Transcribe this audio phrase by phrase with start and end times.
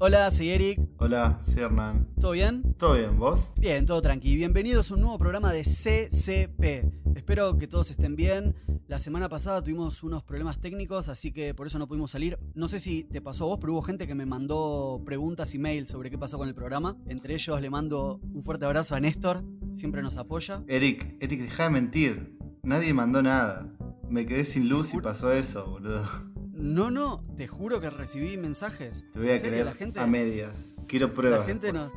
[0.00, 0.80] Hola, soy Eric.
[0.98, 2.06] Hola, soy Hernán.
[2.20, 2.62] ¿Todo bien?
[2.78, 3.50] ¿Todo bien, vos?
[3.56, 4.36] Bien, todo tranqui.
[4.36, 7.16] Bienvenidos a un nuevo programa de CCP.
[7.16, 8.54] Espero que todos estén bien.
[8.86, 12.38] La semana pasada tuvimos unos problemas técnicos, así que por eso no pudimos salir.
[12.54, 15.58] No sé si te pasó a vos, pero hubo gente que me mandó preguntas y
[15.58, 16.96] mails sobre qué pasó con el programa.
[17.06, 20.62] Entre ellos le mando un fuerte abrazo a Néstor, siempre nos apoya.
[20.68, 22.38] Eric, Eric, deja de mentir.
[22.62, 23.66] Nadie mandó nada.
[24.08, 26.06] Me quedé sin luz y pasó eso, boludo.
[26.58, 29.04] No, no, te juro que recibí mensajes.
[29.12, 30.52] Te voy a creer la gente, a medias.
[30.86, 31.40] Quiero pruebas.
[31.40, 31.92] La gente nos.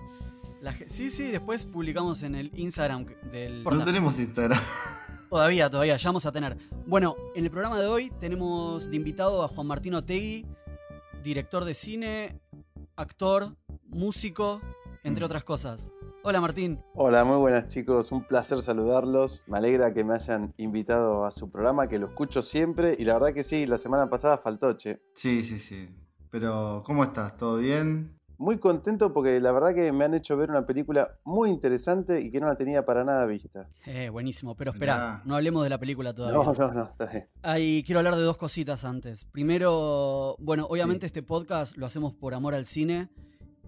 [0.62, 3.64] la sí, sí, después publicamos en el Instagram del.
[3.64, 4.62] No tenemos Instagram.
[5.32, 6.58] Todavía, todavía, ya vamos a tener.
[6.86, 10.46] Bueno, en el programa de hoy tenemos de invitado a Juan Martín Otegui,
[11.24, 12.42] director de cine,
[12.98, 13.56] actor,
[13.88, 14.62] músico,
[15.06, 15.26] entre Mm.
[15.28, 15.92] otras cosas.
[16.24, 16.80] Hola Martín.
[16.94, 19.44] Hola, muy buenas chicos, un placer saludarlos.
[19.48, 23.16] Me alegra que me hayan invitado a su programa, que lo escucho siempre y la
[23.16, 25.02] verdad que sí, la semana pasada faltó, che.
[25.16, 25.90] Sí, sí, sí.
[26.30, 27.38] Pero, ¿cómo estás?
[27.38, 28.20] ¿Todo bien?
[28.38, 32.30] Muy contento porque la verdad que me han hecho ver una película muy interesante y
[32.30, 33.68] que no la tenía para nada vista.
[33.88, 36.38] Eh, buenísimo, pero espera, no hablemos de la película todavía.
[36.38, 37.30] No, no, no, está bien.
[37.42, 39.26] Ahí quiero hablar de dos cositas antes.
[39.26, 43.10] Primero, bueno, obviamente este podcast lo hacemos por amor al cine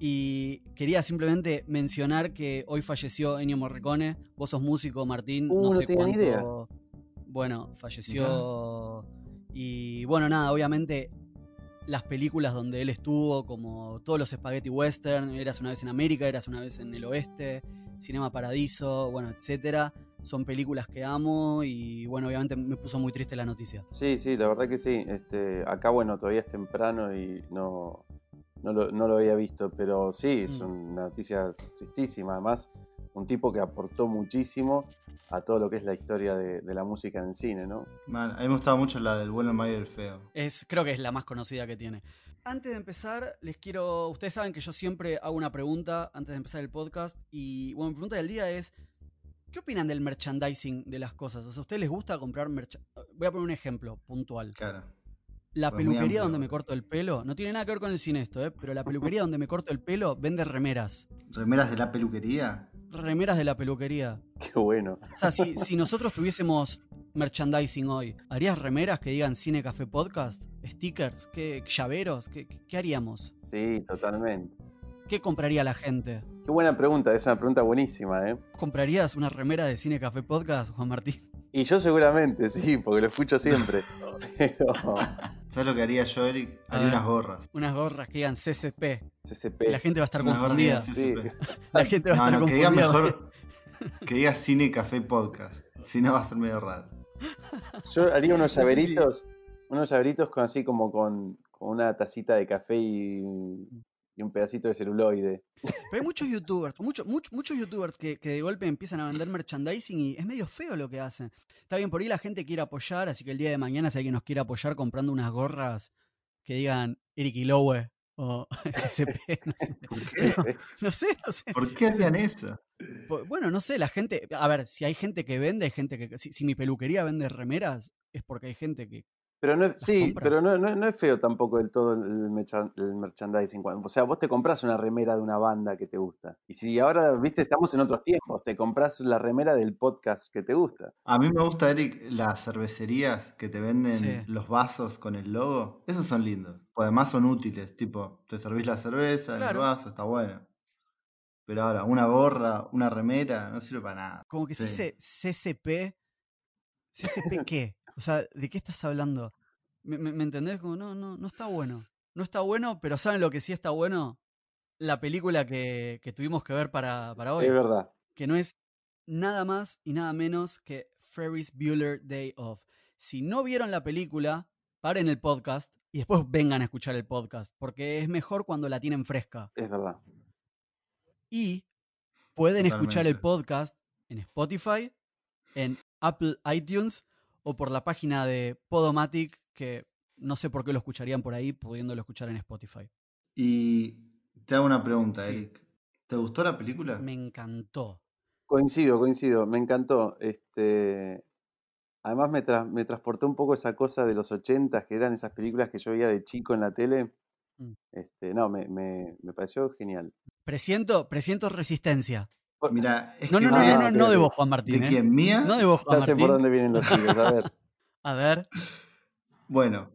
[0.05, 4.17] y quería simplemente mencionar que hoy falleció Ennio Morricone.
[4.35, 6.27] Vos sos músico, Martín, Uh, no no sé tenía ni cuánto.
[6.27, 6.43] idea.
[7.25, 9.05] Bueno, falleció
[9.53, 11.09] y bueno, nada, obviamente
[11.87, 16.27] las películas donde él estuvo, como todos los spaghetti western, Eras una vez en América,
[16.27, 17.61] Eras una vez en el oeste,
[17.97, 23.37] Cinema Paradiso, bueno, etcétera, son películas que amo y bueno, obviamente me puso muy triste
[23.37, 23.85] la noticia.
[23.89, 25.05] Sí, sí, la verdad que sí.
[25.07, 28.05] Este, acá, bueno, todavía es temprano y no,
[28.63, 30.91] no, lo, no lo había visto, pero sí, es Mm.
[30.91, 32.33] una noticia tristísima.
[32.33, 32.69] Además,
[33.13, 34.87] un tipo que aportó muchísimo
[35.29, 37.85] a todo lo que es la historia de, de la música en el cine, ¿no?
[38.07, 38.31] Mal.
[38.31, 40.19] A mí me gustaba mucho la del bueno, el malo y el feo.
[40.33, 42.01] Es, creo que es la más conocida que tiene.
[42.45, 44.09] Antes de empezar, les quiero.
[44.09, 47.17] Ustedes saben que yo siempre hago una pregunta antes de empezar el podcast.
[47.31, 48.73] Y bueno, mi pregunta del día es:
[49.51, 51.45] ¿Qué opinan del merchandising de las cosas?
[51.45, 52.93] O sea, ¿a ustedes les gusta comprar merchandising?
[53.17, 54.53] Voy a poner un ejemplo puntual.
[54.55, 54.83] Claro.
[55.53, 57.99] La Pues peluquería donde me corto el pelo, no tiene nada que ver con el
[57.99, 58.51] cine esto, ¿eh?
[58.51, 61.07] pero la peluquería donde me corto el pelo vende remeras.
[61.31, 62.69] ¿Remeras de la peluquería?
[62.91, 64.21] Remeras de la peluquería.
[64.39, 64.99] Qué bueno.
[65.01, 66.79] O sea, si, si nosotros tuviésemos
[67.13, 70.43] merchandising hoy, ¿harías remeras que digan Cine Café Podcast?
[70.65, 71.27] ¿Stickers?
[71.31, 72.29] ¿Qué, ¿Llaveros?
[72.29, 73.31] ¿Qué, qué- qué haríamos?
[73.35, 74.55] Sí, totalmente.
[75.07, 76.23] ¿Qué compraría la gente?
[76.45, 78.37] Qué buena pregunta, es una pregunta buenísima, ¿eh?
[78.57, 81.15] ¿Comprarías una remera de Cine Café Podcast, Juan Martín?
[81.51, 83.81] Y yo seguramente, sí, porque lo escucho siempre.
[84.37, 84.73] Pero
[85.53, 86.59] ¿Sabes lo que haría yo, Eric?
[86.67, 86.95] A Haría ver.
[86.95, 87.49] unas gorras.
[87.53, 89.03] Unas gorras que digan CCP.
[89.23, 89.61] CCP.
[89.67, 90.81] Y la gente va a estar Unas confundida.
[90.81, 91.13] Sí.
[91.71, 92.87] La gente va a estar no, que diga confundida.
[92.87, 93.31] mejor.
[94.07, 95.63] Que diga cine, café, podcast.
[95.83, 96.87] Si no, va a ser medio raro.
[97.93, 99.25] Yo haría unos llaveritos,
[99.69, 103.21] unos llaveritos con así como con, con una tacita de café y,
[104.15, 105.43] y un pedacito de celuloide.
[105.61, 109.27] Pero hay muchos youtubers, muchos muchos muchos youtubers que, que de golpe empiezan a vender
[109.27, 111.31] merchandising y es medio feo lo que hacen.
[111.61, 113.97] Está bien, por ahí la gente quiere apoyar, así que el día de mañana si
[113.97, 115.91] alguien nos quiere apoyar comprando unas gorras
[116.43, 119.75] que digan Eric Iloue o SCP, no sé.
[119.87, 120.57] ¿Por qué?
[120.81, 121.53] No sé, no sé.
[121.53, 122.59] ¿Por qué hacían eso?
[123.27, 126.17] Bueno, no sé, la gente, a ver, si hay gente que vende, hay gente que,
[126.17, 129.05] si, si mi peluquería vende remeras, es porque hay gente que,
[129.43, 130.23] Pero no es, sí, compra.
[130.23, 132.01] pero no, no- no es feo tampoco del todo el,
[132.77, 133.61] el merchandising.
[133.61, 136.37] Cuando- O sea, vos te compras una remera de una banda que te gusta.
[136.47, 140.43] Y si ahora, viste, estamos en otros tiempos, te compras la remera del podcast que
[140.43, 140.93] te gusta.
[141.03, 144.21] A mí me gusta, Eric, las cervecerías que te venden Sí.
[144.27, 145.83] los vasos con el logo.
[145.87, 146.61] Esos son lindos.
[146.75, 147.75] O además son útiles.
[147.75, 149.59] Tipo, te servís la cerveza Claro.
[149.59, 150.39] el vaso, está bueno.
[151.45, 154.23] Pero ahora, una gorra, una remera, no sirve para nada.
[154.29, 154.83] como que se Sí.
[154.93, 155.97] dice CCP,
[156.93, 157.75] ¿CCP qué?
[157.95, 159.33] O sea, ¿de qué estás hablando?
[159.83, 160.59] ¿Me, me- me entendés?
[160.59, 161.85] Como, no, no, no está bueno.
[162.15, 164.19] No está bueno, pero ¿saben lo que sí está bueno?
[164.77, 167.45] La película que, que tuvimos que ver para, para hoy.
[167.45, 167.91] Es verdad.
[168.13, 168.55] que no es
[169.05, 172.63] nada más y nada menos que Ferris Bueller Day Off.
[172.95, 174.47] Si no vieron la película,
[174.81, 178.79] paren el podcast y después vengan a escuchar el podcast, porque es mejor cuando la
[178.79, 179.51] tienen fresca.
[179.55, 179.97] Es verdad.
[181.29, 181.65] Y
[182.33, 183.77] pueden escuchar el podcast
[184.09, 184.91] en Spotify,
[185.55, 187.03] en Apple iTunes
[187.43, 189.85] o por la página de Podomatic, que
[190.17, 192.89] no sé por qué lo escucharían por ahí, pudiéndolo escuchar en Spotify.
[193.35, 193.97] Y
[194.45, 195.31] te hago una pregunta, Sí.
[195.31, 195.61] Eric.
[196.07, 196.99] ¿Te gustó la película?
[196.99, 198.01] Me encantó.
[198.45, 200.17] Coincido, coincido, me encantó.
[200.19, 201.23] Este,
[202.03, 205.31] además me, tra- me transportó un poco esa cosa de los ochentas, que eran esas
[205.31, 207.11] películas que yo veía de chico en la tele.
[207.57, 207.73] Mm.
[207.93, 210.13] Este, no, me, me, me pareció genial.
[210.43, 212.29] Presiento, presiento resistencia.
[212.71, 214.79] Mira, No, no, no, no, no, no de vos, Juan Martín.
[214.79, 214.89] ¿De ¿eh?
[214.89, 215.11] quién?
[215.13, 215.41] ¿Mía?
[215.41, 216.33] No de vos, Juan Ya sé por Martín.
[216.33, 217.53] dónde vienen los tiros, a ver.
[218.05, 218.49] A ver.
[219.47, 219.89] Bueno,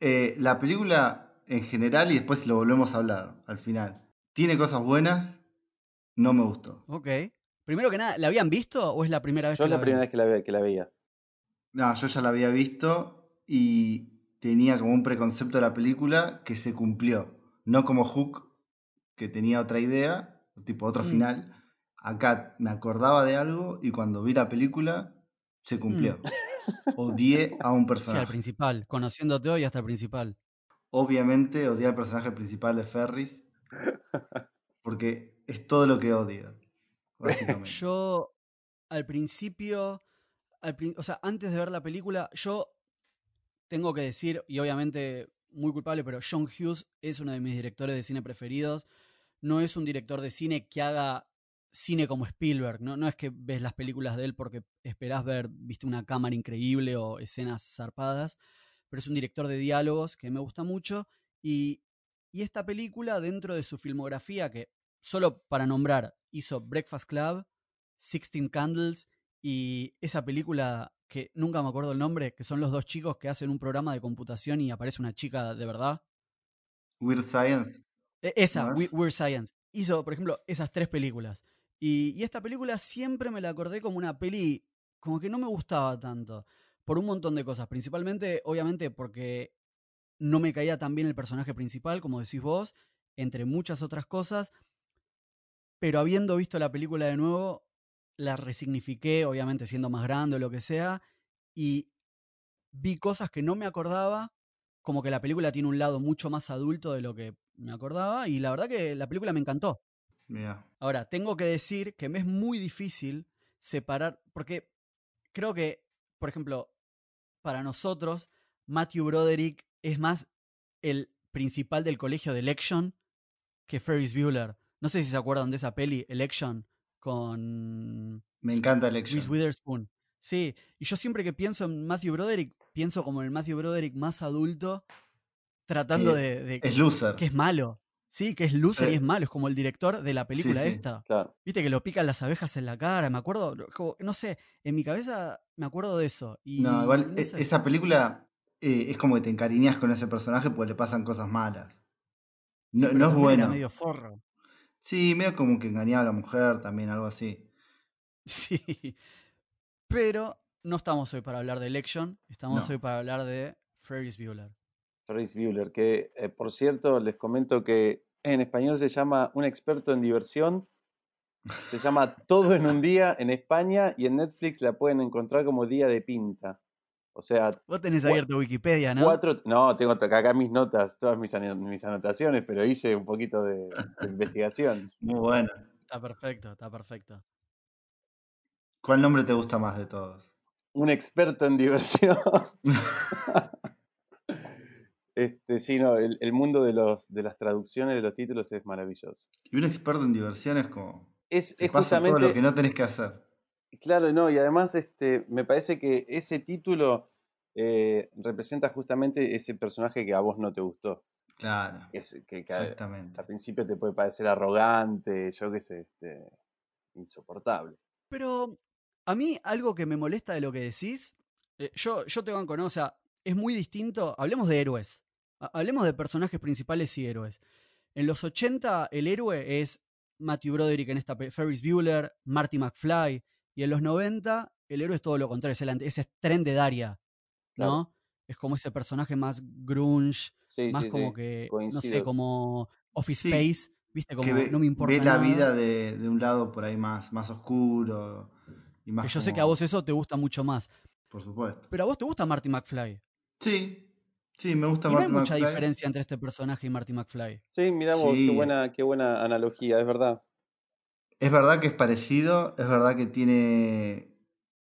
[0.00, 4.02] eh, la película en general y después lo volvemos a hablar al final.
[4.34, 5.38] Tiene cosas buenas,
[6.16, 6.84] no me gustó.
[6.88, 7.08] Ok.
[7.64, 9.76] Primero que nada, ¿la habían visto o es la primera vez Yo que es la
[9.76, 10.90] la primera vez que la, ve- que la veía.
[11.72, 16.56] No, yo ya la había visto y tenía como un preconcepto de la película que
[16.56, 17.38] se cumplió.
[17.64, 18.52] No como Hook,
[19.14, 21.06] que tenía otra idea, tipo otro Mm.
[21.08, 21.55] final.
[21.98, 25.14] Acá me acordaba de algo y cuando vi la película
[25.60, 26.20] se cumplió.
[26.96, 28.26] Odié a un Sí, al personaje.
[28.26, 28.86] principal.
[28.86, 30.36] Conociéndote hoy hasta el principal.
[30.90, 33.44] Obviamente odié al personaje principal de Ferris
[34.82, 36.54] porque es todo lo que odio,
[37.18, 37.68] básicamente.
[37.70, 38.34] Yo,
[38.88, 40.02] al principio,
[40.60, 42.72] al o sea, antes de ver la película, yo
[43.68, 47.96] tengo que decir, y obviamente muy culpable, pero John Hughes es uno de mis directores
[47.96, 48.86] de cine preferidos.
[49.40, 51.26] No es un director de cine que haga
[51.72, 52.96] cine como Spielberg, ¿no?
[52.96, 56.96] No es que ves las películas de él porque esperás ver, viste, una cámara increíble
[56.96, 58.38] o escenas zarpadas,
[58.88, 61.08] pero es un director de diálogos que me gusta mucho
[61.42, 61.82] y,
[62.32, 64.70] y esta película dentro de su filmografía, que
[65.00, 67.46] solo para nombrar, hizo Breakfast Club,
[67.96, 69.08] Sixteen Candles
[69.42, 73.28] y esa película que nunca me acuerdo el nombre, que son los dos chicos que
[73.28, 76.02] hacen un programa de computación y aparece una chica de verdad.
[77.00, 77.84] Weird Science.
[78.22, 78.74] E- Esa, ¿No?
[78.74, 79.52] Weird Science.
[79.72, 81.44] Hizo, por ejemplo, esas tres películas.
[81.78, 84.64] Y, esta película siempre me la acordé como una peli
[85.00, 86.46] como que no me gustaba tanto.
[86.84, 87.68] Por un montón de cosas.
[87.68, 89.52] Principalmente, obviamente, porque
[90.18, 92.74] no me caía tan bien el personaje principal, como decís vos,
[93.16, 94.52] entre muchas otras cosas.
[95.78, 97.66] Pero habiendo visto la película de nuevo,
[98.16, 101.02] la resignifiqué, obviamente siendo más grande o lo que sea,
[101.54, 101.90] y
[102.72, 104.32] vi cosas que no me acordaba,
[104.82, 108.28] como que la película tiene un lado mucho más adulto de lo que me acordaba,
[108.28, 109.80] y la verdad que la película me encantó.
[110.80, 113.26] Ahora, tengo que decir que me es muy difícil
[113.60, 114.68] separar, porque
[115.32, 115.84] creo que,
[116.18, 116.72] por ejemplo,
[117.42, 118.28] para nosotros,
[118.66, 120.28] Matthew Broderick es más
[120.82, 122.94] el principal del colegio de Election
[123.66, 124.56] que Ferris Bueller.
[124.80, 126.66] No sé si se acuerdan de esa peli, Election,
[126.98, 129.30] con Me encanta Reese Election.
[129.30, 129.90] Witherspoon.
[130.18, 134.22] Sí, y yo siempre que pienso en Matthew Broderick, pienso como el Matthew Broderick más
[134.22, 134.84] adulto,
[135.66, 137.14] tratando Que de, de- Es loser.
[137.16, 137.80] que es malo.
[138.08, 138.96] Sí, que es loser y Sí.
[138.96, 140.68] es malo, es como el director de la película sí.
[140.68, 141.02] esta.
[141.06, 141.36] Claro.
[141.44, 144.74] Viste que lo pican las abejas en la cara, me acuerdo, como- no sé, en
[144.74, 146.38] mi cabeza me acuerdo de eso.
[146.44, 147.40] Y, No, igual no e- sé.
[147.42, 148.22] esa película
[148.60, 151.82] eh, es como que te encariñas con ese personaje porque le pasan cosas malas.
[152.72, 153.48] No, es también era bueno.
[153.48, 154.22] medio forro.
[154.78, 157.42] Sí, medio como que engañaba a la mujer también, algo así.
[158.24, 158.96] Sí.
[159.88, 164.50] Pero no estamos hoy para hablar de Election, estamos hoy para hablar de Ferris Bueller.
[165.06, 169.92] Ferris Bueller, que eh, por cierto les comento que en español se llama Un experto
[169.92, 170.68] en diversión.
[171.66, 175.64] Se llama Todo en un día en España y en Netflix la pueden encontrar como
[175.66, 176.60] Día de Pinta.
[177.12, 179.04] O sea, Vos tenés abierto Wikipedia, ¿no?
[179.04, 179.40] cuatro.
[179.44, 181.32] No, tengo acá mis notas, todas mis
[181.84, 183.68] anotaciones, pero hice un poquito de,
[184.00, 184.90] de investigación.
[185.00, 185.48] Muy bueno.
[185.80, 187.22] Está perfecto, está perfecto.
[188.82, 190.32] ¿Cuál nombre te gusta más de todos?
[190.74, 192.18] Un experto en diversión.
[195.16, 198.64] Este, sí, no, el, el mundo de, los, de las traducciones de los títulos es
[198.66, 199.28] maravilloso.
[199.50, 201.08] Y un experto en diversión es como.
[201.30, 202.28] Es, Te es pasa todo justamente.
[202.28, 203.26] lo que no tenés que hacer.
[203.80, 207.10] Claro, no, y además este, me parece que ese título
[207.54, 211.02] eh, representa justamente ese personaje que a vos no te gustó.
[211.38, 211.88] Claro.
[211.90, 213.18] Que, es- que- Exactamente.
[213.20, 216.22] al principio te puede parecer arrogante, yo qué sé, este,
[216.94, 217.76] insoportable.
[218.08, 218.58] Pero
[219.06, 221.16] a mí algo que me molesta de lo que decís,
[221.58, 222.66] eh, yo, yo te banco, ¿no?
[222.66, 222.94] O sea,
[223.24, 224.14] es muy distinto.
[224.18, 225.02] Hablemos de héroes.
[225.40, 227.40] Ha- Hablemos de personajes principales y héroes.
[227.94, 229.80] En los 80 el héroe es
[230.18, 233.22] Matthew Broderick en esta Ferris Bueller, Marty McFly.
[233.54, 236.42] Y en los 90 el héroe es todo lo contrario, es el ese es Tren
[236.44, 237.00] de Daria,
[237.56, 237.94] ¿no?
[238.28, 242.68] Es como ese personaje más grunge, Sí, más sí, como sí, que, no sé, como
[242.92, 244.16] Office Sí, Space, ¿viste?
[244.16, 245.22] Como ve, no me importa ve la nada.
[245.24, 248.30] vida de, de un lado por ahí más, más oscuro.
[248.84, 250.70] Y más que yo sé que a vos eso te gusta mucho más.
[251.08, 251.68] Por supuesto.
[251.70, 253.00] Pero a vos te gusta Marty McFly.
[253.40, 253.85] Sí,
[254.36, 255.46] sí, me gusta Y no hay mucha McFly.
[255.46, 257.42] diferencia entre este personaje y Marty McFly.
[257.48, 260.22] Sí, mirá vos, qué buena, qué buena analogía, es verdad.
[261.18, 264.14] Es verdad que es parecido, es verdad que tiene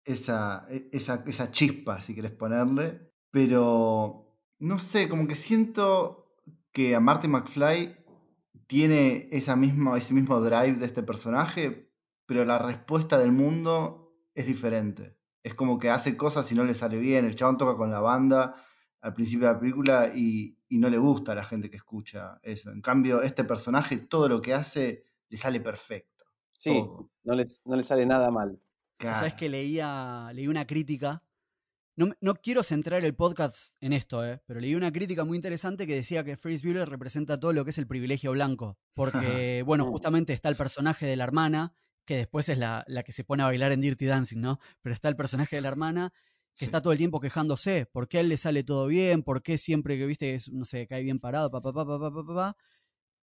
[0.04, 6.36] esa, e- esa, esa chispa, si querés ponerle, pero no sé, como que siento
[6.72, 7.96] que a Marty McFly
[8.66, 11.92] tiene esa misma, ese mismo drive de este personaje,
[12.26, 15.18] pero la respuesta del mundo es diferente.
[15.42, 17.24] Es como que hace cosas y no le sale bien.
[17.26, 18.54] El chabón toca con la banda
[19.04, 22.38] al principio de la película y, y no le gusta a la gente que escucha
[22.42, 22.70] eso.
[22.70, 26.24] En cambio, este personaje, todo lo que hace, le sale perfecto.
[26.52, 27.10] Sí, Todo.
[27.24, 28.58] no les, no le sale nada mal.
[28.98, 31.22] ¿Sabes que leía, leí una crítica
[31.96, 34.40] no, me- no quiero centrar el podcast en esto, ¿eh?
[34.46, 37.70] pero leí una crítica muy interesante que decía que Ferris Bueller representa todo lo que
[37.70, 38.78] es el privilegio blanco.
[38.94, 39.90] Porque, bueno, Mm.
[39.90, 41.72] justamente está el personaje de la hermana,
[42.04, 44.58] que después es la, la que se pone a bailar en Dirty Dancing, ¿no?
[44.82, 46.12] Pero está el personaje de la hermana
[46.56, 46.64] que Sí.
[46.66, 47.86] está todo el tiempo quejándose.
[47.86, 49.22] ¿Por qué a él le sale todo bien?
[49.22, 51.50] ¿Por qué siempre que, viste, es- no sé, cae bien parado?
[51.50, 52.56] Pa, pa, pa, pa, pa, pa?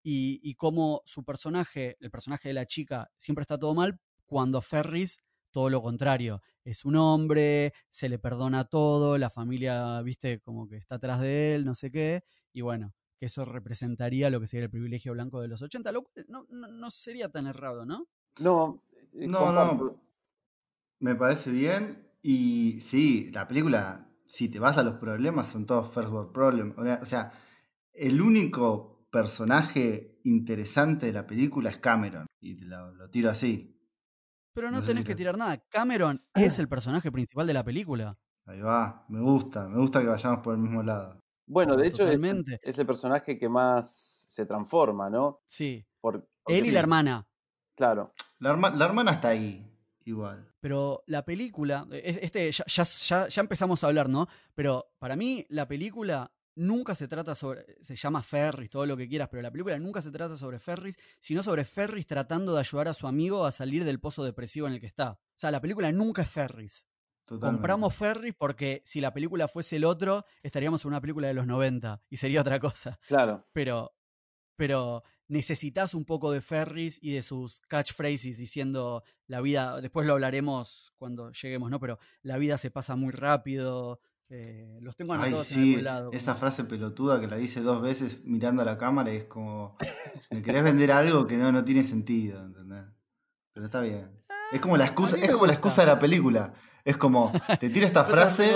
[0.03, 4.61] Y, y cómo su personaje, el personaje de la chica, siempre está todo mal, cuando
[4.61, 5.19] Ferris,
[5.51, 6.41] todo lo contrario.
[6.63, 11.55] Es un hombre, se le perdona todo, la familia, viste, como que está atrás de
[11.55, 12.23] él, no sé qué.
[12.53, 16.03] Y bueno, que eso representaría lo que sería el privilegio blanco de los 80, lo
[16.03, 18.07] cual no, no, no sería tan errado, ¿no?
[18.39, 18.81] No,
[19.13, 19.99] eh, No, no.
[20.99, 22.07] Me parece bien.
[22.21, 26.75] Y sí, la película, si te vas a los problemas, son todos first world problems.
[26.77, 27.31] O sea-
[27.93, 32.25] el único personaje interesante de la película es Cameron.
[32.39, 33.77] Y te lo, lo tiro así.
[34.53, 35.57] Pero no, No sé tenés si que te- tirar nada.
[35.69, 38.17] Cameron es el personaje principal de la película.
[38.45, 39.05] Ahí va.
[39.09, 39.67] Me gusta.
[39.67, 41.19] Me gusta que vayamos por el mismo lado.
[41.47, 42.59] Bueno, de No, hecho es el, totalmente.
[42.63, 45.41] es el personaje que más se transforma, ¿no?
[45.45, 45.85] Sí.
[45.99, 47.27] Por, Él y la hermana.
[47.75, 48.13] Claro.
[48.39, 49.67] La, herma- la hermana está ahí.
[50.05, 50.50] Igual.
[50.61, 54.27] Pero la película, es- este, ya, ya, ya- ya empezamos a hablar, ¿no?
[54.55, 59.07] Pero para mí la película nunca se trata sobre, se llama Ferris, todo lo que
[59.09, 62.87] quieras, pero la película nunca se trata sobre Ferris, sino sobre Ferris tratando de ayudar
[62.89, 65.11] a su amigo a salir del pozo depresivo en el que está.
[65.11, 66.85] O sea, la película nunca es Ferris.
[67.25, 67.59] Totalmente.
[67.61, 71.47] Compramos Ferris porque si la película fuese el otro, estaríamos en una película de los
[71.47, 72.99] 90 y sería otra cosa.
[73.07, 73.47] Claro.
[73.53, 73.95] Pero,
[74.57, 80.13] pero necesitas un poco de Ferris y de sus catchphrases diciendo la vida, después lo
[80.13, 81.79] hablaremos cuando lleguemos, ¿no?
[81.79, 83.99] Pero la vida se pasa muy rápido.
[84.33, 86.11] eh, los tengo anotados en sí, algún lado.
[86.13, 89.25] esa como- frase pelotuda que la dice dos veces mirando a la cámara y es
[89.25, 89.75] como,
[90.29, 92.85] me querés vender algo que no, no tiene sentido, ¿entendés?
[93.53, 94.09] Pero está bien.
[94.53, 96.53] Es como la excusa, mí es como la excusa de la película.
[96.85, 98.53] Es como, te tiro esta frase,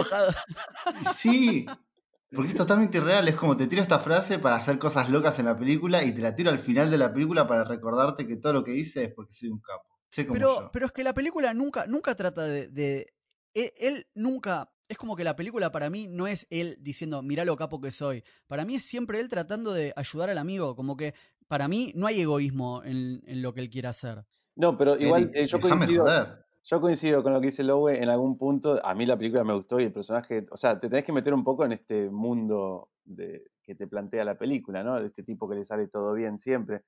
[1.15, 1.65] sí,
[2.35, 5.45] porque es totalmente irreal, es como te tiro esta frase para hacer cosas locas en
[5.45, 8.53] la película y te la tiro al final de la película para recordarte que todo
[8.53, 9.97] lo que hice es porque soy un capo.
[10.09, 10.69] Sé como Pero, yo.
[10.71, 13.07] pero es que la película nunca, nunca trata de, de-
[13.53, 14.71] él, él nunca.
[14.87, 17.89] Es como que la película para mí no es él diciendo, mirá lo capo que
[17.89, 18.23] soy.
[18.45, 20.75] Para mí es siempre él tratando de ayudar al amigo.
[20.75, 21.15] Como que
[21.47, 24.25] para mí no hay egoísmo en, en lo que él quiere hacer.
[24.55, 26.03] No, pero igual Eric, eh, yo coincido.
[26.03, 26.44] joder.
[26.67, 28.83] Yo coincido con lo que dice Lowe en algún punto.
[28.83, 31.33] A mí la película me gustó y el personaje, o sea, te tenés que meter
[31.33, 34.99] un poco en este mundo de, que te plantea la película, ¿no?
[34.99, 36.81] De este tipo que le sale todo bien siempre.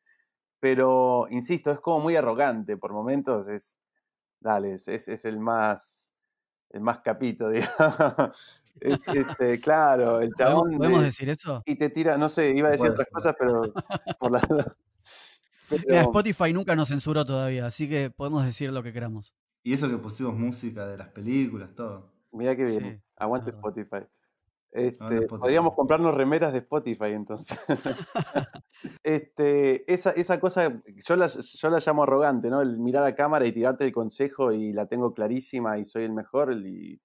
[0.60, 3.48] Pero, insisto, es como muy arrogante por momentos.
[3.48, 3.80] Es,
[4.40, 6.12] dale, es, es, el más,
[6.72, 8.62] el más capito, digamos.
[8.80, 10.78] Es, este, claro, el ¿Podemos, chabón.
[10.78, 11.62] podemos de- decir eso?
[11.68, 13.62] y te tira, no sé, iba a decir otras cosas, pero
[14.20, 14.40] por la.
[15.70, 19.36] Mira, pero- Spotify nunca nos censuró todavía, así que podemos decir lo que queramos.
[19.68, 22.10] Y eso que pusimos música de las películas, todo.
[22.32, 23.04] Mirá qué Sí, bien.
[23.18, 23.60] Aguante verdad.
[23.60, 24.08] Spotify.
[24.72, 25.28] Este, Spotify.
[25.28, 27.60] podríamos comprarnos remeras de Spotify entonces.
[29.04, 32.62] este, esa, esa cosa, yo la, yo la llamo arrogante, ¿no?
[32.62, 36.14] El mirar a cámara y tirarte el consejo y la tengo clarísima y soy el
[36.14, 36.54] mejor.
[36.54, 37.02] Y,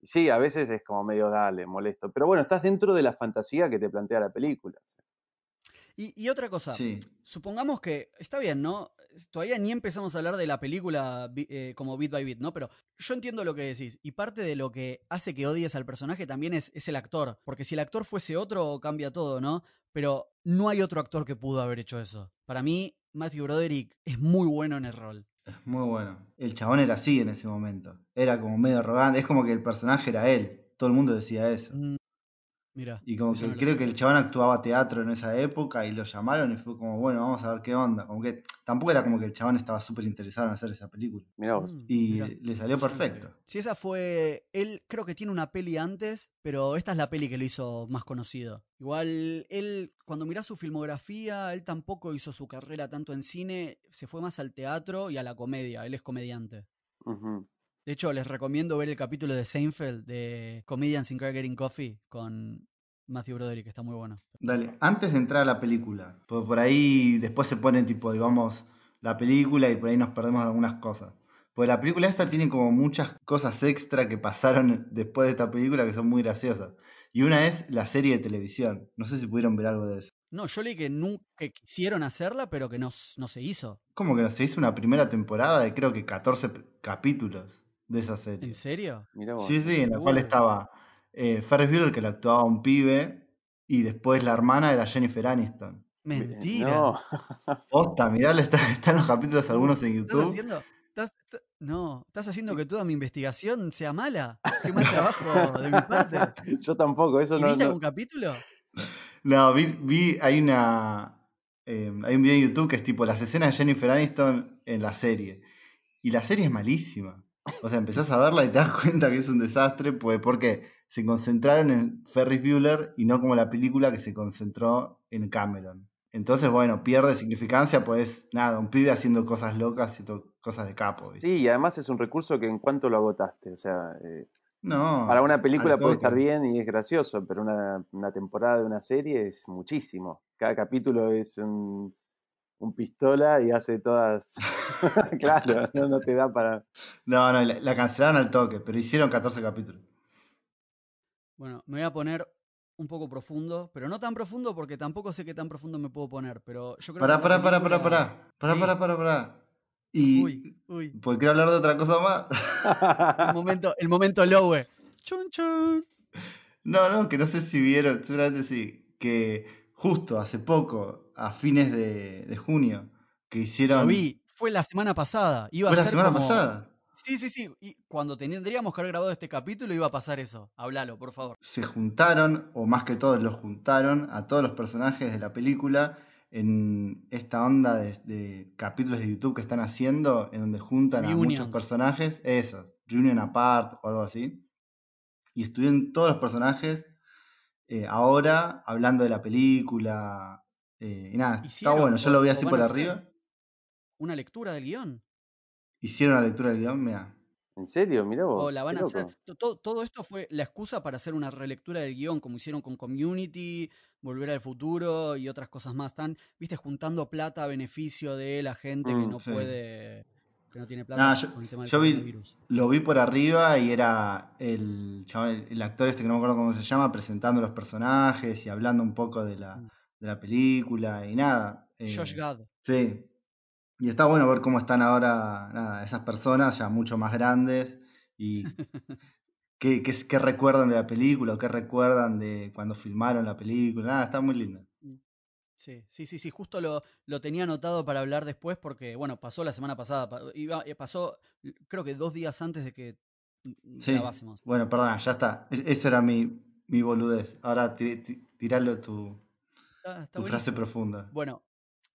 [0.00, 2.10] y sí, a veces es como medio dale, molesto.
[2.10, 4.80] Pero bueno, estás dentro de la fantasía que te plantea la película.
[4.84, 5.01] sea.
[5.96, 6.98] Y, y otra cosa, Sí.
[7.22, 8.92] supongamos que está bien, ¿no?
[9.30, 12.52] Todavía ni empezamos a hablar de la película eh, como bit by bit, ¿no?
[12.54, 13.98] Pero yo entiendo lo que decís.
[14.02, 17.38] Y parte de lo que hace que odies al personaje también es, es el actor.
[17.44, 19.64] Porque si el actor fuese otro, cambia todo, ¿no?
[19.92, 22.32] Pero no hay otro actor que pudo haber hecho eso.
[22.46, 25.26] Para mí, Matthew Broderick es muy bueno en el rol.
[25.44, 26.18] Es muy bueno.
[26.38, 27.98] El chabón era así en ese momento.
[28.14, 29.18] Era como medio arrogante.
[29.18, 30.70] Es como que el personaje era él.
[30.78, 31.72] Todo el mundo decía eso.
[31.74, 31.96] Mm,
[32.74, 33.02] Mira.
[33.04, 36.52] Y como que creo que el chabón actuaba teatro en esa época y lo llamaron
[36.52, 38.06] y fue como, bueno, vamos a ver qué onda.
[38.06, 41.24] Como que tampoco era como que el chabón estaba súper interesado en hacer esa película.
[41.36, 41.72] Mirá vos.
[41.72, 42.28] Mm, Y mirá.
[42.28, 43.30] le salió perfecto.
[43.46, 44.48] Sí, esa fue.
[44.52, 47.86] Él creo que tiene una peli antes, pero esta es la peli que lo hizo
[47.90, 48.64] más conocido.
[48.78, 54.06] Igual, él, cuando mirás su filmografía, él tampoco hizo su carrera tanto en cine, se
[54.06, 55.84] fue más al teatro y a la comedia.
[55.84, 56.66] Él es comediante.
[57.84, 61.98] De hecho, les recomiendo ver el capítulo de Seinfeld de Comedians in Crack Getting Coffee
[62.08, 62.68] con
[63.08, 64.20] Matthew Broderick, que está muy bueno.
[64.38, 68.66] Dale, antes de entrar a la película, porque por ahí después se pone tipo, digamos,
[69.00, 71.12] la película y por ahí nos perdemos de algunas cosas.
[71.54, 75.84] Porque la película esta tiene como muchas cosas extra que pasaron después de esta película
[75.84, 76.72] que son muy graciosas.
[77.12, 78.88] Y una es la serie de televisión.
[78.96, 80.08] No sé si pudieron ver algo de eso.
[80.30, 83.80] No, yo leí que nunca que quisieron hacerla, pero que no, se hizo.
[83.92, 88.00] Como que no se hizo una primera temporada de creo que 14 p- capítulos de
[88.00, 88.46] esa serie.
[88.48, 89.06] ¿En serio?
[89.46, 90.18] Sí, sí, en la cual Uh.
[90.18, 90.70] estaba
[91.12, 93.28] eh, Ferris Bueller que le actuaba un pibe
[93.66, 95.84] y después la hermana era Jennifer Aniston.
[96.04, 96.70] Mentira.
[96.70, 96.98] No.
[97.70, 100.28] Posta, mirá, está, están los capítulos algunos en ¿Estás YouTube.
[100.30, 100.62] haciendo?
[100.88, 104.40] estás- t- No, estás haciendo que toda mi investigación sea mala.
[104.62, 106.18] Qué mal trabajo de mi parte.
[106.58, 107.46] Yo tampoco, eso ¿Y no.
[107.48, 108.34] viste no- algún capítulo?
[109.22, 111.18] No, vi, vi- hay una.
[111.66, 114.82] eh, hay un video en YouTube que es tipo las escenas de Jennifer Aniston en
[114.82, 115.42] la serie.
[116.02, 117.22] Y la serie es malísima.
[117.62, 120.62] O sea, empezás a verla y te das cuenta que es un desastre, pues porque
[120.86, 125.88] se concentraron en Ferris Bueller y no como la película que se concentró en Cameron.
[126.12, 130.04] Entonces, bueno, pierde significancia, pues nada, un pibe haciendo cosas locas y
[130.42, 131.10] cosas de capo.
[131.12, 131.26] ¿viste?
[131.26, 133.50] Sí, y además es un recurso que en cuanto lo agotaste.
[133.50, 134.28] O sea, eh,
[134.60, 135.06] No.
[135.08, 138.82] para una película puede estar bien y es gracioso, pero una, una temporada de una
[138.82, 140.20] serie es muchísimo.
[140.36, 141.94] Cada capítulo es un,
[142.62, 144.34] un pistola y hace todas.
[145.20, 146.64] claro, no, no te da para.
[147.06, 149.82] No, no, la, la cancelaron al toque, pero hicieron 14 capítulos.
[151.36, 152.26] Bueno, me voy a poner
[152.76, 156.08] un poco profundo, pero no tan profundo porque tampoco sé qué tan profundo me puedo
[156.08, 158.28] poner, pero yo creo Pará, que pará, pará, pará, película- pará.
[158.38, 158.60] Pará, Sí.
[158.60, 159.38] pará, pará, pará.
[159.92, 160.22] Y.
[160.24, 160.88] Uy, uy.
[161.02, 163.28] Porque quiero hablar de otra cosa más.
[163.28, 164.66] El momento, el momento lowe.
[165.02, 165.84] Chun chun.
[166.64, 171.70] No, no, que no sé si vieron, seguramente sí, que justo hace poco, a fines
[171.72, 172.90] de, de junio,
[173.28, 173.80] que hicieron...
[173.82, 175.48] Lo vi, fue la semana pasada.
[175.52, 176.68] Iba Fue a la ser semana como- pasada.
[176.94, 177.50] Sí, sí, sí.
[177.58, 180.52] Y cuando tendríamos que haber grabado este capítulo iba a pasar eso.
[180.56, 181.36] Hablalo, por favor.
[181.40, 185.96] Se juntaron, o más que todo, los juntaron a todos los personajes de la película
[186.30, 191.16] en esta onda de, de capítulos de YouTube que están haciendo, en donde juntan a
[191.16, 194.46] muchos personajes, eso, Reunion Apart o algo así.
[195.34, 196.84] Y estuvieron todos los personajes
[197.68, 200.41] eh, ahora hablando de la película.
[200.84, 203.04] Eh, y nada, Hicieron, está bueno, yo lo vi así por arriba.
[203.98, 205.02] Una lectura del guion.
[205.80, 207.14] Hicieron la lectura del guion, mira.
[207.54, 208.04] ¿En serio?
[208.04, 208.44] Mirá vos.
[208.44, 209.06] O la van a hacer.
[209.38, 212.76] Todo, todo esto fue la excusa para hacer una relectura del guion, como hicieron con
[212.76, 213.70] Community,
[214.00, 215.92] Volver al Futuro y otras cosas más.
[215.92, 219.30] Están, viste, juntando plata a beneficio de la gente que Mm, no sí.
[219.32, 220.06] puede,
[220.50, 222.36] que no tiene plata yo- con el tema del yo vi- coronavirus.
[222.48, 225.04] Lo vi por arriba y era el,
[225.50, 228.82] el actor este que no me acuerdo cómo se llama, presentando los personajes y hablando
[228.82, 229.68] un poco de la, Mm.
[230.02, 231.70] De la película y nada.
[231.78, 232.40] Josh eh, Gad.
[232.64, 233.06] Sí.
[233.78, 237.78] Y está bueno ver cómo están ahora nada, esas personas ya mucho más grandes
[238.18, 238.44] y
[239.58, 243.86] qué, qué, qué recuerdan de la película o qué recuerdan de cuando filmaron la película.
[243.86, 244.64] Nada, está muy linda.
[245.54, 249.44] Sí, sí, sí, sí, justo lo, lo tenía anotado para hablar después porque, bueno, pasó
[249.44, 251.16] la semana pasada, pa- iba- eh, pasó
[251.68, 252.98] creo que dos días antes de que
[253.44, 253.92] mm, Sí.
[253.92, 254.42] grabásemos.
[254.42, 255.46] Bueno, perdona, ya está.
[255.52, 257.38] Es- esa era mi, mi boludez.
[257.42, 259.21] Ahora ti- ti- tiralo tu,
[259.84, 261.08] Está, está tu frase profunda.
[261.12, 261.44] Bueno,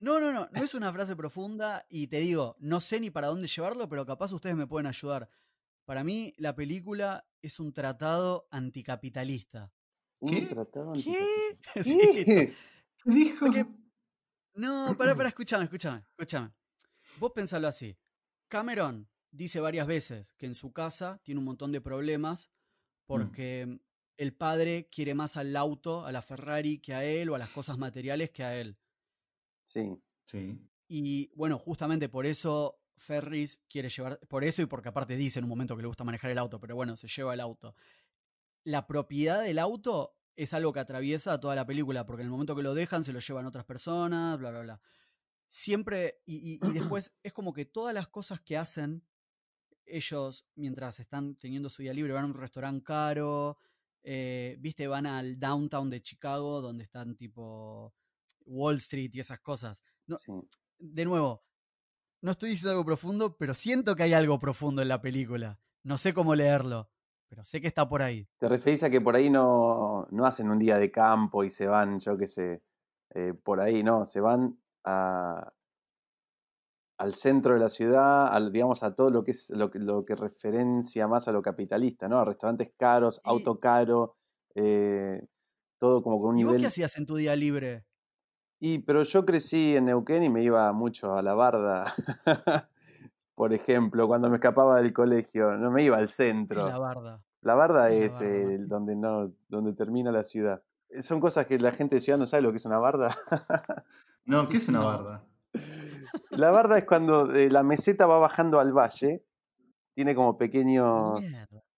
[0.01, 3.27] no, no, no, no es una frase profunda y te digo, no sé ni para
[3.27, 5.29] dónde llevarlo, pero capaz ustedes me pueden ayudar.
[5.85, 9.71] Para mí, la película es un tratado anticapitalista.
[10.19, 10.41] Un ¿Qué?
[10.47, 10.99] tratado ¿Qué?
[10.99, 11.83] anticapitalista.
[11.83, 12.53] Sí, ¿Qué?
[13.03, 13.45] ¿Qué dijo?
[13.45, 13.65] porque-
[14.55, 16.51] No, pará, pará, escúchame, escúchame, escúchame.
[17.19, 17.97] Vos pensalo así.
[18.49, 22.51] Cameron dice varias veces que en su casa tiene un montón de problemas
[23.05, 23.79] porque
[24.17, 27.49] el padre quiere más al auto, a la Ferrari que a él o a las
[27.49, 28.77] cosas materiales que a él.
[29.65, 30.01] Sí.
[30.25, 30.59] Sí.
[30.87, 35.45] Y bueno, justamente por eso Ferris quiere llevar, por eso y porque aparte dice en
[35.45, 37.75] un momento que le gusta manejar el auto, pero bueno, se lleva el auto.
[38.63, 42.55] La propiedad del auto es algo que atraviesa toda la película, porque en el momento
[42.55, 44.81] que lo dejan se lo llevan otras personas, bla, bla, bla.
[45.49, 49.03] Siempre, y, y- y después es como que todas las cosas que hacen
[49.85, 53.57] ellos mientras están teniendo su día libre, van a un restaurante caro,
[54.03, 57.93] eh, viste, van al downtown de Chicago, donde están tipo
[58.45, 59.83] Wall Street y esas cosas.
[60.05, 60.31] No, sí.
[60.79, 61.43] de nuevo,
[62.21, 65.59] no estoy diciendo algo profundo, pero siento que hay algo profundo en la película.
[65.83, 66.89] No sé cómo leerlo,
[67.27, 68.27] pero sé que está por ahí.
[68.37, 71.67] ¿Te referís a que por ahí no, no hacen un día de campo y se
[71.67, 72.63] van, yo qué sé,
[73.13, 75.53] eh, por ahí, no, se van a,
[76.97, 80.03] al centro de la ciudad, al, digamos, a todo lo que es lo que, lo
[80.05, 82.19] que referencia más a lo capitalista, ¿no?
[82.19, 84.15] A restaurantes caros, Y- auto caro,
[84.55, 85.25] eh,
[85.79, 86.61] todo como con un ¿Y vos nivel...
[86.61, 87.85] qué hacías en tu día libre?
[88.59, 91.93] Y, pero yo crecí en Neuquén y me iba mucho a la barda.
[93.35, 96.61] Por ejemplo, cuando me escapaba del colegio, no me iba al ¿Qué centro.
[96.61, 97.23] es la barda?
[97.41, 100.63] La barda ¿Qué es es la barda, eh, donde no, donde termina la ciudad.
[100.89, 103.15] Eh, Son cosas que la gente de ciudad no sabe lo que es una barda.
[104.25, 104.85] No, ¿qué es una No.
[104.87, 105.25] barda?
[106.31, 109.25] La barda es cuando eh, la meseta va bajando al valle.
[109.93, 111.21] Tiene como pequeños.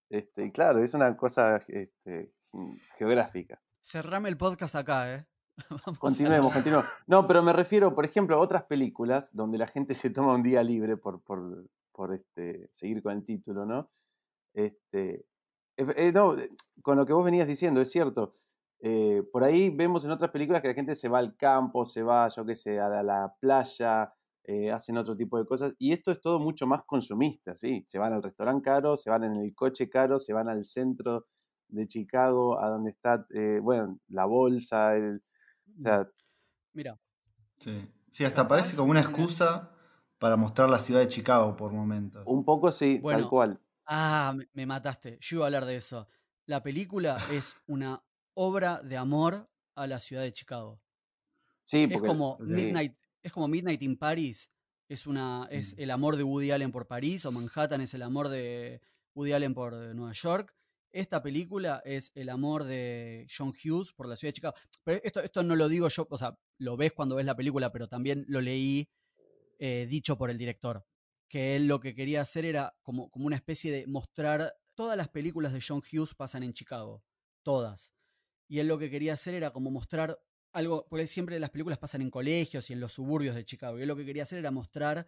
[0.09, 3.61] Este, y claro, es una cosa este, ge- geográfica.
[3.81, 5.25] Cerrame el podcast acá, ¿eh?
[5.69, 6.85] Vamos Continuemos, continuemos.
[7.07, 10.43] No, pero me refiero, por ejemplo, a otras películas donde la gente se toma un
[10.43, 13.89] día libre por, por, por este, seguir con el título, ¿no?
[14.53, 15.25] Este,
[15.77, 16.35] eh, eh, no,
[16.81, 18.35] con lo que vos venías diciendo, es cierto.
[18.81, 22.01] Eh, por ahí vemos en otras películas que la gente se va al campo, se
[22.03, 24.13] va, yo qué sé, a la, la playa,
[24.43, 25.73] eh, hacen otro tipo de cosas.
[25.77, 27.83] Y esto es todo mucho más consumista, ¿sí?
[27.85, 31.27] Se van al restaurante caro, se van en el coche caro, se van al centro
[31.67, 35.81] de Chicago, a donde está, eh, bueno, la bolsa, el, o Mm.
[35.81, 36.09] sea,
[36.73, 36.99] Mira,
[37.57, 39.71] Sí, sí hasta parece como una excusa
[40.17, 42.25] para mostrar la ciudad de Chicago por momentos.
[42.25, 43.59] un poco sí, tal Bueno, cual.
[43.85, 45.17] Ah, me, me mataste.
[45.21, 46.07] Yo iba a hablar de eso.
[46.45, 48.03] La película es una
[48.41, 50.81] obra de amor a la ciudad de Chicago.
[51.65, 52.53] Sí, Es porque como sí.
[52.53, 54.49] Midnight, es como Midnight in Paris.
[54.87, 58.29] Es una, es el amor de Woody Allen por París, o Manhattan es el amor
[58.29, 58.81] de
[59.13, 60.55] Woody Allen por eh, Nueva York.
[60.91, 64.55] Esta película es el amor de John Hughes por la ciudad de Chicago.
[64.85, 67.71] Pero esto, esto no lo digo yo, o sea, lo ves cuando ves la película,
[67.73, 68.89] pero también lo leí
[69.59, 70.85] eh, dicho por el director.
[71.27, 74.55] Que él lo que quería hacer era como, como una especie de mostrar.
[74.75, 77.03] Todas las películas de John Hughes pasan en Chicago.
[77.43, 77.93] Todas.
[78.49, 80.19] Y él lo que quería hacer era como mostrar
[80.51, 80.85] algo.
[80.89, 83.79] Porque siempre las películas pasan en colegios y en los suburbios de Chicago.
[83.79, 85.07] Y él lo que quería hacer era mostrar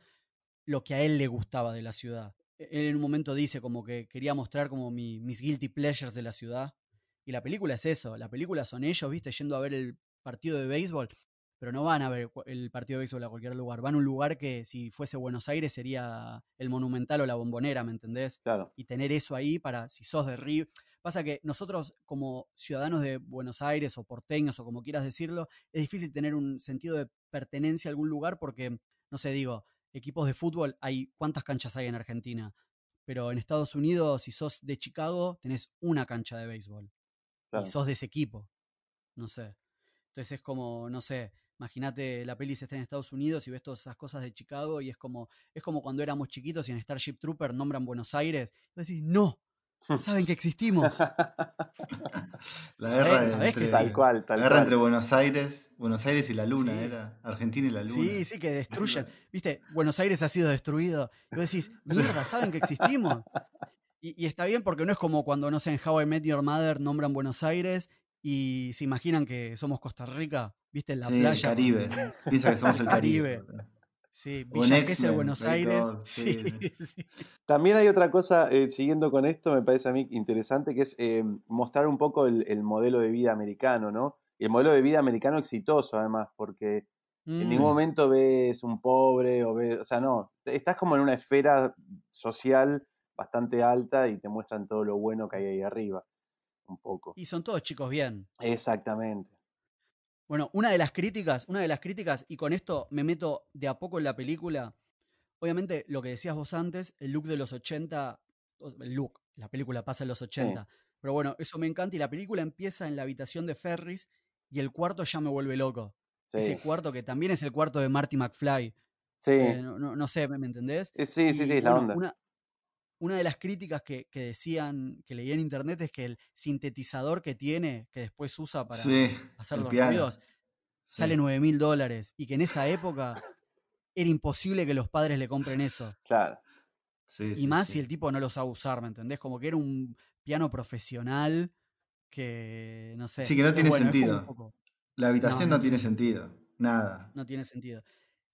[0.66, 2.36] lo que a él le gustaba de la ciudad.
[2.58, 6.14] E- Él en un momento dice como que quería mostrar como mi- mis guilty pleasures
[6.14, 6.76] de la ciudad.
[7.26, 8.16] Y la película es eso.
[8.18, 11.10] La película son ellos, viste, yendo a ver el partido de béisbol
[11.60, 13.82] pero no van a ver el partido de béisbol a cualquier lugar.
[13.82, 17.84] Van a un lugar que si fuese Buenos Aires sería el Monumental o la Bombonera,
[17.84, 18.40] ¿me entendés?
[18.40, 20.68] Claro, Y tener eso ahí para si sos de River.
[21.02, 25.82] Pasa que nosotros como ciudadanos de Buenos Aires o porteños o como quieras decirlo, es
[25.82, 28.78] difícil tener un sentido de pertenencia a algún lugar porque,
[29.10, 32.54] no sé, digo, equipos de fútbol, hay ¿cuántas canchas hay en Argentina?
[33.06, 36.92] Pero en Estados Unidos, si sos de Chicago, tenés una cancha de béisbol
[37.50, 37.66] claro.
[37.66, 38.48] y sos de ese equipo.
[39.16, 39.56] No sé.
[40.10, 43.64] Entonces es como, no sé, imagínate la peli se está en Estados Unidos y ves
[43.64, 46.82] todas esas cosas de Chicago y es como, es como cuando éramos chiquitos y en
[46.82, 48.54] Starship Trooper nombran Buenos Aires.
[48.76, 49.40] Y decís, no,
[50.00, 51.00] saben que existimos.
[52.78, 53.72] La ¿Sabés- guerra sabés entre, sí?
[53.72, 54.64] Tal cual, tal la guerra cual.
[54.64, 56.80] entre Buenos Aires, Buenos Aires y la Luna, Sí.
[56.80, 57.94] era Argentina y la Luna.
[57.94, 59.06] Sí, sí, que destruyen.
[59.32, 61.12] Viste, Buenos Aires ha sido destruido.
[61.32, 63.20] Y vos decís, mierda, ¿saben que existimos?
[64.02, 66.24] Y, y está bien porque no es como cuando, no sé, en How I Met
[66.24, 67.90] Your Mother nombran Buenos Aires
[68.24, 71.42] y se imaginan que somos Costa Rica, viste, en la Sí, el playa.
[71.42, 71.90] con- Caribe.
[72.30, 73.44] Piensa que somos el Caribe.
[73.46, 73.64] Caribe.
[74.12, 75.96] Sí, Villa Gesell, Buenos Aires.
[75.96, 77.06] todo, Sí, sí, sí.
[77.46, 80.96] También hay otra cosa, eh, siguiendo con esto, me parece a mí interesante, que es
[81.00, 84.20] eh, mostrar un poco el, el modelo de vida americano, ¿no?
[84.38, 86.88] Y el modelo de vida americano exitoso, además, porque
[87.38, 91.02] en ningún Mm, momento ves un pobre o ves, o sea, no, estás como en
[91.02, 91.76] una esfera
[92.10, 96.06] social bastante alta y te muestran todo lo bueno que hay ahí arriba,
[96.68, 97.16] un poco.
[97.16, 98.28] Y son todos chicos bien.
[98.42, 99.30] Exactamente.
[100.32, 103.68] Bueno, una de las críticas, una de las críticas, y con esto me meto de
[103.68, 104.78] a poco en la película.
[105.40, 108.22] Obviamente, lo que decías vos antes, el look de los 80,
[108.58, 110.70] o- el look, la película pasa en los 80.
[111.02, 111.98] Pero bueno, eso me encanta.
[111.98, 114.08] Y la película empieza en la habitación de Ferris
[114.50, 115.98] y el cuarto ya me vuelve loco.
[116.26, 118.74] Sí, Ese cuarto que también es el cuarto de Marty McFly.
[119.18, 120.94] sí, Eh, no, no- no sé, ¿me, entendés?
[120.96, 121.96] Eh, sí, sí, sí, es la bueno, onda.
[121.96, 122.18] Una,
[123.02, 127.22] una de las críticas que, que decían, que leí en internet, es que el sintetizador
[127.22, 129.90] que tiene, que después usa para Sí, hacer los piano.
[129.90, 130.20] ruidos,
[130.88, 131.18] sale Sí.
[131.22, 132.14] 9 mil dólares.
[132.16, 133.20] Y que en esa época
[133.96, 135.96] era imposible que los padres le compren eso.
[136.04, 136.40] Claro.
[137.08, 139.18] Sí, Y más si el tipo no lo sabe usar, ¿me entendés?
[139.20, 141.52] Como que era un piano profesional
[142.10, 143.26] que, no sé.
[143.26, 144.54] Sí, que no tiene bueno, sentido.
[144.96, 146.24] La habitación no no, tiene tiene sentido.
[146.28, 146.42] sentido.
[146.60, 147.12] Nada.
[147.16, 147.84] no tiene sentido.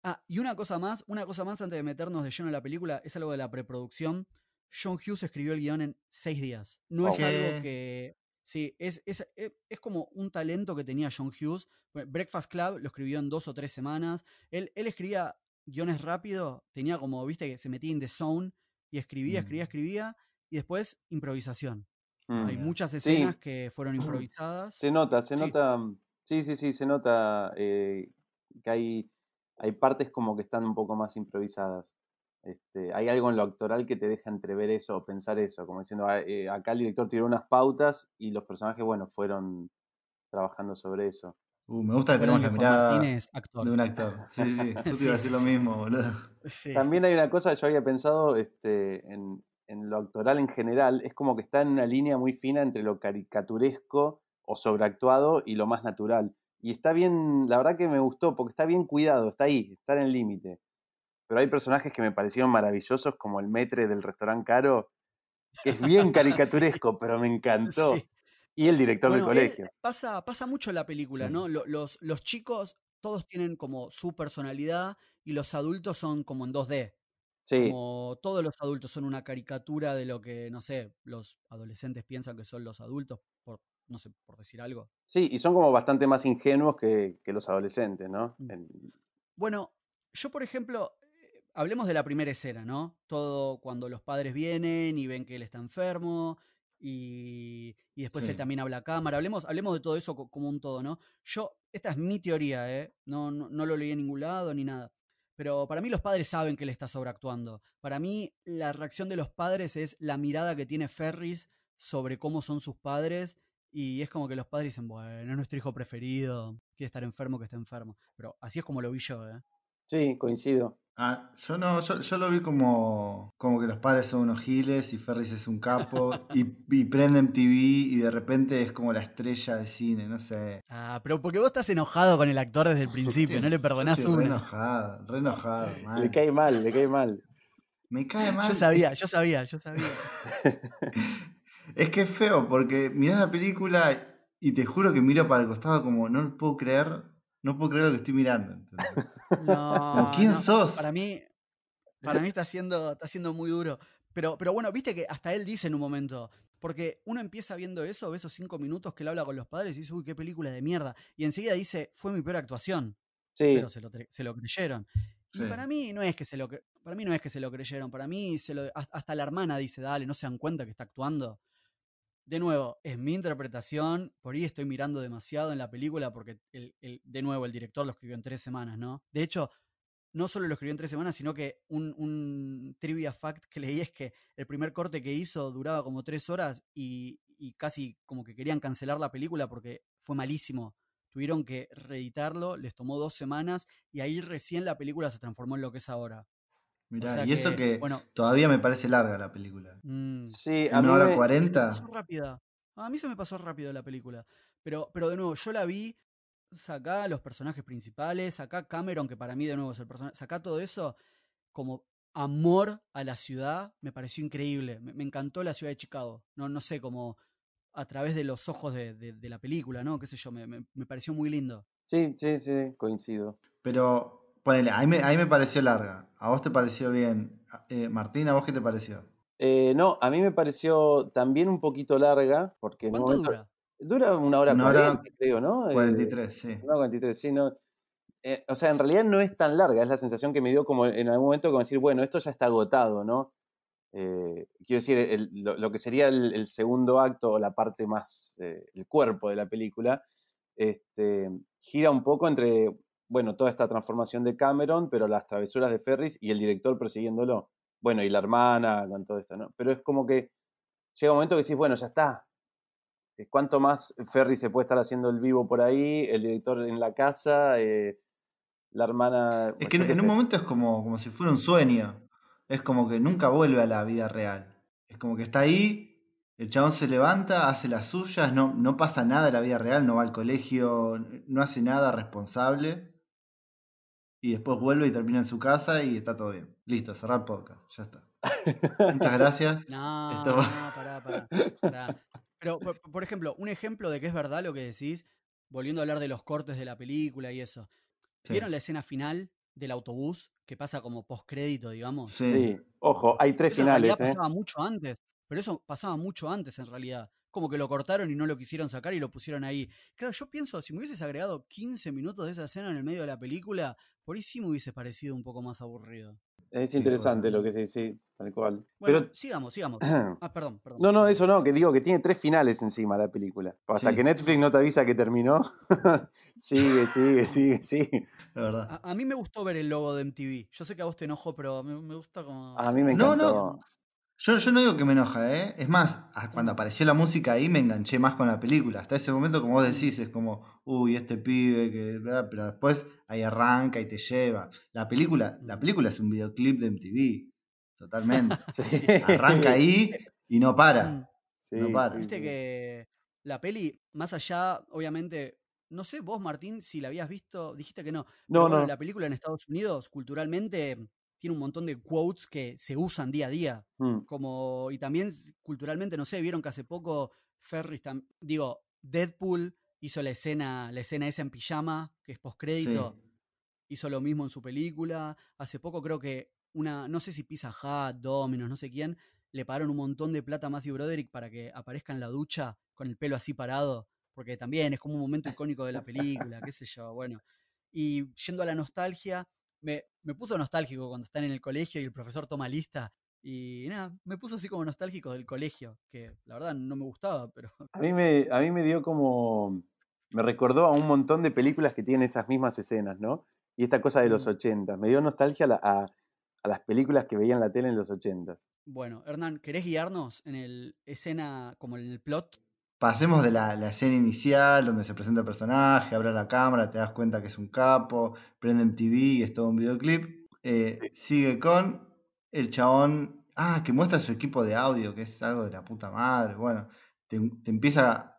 [0.04, 2.62] Ah, y una cosa más, una cosa más antes de meternos de lleno en la
[2.62, 4.28] película, es algo de la preproducción.
[4.72, 6.82] John Hughes escribió el guion en seis días.
[6.90, 7.10] No Oh.
[7.10, 8.18] es algo que.
[8.44, 11.68] Sí, es, es, es, es como un talento que tenía John Hughes.
[11.94, 14.24] Breakfast Club lo escribió en dos o tres semanas.
[14.52, 18.52] Él, él escribía guiones rápido, tenía como, viste, que se metía en the zone
[18.90, 19.68] y escribía, escribía, Mm.
[19.68, 20.18] escribía,
[20.50, 21.88] y después improvisación.
[22.30, 22.46] Mm.
[22.46, 22.66] Hay Mira.
[22.66, 22.98] muchas Sí.
[22.98, 23.96] escenas que fueron
[24.30, 24.76] improvisadas.
[24.76, 25.44] Se nota, se Sí.
[25.44, 25.78] nota,
[26.24, 28.10] sí, sí, sí, se nota eh,
[28.64, 29.12] que hay,
[29.58, 31.98] hay partes como que están un poco más improvisadas.
[32.48, 35.80] Este, hay algo en lo actoral que te deja entrever eso o pensar eso, como
[35.80, 39.70] diciendo, "Ah, eh, acá el director tiró unas pautas y los personajes, bueno, fueron
[40.32, 41.36] trabajando sobre eso.
[41.68, 43.66] Uh, me gusta que tenemos la mirada Martínez, actor.
[43.66, 44.14] de un actor.
[44.30, 44.92] Sí, sí, sí.
[44.92, 45.46] Yo te Sí, iba a sí, decir lo sí.
[45.46, 46.04] mismo, boludo.
[46.46, 46.74] Sí.
[46.74, 51.14] También hay una cosa, yo había pensado este, en, en lo actoral en general, es
[51.14, 55.66] como que está en una línea muy fina entre lo caricaturesco o sobreactuado y lo
[55.68, 56.36] más natural.
[56.60, 59.94] Y está bien, la verdad que me gustó, porque está bien cuidado, está ahí, está
[59.94, 60.60] en el límite.
[61.28, 64.92] Pero hay personajes que me parecieron maravillosos, como el metre del restaurante caro,
[65.64, 67.96] que es bien caricaturesco, pero me encantó.
[67.96, 68.10] Sí.
[68.56, 69.68] Y el director Bueno, del colegio.
[69.82, 71.34] pasa, pasa mucho la película, Sí.
[71.34, 71.48] ¿no?
[71.48, 76.54] Lo- Los, los chicos, todos tienen como su personalidad y los adultos son como en
[76.54, 76.96] 2D.
[77.44, 82.04] Sí, Como todos los adultos son una caricatura de lo que, no sé, los adolescentes
[82.06, 84.90] piensan que son los adultos, por, no sé, por decir algo.
[85.06, 88.36] sí, y son como bastante más ingenuos que, que los adolescentes, ¿no?
[88.40, 88.52] Mm.
[88.52, 88.94] En-
[89.36, 89.74] Bueno,
[90.14, 90.97] yo, por ejemplo,
[91.58, 92.96] hablemos de la primera escena, ¿no?
[93.08, 96.38] Todo cuando los padres vienen y ven que él está enfermo
[96.80, 98.32] y, y después Sí.
[98.32, 99.18] él también habla a cámara.
[99.18, 101.00] Hablemos, hablemos de todo eso co- como un todo, ¿no?
[101.24, 102.94] Yo, esta es mi teoría, ¿eh?
[103.06, 104.92] No, no, no lo leí en ningún lado ni nada.
[105.36, 107.62] Pero para mí los padres saben que él está sobreactuando.
[107.82, 112.42] Para mí la reacción de los padres es la mirada que tiene Ferris sobre cómo
[112.42, 113.38] son sus padres
[113.72, 117.38] y es como que los padres dicen, bueno, es nuestro hijo preferido, quiere estar enfermo
[117.38, 117.98] que esté enfermo.
[118.16, 119.44] Pero así es como lo vi yo, ¿eh?
[119.86, 120.80] Sí, coincido.
[121.00, 124.94] Ah, yo no, yo, yo lo vi como, como que los padres son unos giles
[124.94, 129.02] y Ferris es un capo y, y prende MTV y de repente es como la
[129.02, 130.62] estrella de cine, no sé.
[130.70, 134.00] Ah, pero porque vos estás enojado con el actor desde el principio, no le perdonás
[134.00, 136.02] estoy re enojado, re enojado, mal.
[136.02, 137.24] Le cae mal, le cae mal.
[137.90, 138.50] Me cae mal.
[138.50, 139.86] Yo sabía, yo sabía, yo sabía.
[141.76, 145.50] Es que es feo porque mirás la película y te juro que miro para el
[145.50, 147.04] costado como no lo puedo creer,
[147.44, 148.62] no puedo creer lo que estoy mirando.
[149.46, 150.72] No, ¿quién no, sos?
[150.72, 151.22] Para mí,
[152.02, 153.78] para mí está siendo, está siendo muy duro.
[154.14, 157.84] Pero, pero bueno, viste que hasta él dice en un momento, porque uno empieza viendo
[157.84, 160.16] eso, ve esos cinco minutos que él habla con los padres y dice, uy, qué
[160.16, 160.96] película de mierda.
[161.16, 162.98] Y enseguida dice, fue mi peor actuación.
[163.34, 164.88] Sí, pero se lo, se lo creyeron.
[165.34, 166.48] Y para mí no es que se lo
[166.82, 169.24] para mí no es que se lo creyeron, para mí se lo, has- hasta la
[169.24, 171.40] hermana dice, dale, no se dan cuenta que está actuando.
[172.28, 176.76] De nuevo, es mi interpretación, por ahí estoy mirando demasiado en la película porque el-
[177.06, 179.02] de nuevo el director lo escribió en tres semanas, ¿no?
[179.14, 179.50] De hecho,
[180.14, 183.80] no solo lo escribió en tres semanas, sino que un, un trivia fact que leí
[183.82, 188.24] es que el primer corte que hizo duraba como tres horas y, y casi como
[188.26, 190.76] que querían cancelar la película porque fue malísimo.
[191.12, 195.62] Tuvieron que reeditarlo, les tomó dos semanas y ahí recién la película se transformó en
[195.62, 196.28] lo que es ahora.
[196.90, 198.02] Mirá, sea y eso que, bueno.
[198.14, 199.78] todavía me parece larga la película.
[199.84, 201.66] mm, sí, a Una mí hora me- se me cuarenta.
[201.68, 202.42] pasó rápida.
[202.76, 204.26] A mí se me pasó rápido la película.
[204.64, 205.98] Pero, pero de nuevo, yo la vi,
[206.52, 210.42] sacá los personajes principales, sacá Cameron, que para mí de nuevo es el personaje, sacá
[210.42, 210.96] todo eso
[211.52, 214.80] como amor a la ciudad, me pareció increíble.
[214.80, 216.24] Me, me encantó la ciudad de Chicago.
[216.36, 217.18] No, no sé, como
[217.74, 220.00] a través de los ojos de, de- de la película, ¿no?
[220.00, 221.68] Qué sé yo, me, me- me pareció muy lindo.
[221.84, 223.40] Sí, sí, sí, coincido.
[223.62, 226.08] Pero ponele, ahí me, ahí me pareció larga.
[226.18, 227.42] ¿A vos te pareció bien?
[227.68, 229.04] Eh, Martín, ¿a vos qué te pareció?
[229.40, 233.48] Eh, no, a mí me pareció también un poquito larga, porque ¿Cuánto dura?
[233.78, 235.70] Dura una hora Una hora cuarenta, creo, ¿no?
[235.70, 236.48] Eh, 43, sí.
[236.64, 237.54] una hora 43, sí, no.
[238.24, 240.64] Eh, o sea, en realidad no es tan larga, es la sensación que me dio
[240.64, 243.34] como en algún momento como decir, bueno, esto ya está agotado, ¿no?
[243.92, 247.86] Eh, quiero decir, el- lo, lo que sería el, el segundo acto o la parte
[247.86, 250.04] más, eh, el cuerpo de la película,
[250.56, 251.30] este,
[251.60, 252.76] gira un poco entre,
[253.10, 257.50] bueno, toda esta transformación de Cameron, pero las travesuras de Ferris y el director persiguiéndolo.
[257.82, 259.52] Bueno, y la hermana con todo esto, ¿no?
[259.56, 260.32] Pero es como que
[260.94, 262.26] llega un momento que decís, bueno, ya está.
[263.18, 266.06] Eh, ¿Cuánto más Ferris se puede estar haciendo el vivo por ahí?
[266.10, 268.00] El director en la casa, eh,
[268.72, 269.56] la hermana.
[269.60, 272.02] Es que en, un momento es como, como si fuera un sueño.
[272.48, 274.56] Es como que nunca vuelve a la vida real.
[274.88, 275.88] Es como que está ahí,
[276.38, 279.86] el chabón se levanta, hace las suyas, no, no pasa nada en la vida real,
[279.86, 282.94] no va al colegio, no hace nada responsable.
[284.22, 286.56] Y después vuelve y termina en su casa y está todo bien.
[286.66, 288.04] Listo, cerrar el podcast, ya está.
[288.94, 289.70] Muchas gracias.
[289.70, 291.28] No, Esto- no, pará, pará,
[291.62, 292.04] pará.
[292.40, 295.06] Pero, por, por ejemplo, un ejemplo de que es verdad lo que decís,
[295.50, 297.70] volviendo a hablar de los cortes de la película y eso.
[298.24, 298.34] Sí.
[298.34, 302.12] ¿Vieron la escena final del autobús que pasa como postcrédito, digamos?
[302.12, 302.32] Sí.
[302.32, 304.14] Sí, ojo, hay tres Eso en finales, realidad ¿eh?
[304.16, 307.10] pasaba mucho antes, pero eso pasaba mucho antes en realidad.
[307.32, 309.70] Como que lo cortaron y no lo quisieron sacar y lo pusieron ahí.
[309.96, 313.02] Claro, yo pienso, si me hubieses agregado 15 minutos de esa escena en el medio
[313.02, 316.18] de la película, por ahí sí me hubiese parecido un poco más aburrido.
[316.50, 318.66] Es interesante lo que sí, sí, tal cual.
[318.80, 319.80] Bueno, Pero sigamos, sigamos.
[320.22, 320.82] Ah, perdón, perdón.
[320.82, 323.54] No, no, eso no, que digo que tiene tres finales encima la película.
[323.68, 323.96] Hasta Sí.
[323.98, 325.42] que Netflix no te avisa que terminó.
[326.38, 328.08] sigue, sigue, sigue, sigue.
[328.34, 328.80] La verdad.
[328.82, 330.48] A, a mí me gustó ver el logo de MTV.
[330.52, 332.58] Yo sé que a vos te enojo, pero me, me gusta como.
[332.58, 333.34] A mí me No, encantó.
[333.34, 333.60] no.
[334.20, 335.54] Yo, yo no digo que me enoja, ¿eh?
[335.58, 336.00] Es más,
[336.34, 338.80] cuando apareció la música ahí me enganché más con la película.
[338.80, 342.00] Hasta ese momento, como vos decís, es como, uy, este pibe, que...
[342.30, 344.50] pero después ahí arranca y te lleva.
[344.74, 347.32] La película, la película es un videoclip de MTV,
[347.78, 348.36] totalmente.
[348.54, 348.88] Sí.
[349.06, 349.92] Arranca ahí
[350.28, 350.90] y no para.
[350.90, 351.08] Mm.
[351.42, 351.96] Sí, no para.
[351.96, 352.22] Viste sí.
[352.24, 352.88] que
[353.24, 355.38] la peli, más allá, obviamente,
[355.70, 358.06] no sé vos, Martín, si la habías visto, dijiste que no.
[358.06, 358.66] Pero No, bueno, no.
[358.66, 360.88] la película en Estados Unidos, culturalmente,
[361.20, 363.66] tiene un montón de quotes que se usan día a día.
[363.78, 367.82] Mm, Como, y también culturalmente, no sé, vieron que hace poco Ferris,
[368.20, 372.96] digo, Deadpool hizo la escena, la escena esa en pijama, que es postcrédito.
[372.96, 373.04] Sí.
[373.70, 375.18] hizo lo mismo en su película.
[375.38, 378.98] Hace poco creo que una, no sé si Pizza Hut, Domino's, no sé quién,
[379.32, 382.58] le pagaron un montón de plata a Matthew Broderick para que aparezca en la ducha
[382.74, 386.40] con el pelo así parado, porque también es como un momento icónico de la película,
[386.42, 387.22] qué sé yo, bueno.
[387.72, 389.28] Y yendo a la nostalgia,
[389.62, 392.92] me, me puso nostálgico cuando están en el colegio y el profesor toma lista.
[393.22, 397.30] Y nada, me puso así como nostálgico del colegio, que la verdad no me gustaba,
[397.32, 399.64] pero A mí me, a mí me dio como.
[400.12, 403.26] Me recordó a un montón de películas que tienen esas mismas escenas, ¿no?
[403.58, 404.30] Y esta cosa de los Mm.
[404.30, 404.78] 80.
[404.78, 405.86] Me dio nostalgia a,
[406.44, 408.36] a las películas que veía en la tele en los 80.
[408.66, 412.42] bueno, Hernán, ¿querés guiarnos en el escena, como en el plot?
[412.80, 416.78] Pasemos de la, la escena inicial donde se presenta el personaje, abre la cámara, te
[416.78, 420.28] das cuenta que es un capo, prende MTV y es todo un videoclip.
[420.44, 421.88] Eh, sigue con
[422.32, 425.90] el chabón, ah, que muestra su equipo de audio, que es algo de la puta
[425.90, 426.36] madre.
[426.36, 426.68] Bueno,
[427.08, 428.16] te, te empieza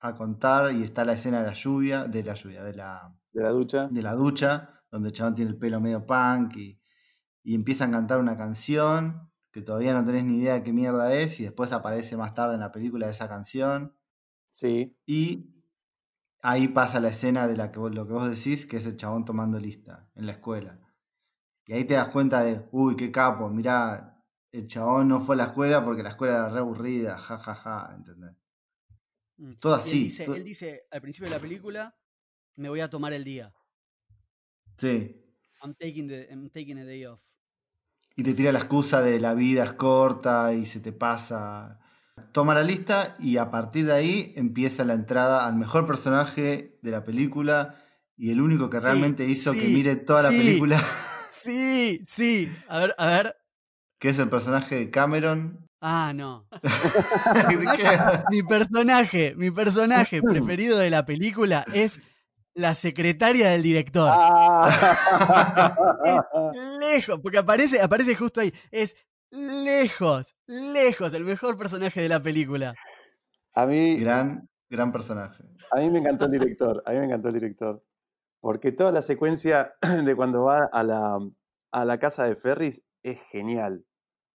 [0.00, 3.42] a contar y está la escena de la lluvia, de la lluvia, de la, De
[3.42, 3.88] la ducha.
[3.88, 6.80] de la ducha, donde el chabón tiene el pelo medio punk y,
[7.44, 11.12] y empiezan a cantar una canción que todavía no tenés ni idea de qué mierda
[11.14, 13.94] es y después aparece más tarde en la película esa canción
[14.50, 14.96] Sí.
[15.06, 15.46] y
[16.42, 18.96] ahí pasa la escena de la que vos- lo que vos decís, que es el
[18.96, 20.78] chabón tomando lista en la escuela.
[21.66, 25.38] Y ahí te das cuenta de, uy, qué capo, mirá, el chabón no fue a
[25.38, 28.36] la escuela porque la escuela era re aburrida, ja, ja, ja, ¿entendés?
[29.36, 29.52] Mm.
[29.60, 31.96] Todo así, él dice, to- él dice al principio de la película,
[32.56, 33.54] me voy a tomar el día.
[34.76, 35.18] Sí.
[35.62, 37.20] I'm taking, the, I'm taking a day off.
[38.16, 41.78] Y te tira la excusa de la vida es corta y se te pasa.
[42.32, 46.90] Toma la lista y a partir de ahí empieza la entrada al mejor personaje de
[46.90, 47.74] la película
[48.16, 50.82] y el único que Sí, realmente hizo que mire toda la película,
[51.30, 52.52] Sí, sí.
[52.68, 53.36] A ver, a ver.
[53.98, 55.66] que es el personaje de Cameron.
[55.80, 56.46] Ah, no.
[58.30, 62.00] Mi personaje, mi personaje preferido de la película es
[62.54, 64.10] la secretaria del director.
[64.12, 65.74] Ah.
[66.80, 68.52] Lejos, porque aparece, aparece justo ahí.
[68.70, 68.96] Es
[69.30, 72.74] lejos, lejos, el mejor personaje de la película.
[73.54, 75.42] a, mí, Gran, gran personaje.
[75.70, 76.82] a mí me encantó el director.
[76.86, 77.82] A mí me encantó el director.
[78.40, 81.18] Porque toda la secuencia de cuando va a la,
[81.72, 83.84] a la casa de Ferris es genial.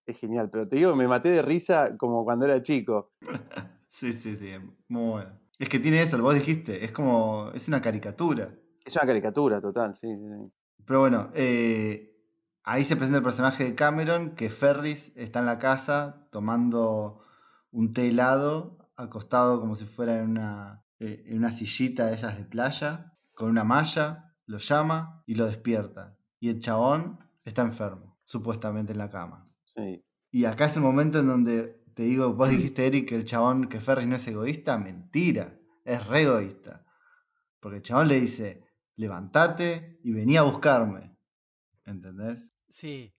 [0.05, 0.49] Es genial.
[0.49, 3.11] Pero te digo, me maté de risa como cuando era chico.
[3.89, 4.51] Sí, sí, sí,
[4.89, 5.39] muy bueno.
[5.59, 8.53] Es que tiene eso, vos dijiste, es como, es una caricatura.
[8.85, 10.07] Es una caricatura total, sí.
[10.07, 10.51] sí, sí.
[10.85, 12.15] Pero bueno, eh,
[12.63, 17.21] ahí se presenta el personaje de Cameron, que Ferris está en la casa tomando
[17.71, 22.37] un té helado, acostado como si fuera en una, eh, en una sillita de esas
[22.37, 26.17] de playa, con una malla, lo llama y lo despierta.
[26.39, 29.49] Y el chabón está enfermo, supuestamente en la cama.
[29.65, 30.03] sí.
[30.29, 33.69] Y acá es el momento en donde te digo, vos dijiste, Eric, que el chabón,
[33.69, 36.85] que Ferris no es egoísta, mentira, es re egoísta.
[37.59, 38.63] Porque el chabón le dice,
[38.97, 41.17] levantate y vení a buscarme.
[41.85, 42.53] ¿Entendés?
[42.69, 43.15] Sí.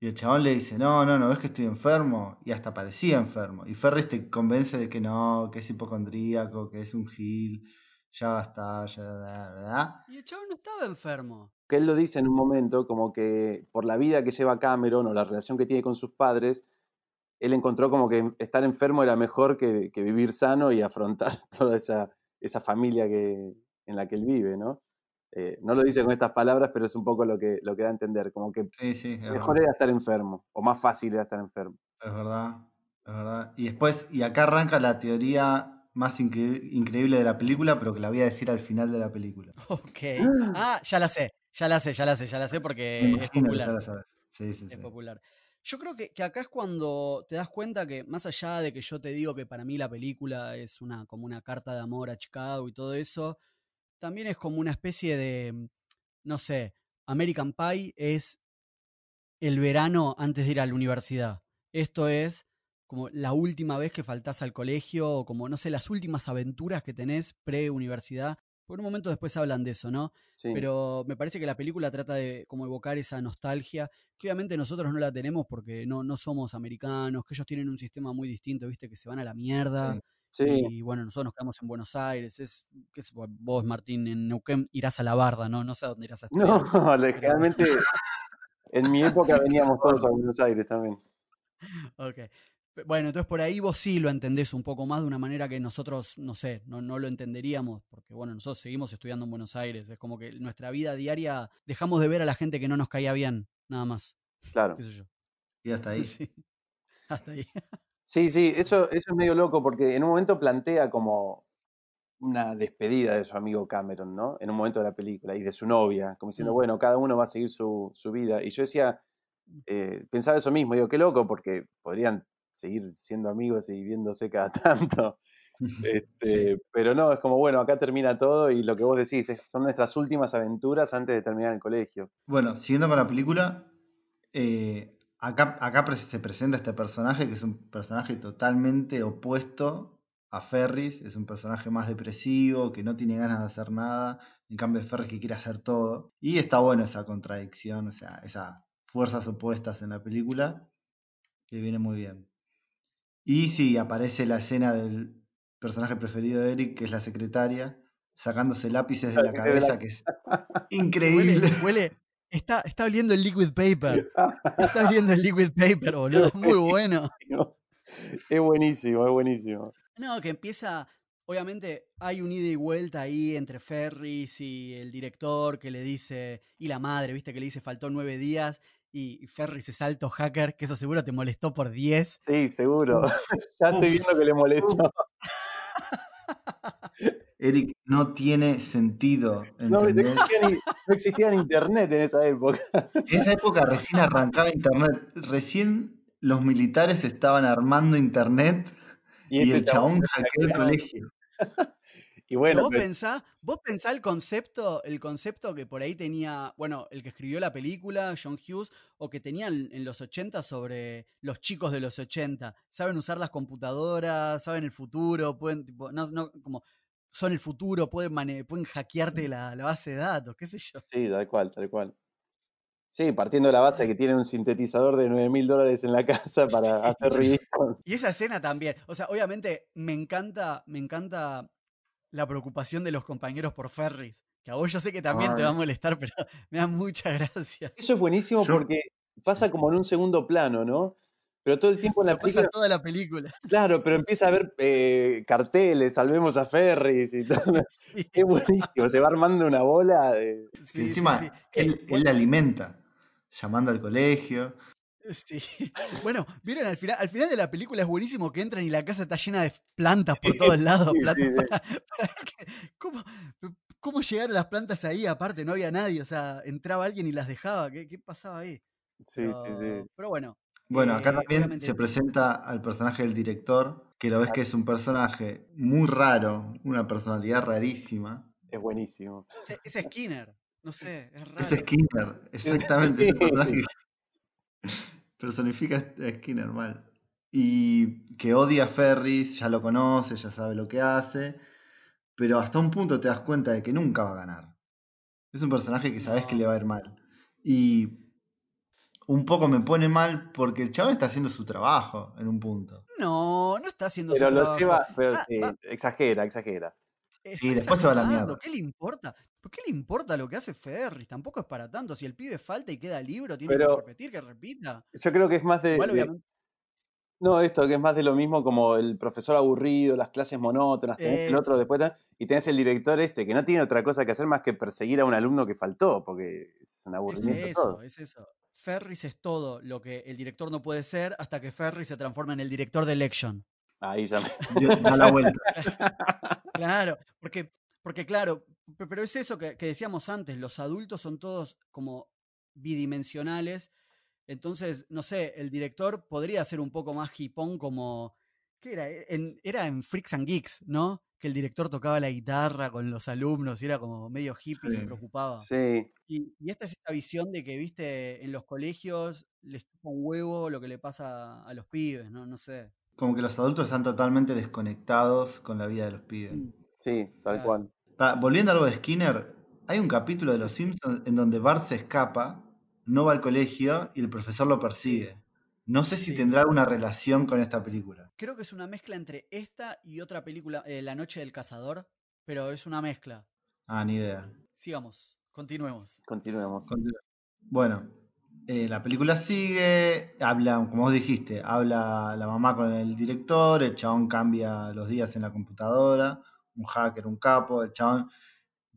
[0.00, 2.38] Y el chabón le dice, no, no, no, ves que estoy enfermo.
[2.46, 3.66] Y hasta parecía enfermo.
[3.66, 7.62] Y Ferris te convence de que no, que es hipocondríaco, que es un gil,
[8.10, 9.94] ya basta, ya, ¿verdad?
[10.08, 11.52] Y el chavo no estaba enfermo.
[11.68, 15.06] que él lo dice en un momento, como que por la vida que lleva Cameron
[15.08, 16.64] o la relación que tiene con sus padres,
[17.40, 21.76] él encontró como que estar enfermo era mejor que, que vivir sano y afrontar toda
[21.76, 23.52] esa, esa familia que,
[23.86, 24.82] en la que él vive, ¿no?
[25.32, 27.82] Eh, no lo dice con estas palabras, pero es un poco lo que, lo que
[27.82, 29.60] da a entender, como que Sí, sí, es mejor verdad.
[29.60, 31.76] era estar enfermo, o más fácil era estar enfermo.
[32.00, 32.68] Es verdad,
[33.04, 33.52] es verdad.
[33.56, 38.00] Y después, y acá arranca la teoría más incre- increíble de la película, pero que
[38.00, 39.52] la voy a decir al final de la película.
[39.70, 39.98] Ok.
[40.54, 43.30] Ah, ya la sé, ya la sé, ya la sé, ya la sé porque es
[43.30, 43.66] popular.
[43.66, 44.04] ya la sabes.
[44.30, 45.20] Sí, sí, Es popular.
[45.66, 48.82] Yo creo que, que acá es cuando te das cuenta que, más allá de que
[48.82, 52.10] yo te digo que para mí la película es una, como una carta de amor
[52.10, 53.38] a Chicago y todo eso,
[53.98, 55.70] también es como una especie de,
[56.22, 56.74] no sé,
[57.06, 58.40] American Pie es
[59.40, 61.42] el verano antes de ir a la universidad.
[61.72, 62.46] Esto es
[62.86, 66.82] como la última vez que faltás al colegio, o como, no sé, las últimas aventuras
[66.82, 68.38] que tenés pre-universidad.
[68.66, 70.12] Por un momento después hablan de eso, ¿no?
[70.34, 70.50] Sí.
[70.54, 74.92] Pero me parece que la película trata de como evocar esa nostalgia, que obviamente nosotros
[74.92, 78.66] no la tenemos porque no, no somos americanos, que ellos tienen un sistema muy distinto,
[78.66, 79.94] viste, que se van a la mierda.
[80.30, 80.44] Sí.
[80.44, 82.40] sí, Y bueno, nosotros nos quedamos en Buenos Aires.
[82.40, 85.62] Es, que vos, Martín, en Neuquén irás a la barda, ¿no?
[85.62, 86.48] No sé a dónde irás a estudiar.
[86.72, 87.64] no, generalmente
[88.74, 90.98] en mi época veníamos todos a Buenos Aires también.
[91.96, 92.18] Ok.
[92.86, 95.60] Bueno, entonces por ahí vos sí lo entendés un poco más de una manera que
[95.60, 99.88] nosotros, no sé, no, no lo entenderíamos, porque bueno, nosotros seguimos estudiando en Buenos Aires,
[99.90, 102.88] es como que nuestra vida diaria dejamos de ver a la gente que no nos
[102.88, 104.18] caía bien, nada más,
[104.52, 104.76] Claro.
[104.76, 105.04] qué sé yo.
[105.64, 106.04] Y hasta ahí.
[106.18, 106.30] Sí.
[107.08, 107.46] Hasta ahí.
[108.06, 111.46] Sí, sí, eso, eso es medio loco porque en un momento plantea como
[112.20, 114.36] una despedida de su amigo Cameron, ¿no?
[114.40, 116.54] En un momento de la película y de su novia, como diciendo, Mm.
[116.54, 118.42] bueno, cada uno va a seguir su, su vida.
[118.42, 119.02] Y yo decía,
[119.66, 124.50] eh, pensaba eso mismo, digo, qué loco porque podrían seguir siendo amigos y viéndose cada
[124.52, 125.18] tanto.
[125.84, 129.42] Este, Pero no, es como, bueno, acá termina todo y lo que vos decís, es-
[129.42, 132.10] son nuestras últimas aventuras antes de terminar el colegio.
[132.26, 133.64] Bueno, siguiendo con la película,
[134.32, 140.00] eh, acá, se presenta este personaje que es un personaje totalmente opuesto
[140.30, 144.56] a Ferris, es un personaje más depresivo, que no tiene ganas de hacer nada, en
[144.56, 146.12] cambio Ferris que quiere hacer todo.
[146.20, 150.68] Y está bueno esa contradicción, o sea, esas fuerzas opuestas en la película,
[151.46, 152.28] que viene muy bien.
[153.24, 155.22] Y sí, aparece la escena del
[155.58, 157.80] personaje preferido de Eric, que es la secretaria,
[158.14, 160.04] sacándose lápices de la cabeza, que es
[160.70, 161.38] increíble.
[161.38, 162.04] Huele, huele.
[162.30, 164.08] Está, está oliendo el liquid paper.
[164.58, 166.26] Está oliendo el liquid paper, boludo.
[166.28, 167.10] Es muy bueno.
[168.28, 169.72] Es buenísimo, es buenísimo.
[169.98, 170.88] No, que empieza.
[171.26, 176.42] Obviamente hay un ida y vuelta ahí entre Ferris y el director que le dice.
[176.58, 178.60] Y la madre, viste, que le dice faltó nueve días.
[178.96, 182.20] Y Ferris es alto hacker, que eso seguro te molestó por 10.
[182.22, 183.02] Sí, seguro.
[183.60, 184.94] ya estoy viendo que le molestó.
[187.40, 192.60] Eric, no tiene sentido, No, no existía, ni, no existía ni internet en esa época.
[192.94, 198.70] En esa época recién arrancaba internet, recién los militares estaban armando internet
[199.28, 201.12] y, este el chabón- hackeó el colegio.
[202.26, 206.54] Y bueno, vos pero- pensá, vos pensá el concepto, el concepto que por ahí tenía,
[206.56, 211.06] bueno, el que escribió la película, John Hughes, o que tenía en los 80 sobre
[211.20, 212.54] los chicos de los 80.
[212.70, 216.62] Saben usar las computadoras, saben el futuro, pueden, tipo, no, no, como
[217.10, 220.80] son el futuro, pueden, mane- pueden hackearte la, la base de datos, qué sé yo.
[220.90, 221.94] sí, tal cual, tal cual.
[222.86, 225.92] Sí, partiendo de la base de que tienen un sintetizador de 9 mil dólares en
[225.92, 227.78] la casa para hacer ridículo.
[227.84, 228.76] Y esa escena también.
[228.86, 231.50] O sea, obviamente me encanta, me encanta
[232.14, 234.22] la preocupación de los compañeros por Ferris.
[234.42, 236.12] Que a vos yo sé que también te va a molestar, pero
[236.50, 237.72] me da mucha gracia.
[237.76, 238.80] Eso es buenísimo Yo- porque
[239.22, 240.96] pasa como en un segundo plano, ¿no?
[241.42, 243.34] Pero todo el tiempo en la pasa película, toda la película.
[243.48, 247.42] claro, pero empieza a ver eh, carteles, salvemos a Ferris y todo.
[247.68, 250.12] Sí, Es buenísimo, se va armando una bola.
[250.12, 251.28] de- sí, sí, encima sí.
[251.52, 252.78] Él, él la alimenta,
[253.32, 254.54] llamando al colegio.
[255.10, 255.40] sí.
[256.02, 258.84] Bueno, vieron al final, al final de la película es buenísimo que entran y la
[258.84, 260.92] casa está llena de plantas por todos lados.
[260.94, 261.44] Sí, plantas sí, sí.
[261.48, 261.60] para-
[261.98, 262.46] para que-
[262.78, 263.04] ¿cómo,
[263.80, 265.04] ¿Cómo llegaron las plantas ahí?
[265.06, 266.00] Aparte, no había nadie.
[266.00, 267.70] O sea, entraba alguien y las dejaba.
[267.70, 268.56] ¿Qué, qué pasaba ahí?
[269.06, 269.88] Sí, sí, sí.
[269.94, 270.38] Pero, bueno.
[270.70, 274.40] Bueno, acá eh, también obviamente- se presenta al personaje del director, que lo ves que
[274.40, 278.32] es un personaje muy raro, una personalidad rarísima.
[278.50, 279.26] Es buenísimo.
[279.64, 280.34] Es Skinner.
[280.62, 281.56] No sé, es Es raro.
[281.58, 283.62] Skinner, exactamente, Sí.
[285.24, 286.90] Personifica a Skinner mal.
[287.30, 291.36] Y que odia a Ferris, ya lo conoce, ya sabe lo que hace,
[292.14, 294.54] pero hasta un punto te das cuenta de que nunca va a ganar.
[295.32, 296.94] Es un personaje que sabes que le va a ir mal.
[297.42, 297.88] Y
[299.06, 302.84] un poco me pone mal porque el chaval está haciendo su trabajo en un punto.
[302.98, 304.58] No, no está haciendo Pero su lo trabajo.
[304.60, 306.74] lleva, pero Ah, sí, va- exagera, exagera.
[307.24, 308.38] está Y después se va a la mierda.
[308.40, 309.14] ¿Qué le importa?
[309.44, 311.06] ¿Por qué le importa lo que hace Ferris?
[311.06, 311.94] Tampoco es para tanto.
[311.94, 314.82] Si el pibe falta y queda libro, tiene Pero- que repetir, que repita.
[314.90, 316.26] Yo creo que es más de, Igual, de- obviamente.
[317.20, 320.96] No, esto que es más de lo mismo como el profesor aburrido, las clases monótonas,
[320.96, 321.58] tenés el otro Eso.
[321.58, 324.54] después y tenés el director este que no tiene otra cosa que hacer más que
[324.54, 327.82] perseguir a un alumno que faltó, porque es un Es aburrimiento eso, todo.
[327.82, 328.26] es eso.
[328.50, 332.32] Ferris es todo lo que el director no puede ser hasta que Ferris se transforma
[332.32, 333.44] en el director de Election.
[333.80, 334.28] Ahí ya me...
[334.58, 335.38] Dio- la vuelta.
[336.54, 338.44] Claro, porque, porque claro,
[338.88, 342.10] pero es eso que, que decíamos antes, los adultos son todos como
[342.54, 343.72] bidimensionales,
[344.26, 348.16] entonces, no sé, el director podría ser un poco más hipón como,
[348.60, 348.88] ¿qué era?
[348.90, 351.04] E, En- era en Freaks and Geeks, ¿no?
[351.18, 354.82] Que el director tocaba la guitarra con los alumnos y era como medio hippie, se
[354.82, 355.48] preocupaba.
[355.48, 359.90] Sí, Y, y esta es esta visión de que, viste, en los colegios les chupa
[359.90, 362.26] un huevo lo que le pasa a los pibes, ¿no?
[362.26, 362.72] No sé.
[362.96, 366.32] Como que los adultos están totalmente desconectados con la vida de los pibes.
[366.34, 366.50] Mm,
[366.80, 367.40] sí, tal Claro.
[367.40, 367.70] cual.
[367.96, 369.34] Pa- volviendo a algo de Skinner,
[369.66, 372.42] hay un capítulo de Los Simpsons en donde Bart se escapa,
[372.86, 375.16] no va al colegio y el profesor lo persigue.
[375.66, 376.14] No sé si Sí.
[376.14, 378.12] tendrá alguna relación con esta película.
[378.16, 381.88] Creo que es una mezcla entre esta y otra película, eh, La Noche del Cazador,
[382.26, 383.26] pero es una mezcla.
[383.66, 384.30] Ah, ni idea.
[384.52, 386.02] Sigamos, continuemos.
[386.04, 386.66] Continuemos.
[386.66, 387.00] Continúa.
[387.40, 387.88] Bueno,
[388.46, 393.74] eh, la película sigue, habla, como vos dijiste, habla la mamá con el director, el
[393.74, 396.20] chabón cambia los días en la computadora,
[396.56, 398.08] un hacker, un capo, el chabón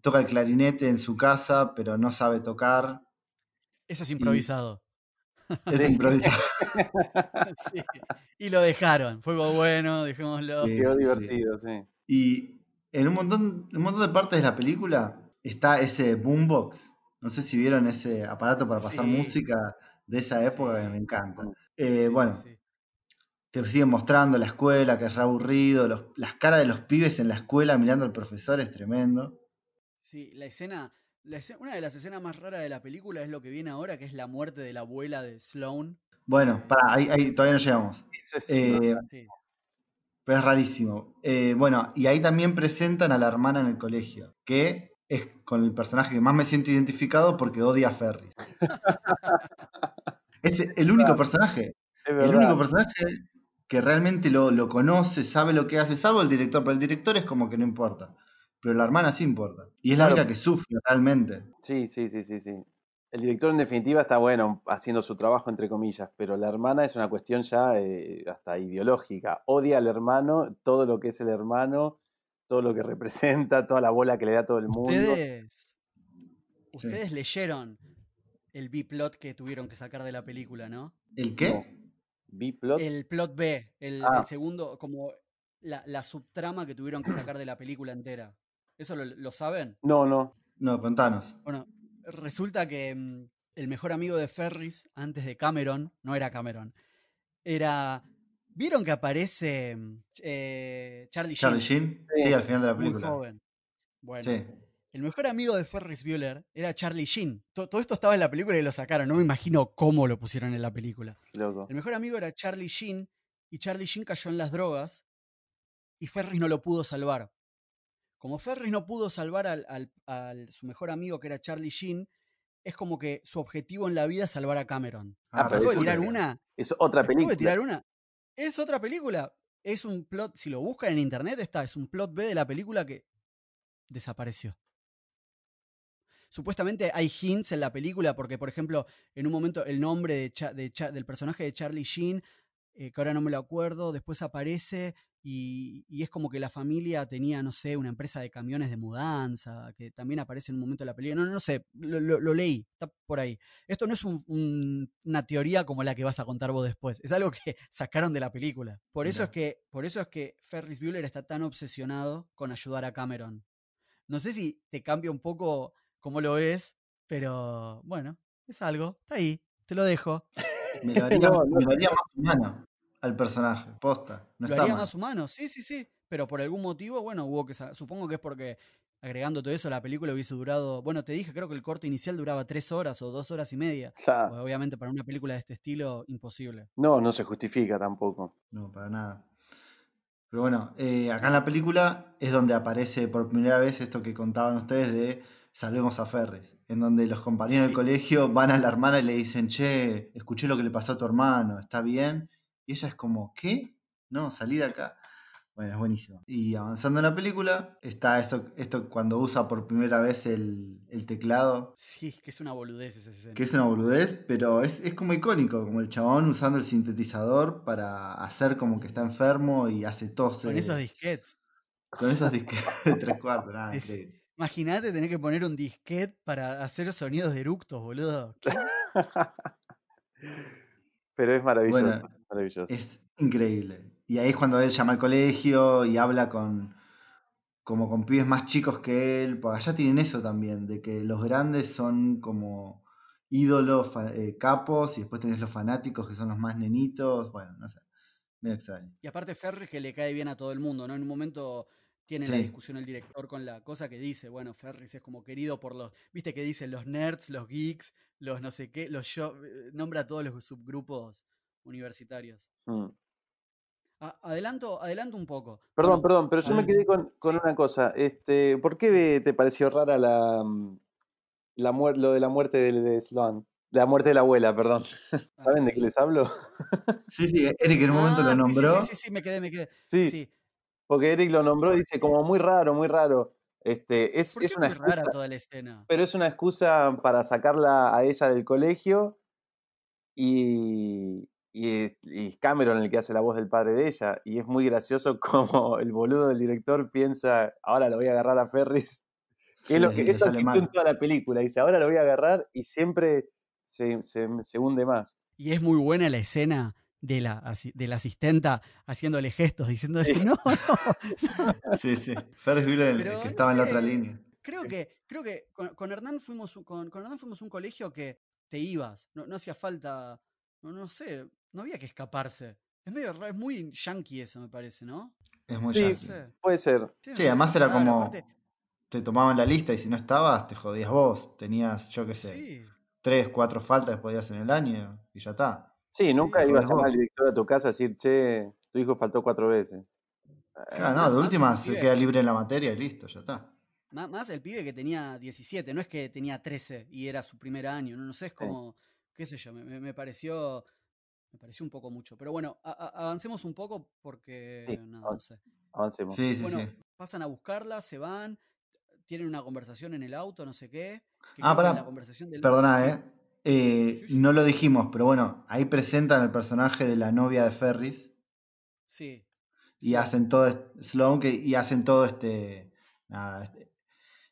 [0.01, 3.01] toca el clarinete en su casa, pero no sabe tocar,
[3.88, 4.82] Eso es improvisado.
[5.65, 6.38] es improvisado.
[7.71, 7.82] Sí.
[8.38, 9.21] Y lo dejaron.
[9.21, 10.65] Fue bueno, dejémoslo.
[10.65, 10.78] Sí.
[10.78, 11.84] Quedó divertido, sí.
[12.07, 12.61] Y
[12.91, 16.93] en un montón, en un montón de partes de la película está ese boombox.
[17.21, 19.11] No sé si vieron ese aparato para pasar Sí.
[19.11, 19.75] música
[20.05, 21.43] de esa época que me encanta.
[21.75, 22.57] Eh, Sí, sí, bueno, sí.
[23.51, 27.19] Te siguen mostrando la escuela, que es re aburrido, los- las caras de los pibes
[27.19, 29.39] en la escuela mirando al profesor es tremendo.
[30.01, 30.93] Sí, la escena,
[31.23, 33.69] la escena- una de las escenas más raras de la película es lo que viene
[33.69, 35.95] ahora, que es la muerte de la abuela de Sloane.
[36.25, 38.05] Bueno, pará, ahí, ahí todavía no llegamos.
[38.11, 39.27] Eso es Eh, Sí.
[40.25, 41.15] pero es rarísimo.
[41.23, 45.63] Eh, bueno, y ahí también presentan a la hermana en el colegio, que es con
[45.63, 48.35] el personaje que más me siento identificado porque odia a Ferris.
[50.43, 51.75] es el único personaje,
[52.05, 53.05] el único personaje
[53.68, 57.18] que realmente lo, lo conoce, sabe lo que hace, salvo el director, pero el director
[57.18, 58.15] es como que no importa.
[58.61, 59.63] Pero la hermana sí importa.
[59.82, 61.43] Y es la única que sufre realmente.
[61.61, 62.55] Sí, sí, sí, sí, sí.
[63.11, 66.95] El director en definitiva está bueno haciendo su trabajo entre comillas, pero la hermana es
[66.95, 69.43] una cuestión ya eh, hasta ideológica.
[69.45, 71.99] Odia al hermano, todo lo que es el hermano,
[72.47, 74.91] todo lo que representa, toda la bola que le da a todo el mundo.
[74.91, 75.78] Ustedes,
[76.74, 77.78] ustedes leyeron
[78.53, 80.93] el B-plot que tuvieron que sacar de la película, ¿no?
[81.15, 81.76] ¿El qué?
[82.28, 82.80] B-plot.
[82.82, 84.19] El plot B, el, Ah.
[84.19, 85.11] el segundo, como
[85.61, 88.36] la, la subtrama que tuvieron que sacar de la película entera.
[88.78, 89.75] ¿Eso lo, lo saben?
[89.84, 90.36] No, no.
[90.59, 91.38] No, contanos.
[91.43, 91.67] Bueno,
[92.03, 96.73] resulta que mm, el mejor amigo de Ferris, antes de Cameron, no era Cameron,
[97.43, 98.03] era...
[98.49, 101.39] ¿Vieron que aparece mm, eh, Charlie Sheen?
[101.39, 103.07] Charlie Sheen, sí, al final de la Muy película.
[103.09, 103.41] joven.
[104.01, 104.45] Bueno, Sí.
[104.97, 107.43] El mejor amigo de Ferris Bueller era Charlie Sheen.
[107.53, 109.07] To- Todo esto estaba en la película y lo sacaron.
[109.07, 111.15] No me imagino cómo lo pusieron en la película.
[111.33, 111.67] Loco.
[111.69, 113.07] El mejor amigo era Charlie Sheen
[113.51, 115.05] y Charlie Sheen cayó en las drogas
[115.99, 117.31] y Ferris no lo pudo salvar.
[118.17, 122.09] Como Ferris no pudo salvar al, al- al- su mejor amigo que era Charlie Sheen,
[122.63, 125.15] es como que su objetivo en la vida es salvar a Cameron.
[125.31, 126.41] Ah, pero ¿Acabo de eso tirar es- una?
[126.55, 127.35] Es otra ¿Acabo de película.
[127.37, 127.85] tirar una?
[128.35, 129.31] Es otra película.
[129.61, 132.47] Es un plot, si lo buscan en internet está, es un plot B de la
[132.47, 133.05] película que
[133.89, 134.57] desapareció.
[136.30, 140.32] Supuestamente hay hints en la película porque, por ejemplo, en un momento el nombre de
[140.32, 142.21] Cha- de Cha- del personaje de Charlie Sheen,
[142.75, 146.49] eh, que ahora no me lo acuerdo, después aparece y, y es como que la
[146.49, 150.61] familia tenía, no sé, una empresa de camiones de mudanza, que también aparece en un
[150.61, 151.25] momento de la película.
[151.25, 153.38] No, no sé, lo, lo- lo leí, está por ahí.
[153.67, 156.99] Esto no es un- un- una teoría como la que vas a contar vos después,
[157.03, 157.39] es algo que
[157.71, 158.80] sacaron de la película.
[158.91, 162.86] Por eso, es que, por eso es que Ferris Bueller está tan obsesionado con ayudar
[162.86, 163.43] a Cameron.
[164.07, 166.75] No sé si te cambia un poco cómo lo ves,
[167.07, 168.17] pero bueno,
[168.47, 170.25] es algo, está ahí, te lo dejo.
[170.83, 171.45] Me lo haría, No, no.
[171.45, 172.65] me lo haría más humano
[173.01, 174.27] al personaje, posta.
[174.37, 174.81] No lo está haría mal.
[174.83, 175.87] más humano, sí, sí, sí.
[176.07, 177.53] Pero por algún motivo, bueno, hubo que.
[177.53, 178.57] Supongo que es porque
[179.01, 180.81] agregando todo eso, la película hubiese durado.
[180.81, 183.57] Bueno, te dije, creo que el corte inicial duraba tres horas o dos horas y
[183.57, 183.93] media.
[184.05, 184.29] Ya.
[184.29, 186.69] Pues, obviamente, para una película de este estilo, imposible.
[186.75, 188.35] No, no se justifica tampoco.
[188.51, 189.25] No, para nada.
[190.29, 194.13] Pero bueno, eh, acá en la película es donde aparece por primera vez esto que
[194.13, 195.23] contaban ustedes de
[195.62, 199.16] Salvemos a Ferris, en donde los compañeros del colegio van a la hermana y le
[199.16, 202.30] dicen, che, escuché lo que le pasó a tu hermano, ¿está bien?
[202.68, 203.76] Y ella es como, ¿qué?
[204.12, 204.95] No, salí de acá.
[205.55, 206.22] Bueno, es buenísimo.
[206.28, 211.08] Y avanzando en la película, está esto, esto cuando usa por primera vez el, el
[211.08, 213.34] teclado, Sí, que es una boludez esa escena.
[213.34, 217.64] que es una boludez, pero es, es como icónico, como el chabón usando el sintetizador
[217.64, 220.43] para hacer como que está enfermo y hace tos.
[220.43, 221.39] Con esos disquets.
[221.89, 224.16] con esos disques de tres cuartos, nada, Es- increíble.
[224.38, 228.35] Imagínate tener que poner un disquete para hacer sonidos de eructos, boludo.
[231.15, 231.83] Pero es maravilloso.
[231.83, 232.71] Bueno, maravilloso.
[232.71, 233.91] Es increíble.
[234.05, 236.75] Y ahí es cuando él llama al colegio y habla con
[237.63, 241.21] como con pibes más chicos que él, porque allá tienen eso también, de que los
[241.21, 242.85] grandes son como
[243.29, 247.67] ídolos, eh, capos, y después tenés los fanáticos que son los más nenitos, bueno, no
[247.67, 247.81] sé,
[248.39, 248.95] medio extraño.
[249.01, 250.95] Y aparte Ferris que le cae bien a todo el mundo, ¿no?
[250.95, 251.67] En un momento
[252.08, 252.43] tiene la Sí.
[252.43, 255.91] discusión el director con la cosa que dice, bueno, Ferris es como querido por los,
[256.14, 260.01] viste que dicen los nerds, los geeks, los no sé qué, los yo, eh, nombra
[260.01, 261.26] a todos los subgrupos
[261.66, 262.49] universitarios.
[262.66, 262.88] Mm.
[263.99, 265.62] A- adelanto, adelanto un poco.
[265.76, 267.39] Perdón, Bueno, perdón, pero yo me quedé con, con Sí.
[267.43, 267.89] una cosa.
[267.95, 270.80] Este, ¿por qué te pareció rara la, mm,
[271.55, 273.45] la muer- lo de la muerte de, de Sloan?
[273.72, 274.84] La muerte de la abuela, perdón.
[275.38, 276.32] ¿Saben de qué les hablo?
[277.10, 278.82] Sí, sí, Eric en un momento Ah, lo sí, sí, nombró.
[278.82, 279.70] Sí, sí, sí, me quedé, me quedé.
[279.86, 280.32] Sí, Sí.
[280.88, 283.33] Porque Eric lo nombró y dice como muy raro, muy raro.
[283.61, 285.85] Este, es, ¿Por es qué una muy rara excusa, toda la escena?
[285.88, 289.19] pero es una excusa para sacarla a ella del colegio
[290.15, 294.21] y, y, es- y es Cameron el que hace la voz del padre de ella.
[294.25, 295.19] Y es muy gracioso
[295.59, 299.03] como el boludo del director piensa, ahora lo voy a agarrar a Ferris.
[299.67, 301.41] Que es Sí, lo le- que es sale actitud en toda la película.
[301.41, 303.25] Dice, ahora lo voy a agarrar y siempre
[303.63, 305.17] se, se, se hunde más.
[305.38, 310.21] Y es muy buena la escena de la, de la asistenta haciéndole gestos, diciéndole, Sí.
[310.25, 312.15] no, no, Sí, sí.
[312.33, 314.19] Ferris Bueller, el que estaba en la otra sé, línea.
[314.41, 317.91] Creo que, creo que con, con Hernán fuimos un- con, con Hernán fuimos un colegio
[317.91, 318.19] que
[318.49, 320.19] te ibas, no, no hacía falta,
[320.61, 322.57] no, no sé, no había que escaparse.
[322.85, 325.13] Es medio raro, es muy yankee eso, me parece, ¿no?
[325.45, 326.33] Es muy Sí, yankee.
[326.39, 326.95] Puede ser.
[327.01, 328.03] Sí, además era como.
[328.03, 328.25] aparte-
[328.89, 331.35] Te tomaban la lista y si no estabas, te jodías vos.
[331.35, 332.65] Tenías, yo qué sé, Sí,
[333.01, 335.76] tres, cuatro faltas que podías en el año y ya está.
[335.97, 338.53] Sí, Sí, nunca te ibas a llamar al director a tu casa a decir, che,
[338.71, 339.83] tu hijo faltó cuatro veces.
[340.53, 341.79] Claro, no, más- de más última un se pibe.
[341.79, 343.51] queda libre en la materia y listo, ya está.
[343.89, 347.39] Má- Más el pibe que tenía 17, no es que tenía 13 y era su
[347.39, 348.75] primer año, no, no sé, es como,
[349.15, 350.63] qué sé yo, me, pareció
[351.31, 352.15] me pareció un poco mucho.
[352.15, 355.39] Pero bueno, a- a- avancemos un poco porque, Sí, nada, no sé.
[355.73, 356.15] Avancemos.
[356.15, 356.69] Sí, sí, Bueno, sí.
[356.95, 358.37] pasan a buscarla, se van,
[359.05, 361.01] tienen una conversación en el auto, no sé qué.
[361.35, 363.16] que Ah, pará, la conversación del Perdona, sí, ¿eh?
[363.49, 364.19] Eh, Sí, sí.
[364.19, 368.11] No lo dijimos, pero bueno, ahí presentan el personaje de la novia de Ferris
[368.87, 369.25] Sí.
[369.79, 372.73] y hacen todo Sloan que, y hacen todo este,
[373.07, 373.71] nada, este-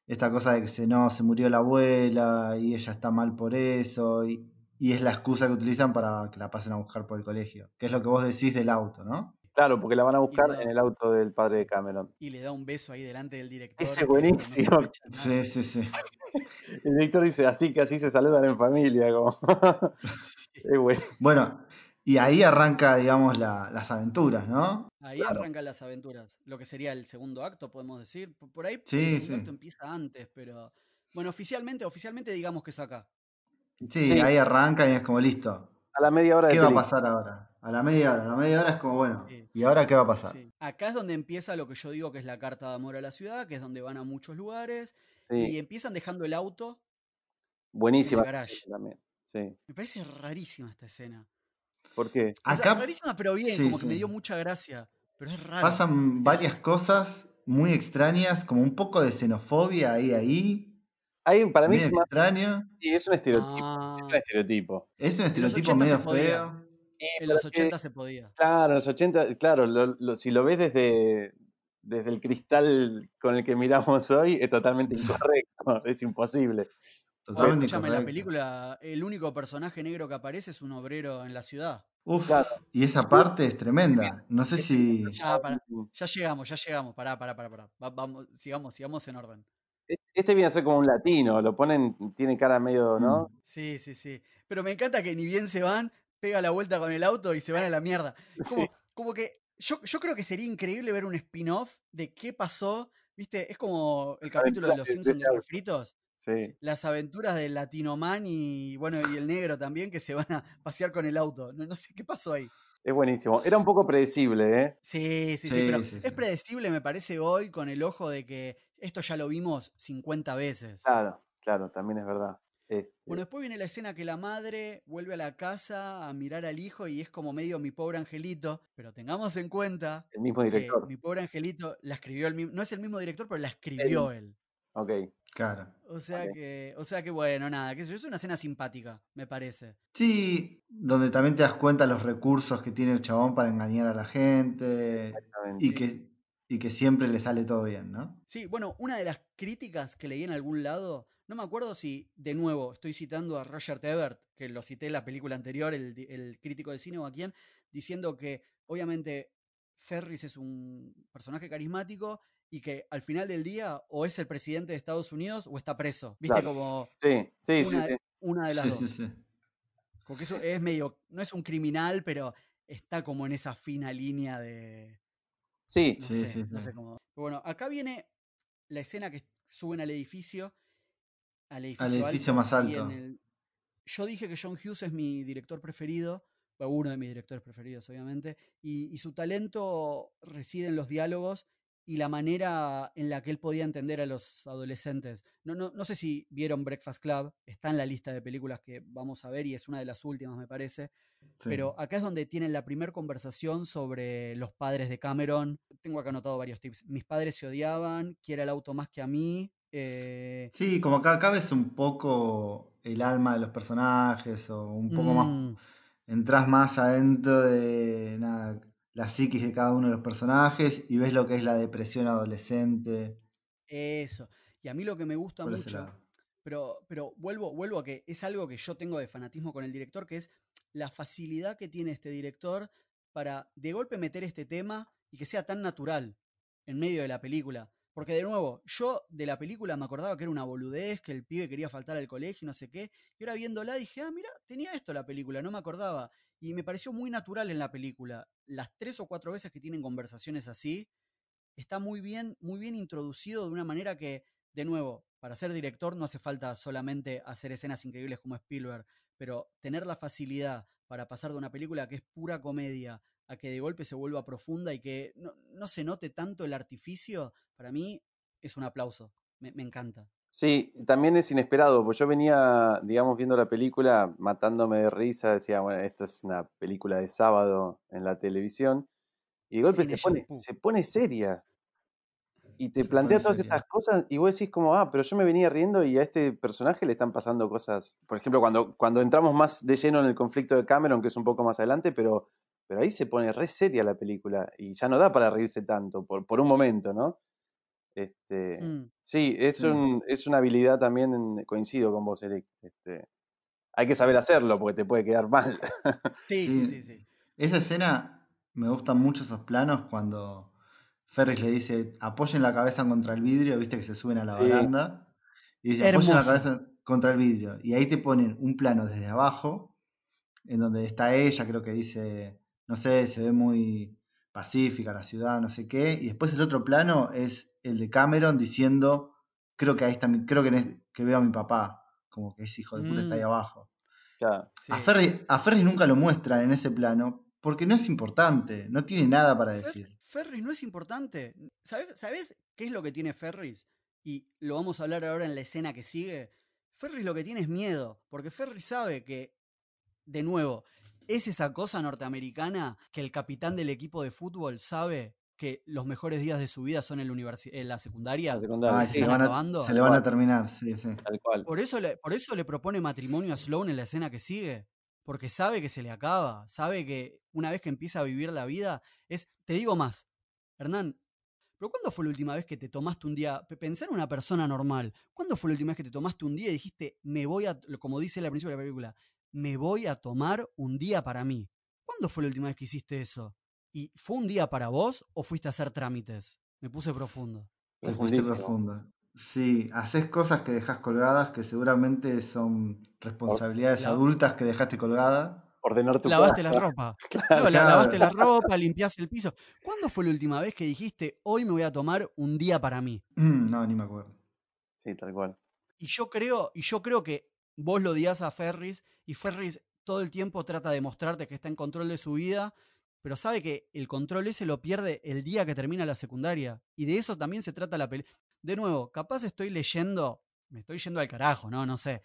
[0.07, 3.55] esta cosa de que se no se murió la abuela y ella está mal por
[3.55, 7.17] eso y, y es la excusa que utilizan para que la pasen a buscar por
[7.17, 9.33] el colegio, que es lo que vos decís del auto, ¿no?
[9.53, 12.13] Claro, porque la van a buscar da- en el auto del padre de Cameron.
[12.19, 13.81] Y le da un beso ahí delante del director.
[13.87, 14.77] Ese no buenísimo.
[15.09, 15.87] Sí, sí, sí.
[16.83, 19.11] El director dice, así que así se saludan en familia.
[19.13, 19.37] Como...
[20.81, 21.01] Bueno.
[21.19, 21.65] Bueno,
[22.03, 24.89] y ahí arranca, digamos, la- las aventuras, ¿no?
[25.01, 26.39] Ahí arrancan las aventuras.
[26.45, 28.35] Lo que sería el segundo acto, podemos decir.
[28.37, 29.33] Por- ahí Sí, el segundo sí.
[29.39, 30.73] acto empieza antes, pero.
[31.13, 33.07] Bueno, oficialmente, oficialmente digamos que es acá.
[33.79, 34.19] Sí, Sí.
[34.19, 35.71] ahí arranca y es como listo.
[35.93, 37.49] A la media hora de ¿Qué va a pasar ahora?
[37.61, 39.47] A la media hora, a la media hora es como, bueno, Sí.
[39.53, 40.33] ¿y ahora qué va a pasar?
[40.33, 40.51] Sí.
[40.59, 43.01] Acá es donde empieza lo que yo digo que es la carta de amor a
[43.01, 44.93] la ciudad, que es donde van a muchos lugares.
[45.29, 46.81] Y empiezan dejando el auto.
[47.71, 48.21] buenísima.
[48.21, 48.69] en el garage.
[48.69, 48.99] También.
[49.23, 49.57] Sí.
[49.67, 51.27] Me parece rarísima esta escena.
[51.95, 52.33] ¿Por qué?
[52.45, 54.89] O sea, rarísima, pero bien, sí, como que me dio mucha gracia.
[55.17, 55.61] Pero es raro.
[55.61, 60.71] pasan varias cosas muy extrañas, como un poco de xenofobia ahí, ahí.
[61.23, 62.69] Ahí, para mí es, más- extraño.
[62.79, 63.57] sí, es un estereotipo.
[63.63, 64.89] Ah, Es un estereotipo.
[64.97, 66.65] Es un estereotipo 80 medio feo.
[66.99, 68.31] En los es que, 80 se podía.
[68.35, 71.33] claro, en los 80, claro, lo- lo- si lo ves desde,
[71.85, 74.95] desde el cristal con el que miramos hoy, es totalmente
[75.29, 75.85] incorrecto.
[75.85, 76.69] es imposible.
[77.23, 78.05] Totalmente escúchame, en la incorrecto.
[78.05, 81.85] película el único personaje negro que aparece es un obrero en la ciudad.
[82.03, 82.47] Uf, Claro.
[82.71, 84.23] y esa parte es tremenda.
[84.29, 85.03] No sé si.
[85.11, 85.59] Ya, para,
[85.91, 86.93] ya llegamos, ya llegamos.
[86.93, 87.69] Pará, pará, pará, pará.
[87.81, 89.45] Va- vamos, sigamos, sigamos en orden.
[90.13, 93.29] Este viene a ser como un latino, lo ponen, tiene cara medio, ¿no?
[93.31, 93.39] Mm.
[93.41, 94.21] Sí, sí, sí.
[94.47, 97.41] Pero me encanta que ni bien se van, pega la vuelta con el auto y
[97.41, 98.13] se van a la mierda.
[98.47, 98.69] Como, Sí.
[98.93, 102.89] como que yo, yo creo que sería increíble ver un spin-off de qué pasó.
[103.17, 103.49] ¿Viste?
[103.49, 105.95] Es como el capítulo de los Simpsons de refritos.
[106.15, 106.55] Sí.
[106.59, 110.91] Las aventuras del latinoman y bueno, y el negro también que se van a pasear
[110.91, 111.53] con el auto.
[111.53, 112.47] No, no sé qué pasó ahí.
[112.83, 113.41] Es buenísimo.
[113.43, 114.77] Era un poco predecible, ¿eh?
[114.81, 118.57] Sí, sí, sí, Sí, pero es predecible, me parece, hoy con el ojo de que
[118.77, 120.83] esto ya lo vimos 50 veces.
[120.83, 122.37] Claro, claro, también es verdad.
[122.67, 126.45] Este, Bueno, después viene la escena que la madre vuelve a la casa a mirar
[126.45, 130.41] al hijo y es como medio mi pobre angelito, pero tengamos en cuenta el mismo
[130.41, 130.87] que director.
[130.87, 134.11] mi pobre angelito la escribió el mismo, no es el mismo director, pero la escribió
[134.11, 134.35] él.
[134.73, 134.91] Ok.
[135.33, 135.67] Claro.
[135.89, 136.33] O sea Ok.
[136.33, 139.77] que, o sea que bueno, nada, que es una escena simpática, me parece.
[139.93, 143.93] Sí, donde también te das cuenta los recursos que tiene el chabón para engañar a
[143.93, 145.65] la gente Exactamente.
[145.65, 146.09] y que,
[146.49, 148.21] y que siempre le sale todo bien, ¿no?
[148.27, 152.11] Sí, bueno, una de las críticas que leí en algún lado, no me acuerdo si,
[152.15, 155.95] de nuevo, estoy citando a Roger Ebert, que lo cité en la película anterior, el,
[156.09, 157.33] el crítico de cine o a quien,
[157.71, 159.31] diciendo que obviamente
[159.75, 164.73] Ferris es un personaje carismático y que al final del día o es el presidente
[164.73, 166.15] de Estados Unidos o está preso.
[166.19, 166.53] Viste Claro.
[166.53, 167.95] como Sí, sí, sí, una, sí.
[168.19, 168.79] una de las Sí, dos.
[168.79, 169.13] sí, sí.
[170.05, 172.33] Porque eso es medio, no es un criminal, pero
[172.67, 174.99] está como en esa fina línea de,
[175.63, 176.97] Sí, no Sí, sé, sí, no sé cómo.
[177.15, 178.05] Pero bueno, acá viene
[178.69, 180.53] la escena que suben al edificio.
[181.49, 182.89] Al edificio, edificio más y alto.
[182.89, 183.19] el-
[183.85, 186.25] Yo dije que John Hughes es mi director preferido,
[186.59, 191.45] uno de mis directores preferidos, obviamente, y, y su talento reside en los diálogos
[191.87, 195.23] y la manera en la que él podía entender a los adolescentes.
[195.43, 198.81] No, no, no sé si vieron Breakfast Club, está en la lista de películas que
[198.87, 200.89] vamos a ver y es una de las últimas, me parece.
[201.39, 201.49] Sí.
[201.49, 205.59] Pero acá es donde tienen la primera conversación sobre los padres de Cameron.
[205.81, 206.85] Tengo acá anotado varios tips.
[206.87, 209.51] Mis padres se odiaban, quiere el auto más que a mí.
[209.77, 214.89] Eh, Sí, como que acá ves un poco el alma de los personajes o un
[214.89, 215.55] poco más, mm,
[216.07, 218.59] entras más adentro de nada,
[218.93, 222.07] la psiquis de cada uno de los personajes y ves lo que es la depresión
[222.07, 223.17] adolescente
[223.67, 224.29] eso.
[224.61, 225.93] Y a mí lo que me gusta mucho,
[226.41, 229.71] pero, pero vuelvo, vuelvo a que es algo que yo tengo de fanatismo con el
[229.71, 230.29] director, que es
[230.73, 232.69] la facilidad que tiene este director
[233.11, 236.17] para de golpe meter este tema y que sea tan natural
[236.65, 237.71] en medio de la película.
[237.95, 241.23] Porque de nuevo, yo de la película me acordaba que era una boludez, que el
[241.23, 242.91] pibe quería faltar al colegio, no sé qué.
[243.17, 246.11] Y ahora viéndola dije, ah, mira, tenía esto la película, no me acordaba.
[246.41, 248.27] Y me pareció muy natural en la película.
[248.47, 250.89] Las tres o cuatro veces que tienen conversaciones así,
[251.55, 255.95] está muy bien, muy bien introducido de una manera que, de nuevo, para ser director
[255.95, 258.85] no hace falta solamente hacer escenas increíbles como Spielberg,
[259.17, 263.49] pero tener la facilidad para pasar de una película que es pura comedia a que
[263.49, 268.01] de golpe se vuelva profunda y que no, se note tanto el artificio, para mí
[268.41, 269.11] es un aplauso.
[269.39, 270.09] Me, encanta.
[270.29, 275.59] Sí, también es inesperado, porque yo venía, digamos, viendo la película, matándome de risa, decía,
[275.59, 278.87] bueno, esto es una película de sábado en la televisión,
[279.49, 281.43] y de golpe se pone, se pone, seria.
[282.57, 285.49] Y te plantea todas estas cosas y vos decís como, ah, pero yo me venía
[285.49, 287.97] riendo y a este personaje le están pasando cosas.
[288.07, 291.17] Por ejemplo, cuando, cuando entramos más de lleno en el conflicto de Cameron, que es
[291.17, 292.29] un poco más adelante, pero
[292.67, 296.03] pero ahí se pone re seria la película y ya no da para reírse tanto,
[296.05, 297.19] por, por un momento, ¿no?
[297.95, 298.91] Este, mm.
[299.01, 302.45] Sí, es, Un, es una habilidad también, coincido con vos, Eric.
[302.61, 303.07] Este,
[303.73, 305.59] hay que saber hacerlo porque te puede quedar mal.
[306.27, 307.07] Sí, sí, sí, sí.
[307.37, 310.51] Esa escena, me gustan mucho esos planos cuando
[311.15, 314.35] Ferris le dice, apoyen la cabeza contra el vidrio, viste que se suben a la
[314.35, 315.07] baranda,
[315.63, 317.57] y dice, apoyen la cabeza contra el vidrio.
[317.63, 319.77] Y ahí te ponen un plano desde abajo,
[320.43, 323.97] en donde está ella, creo que dice, no sé, se ve muy
[324.33, 328.37] pacífica la ciudad, no sé qué, y después el otro plano es el de Cameron
[328.37, 329.15] diciendo,
[329.55, 332.77] creo que ahí está, creo que, que veo a mi papá, como que ese hijo
[332.77, 333.25] de puta está ahí mm.
[333.25, 333.69] abajo.
[334.21, 338.85] A, Ferry, a Ferry nunca lo muestran en ese plano porque no es importante, no
[338.85, 339.95] tiene nada para decir.
[339.99, 341.35] Ferris no es importante.
[341.63, 343.67] ¿Sabes, ¿Sabes qué es lo que tiene Ferris?
[344.03, 346.33] Y lo vamos a hablar ahora en la escena que sigue.
[346.71, 349.35] Ferris lo que tiene es miedo, porque Ferris sabe que,
[350.07, 350.63] de nuevo,
[351.07, 356.21] es esa cosa norteamericana que el capitán del equipo de fútbol sabe que los mejores
[356.21, 358.39] días de su vida son en la, en la secundaria.
[358.71, 360.95] Ah, se, le van a terminar, sí, sí.
[360.95, 361.45] Tal cual.
[361.45, 364.65] Por eso, le, por eso le propone matrimonio a Sloan en la escena que sigue.
[365.05, 366.47] Porque sabe que se le acaba.
[366.49, 369.31] Sabe que una vez que empieza a vivir la vida, es.
[369.45, 370.09] Te digo más,
[370.57, 370.99] Hernán.
[371.57, 373.41] ¿Pero cuándo fue la última vez que te tomaste un día?
[373.59, 374.93] Pensar en una persona normal.
[375.13, 377.57] ¿Cuándo fue la última vez que te tomaste un día y dijiste, me voy a.
[377.79, 378.95] Como dice al principio de la película,
[379.31, 381.49] me voy a tomar un día para mí.
[381.85, 383.35] ¿Cuándo fue la última vez que hiciste eso?
[383.71, 386.39] ¿Y fue un día para vos o fuiste a hacer trámites?
[386.61, 387.49] Me puse profundo.
[387.79, 388.85] Te fuiste profundo.
[389.15, 395.41] Sí, haces cosas que dejas colgadas que seguramente son responsabilidades adultas que dejaste colgadas.
[395.61, 396.95] Ordenar tu Lavaste la ropa.
[397.09, 399.33] Claro, Lavaste la ropa, limpiaste el piso.
[399.63, 402.81] ¿Cuándo fue la última vez que dijiste, hoy me voy a tomar un día para
[402.81, 403.03] mí?
[403.15, 404.13] Mm, no, ni me acuerdo.
[404.75, 405.37] Sí, tal cual.
[405.79, 410.01] Y yo creo, y yo creo que vos lo odias a Ferris y Ferris todo
[410.01, 412.53] el tiempo trata de mostrarte que está en control de su vida,
[413.01, 416.61] pero sabe que el control ese lo pierde el día que termina la secundaria.
[416.75, 418.13] Y de eso también se trata la película.
[418.45, 422.03] De nuevo, capaz estoy leyendo, me estoy yendo al carajo, no, no sé.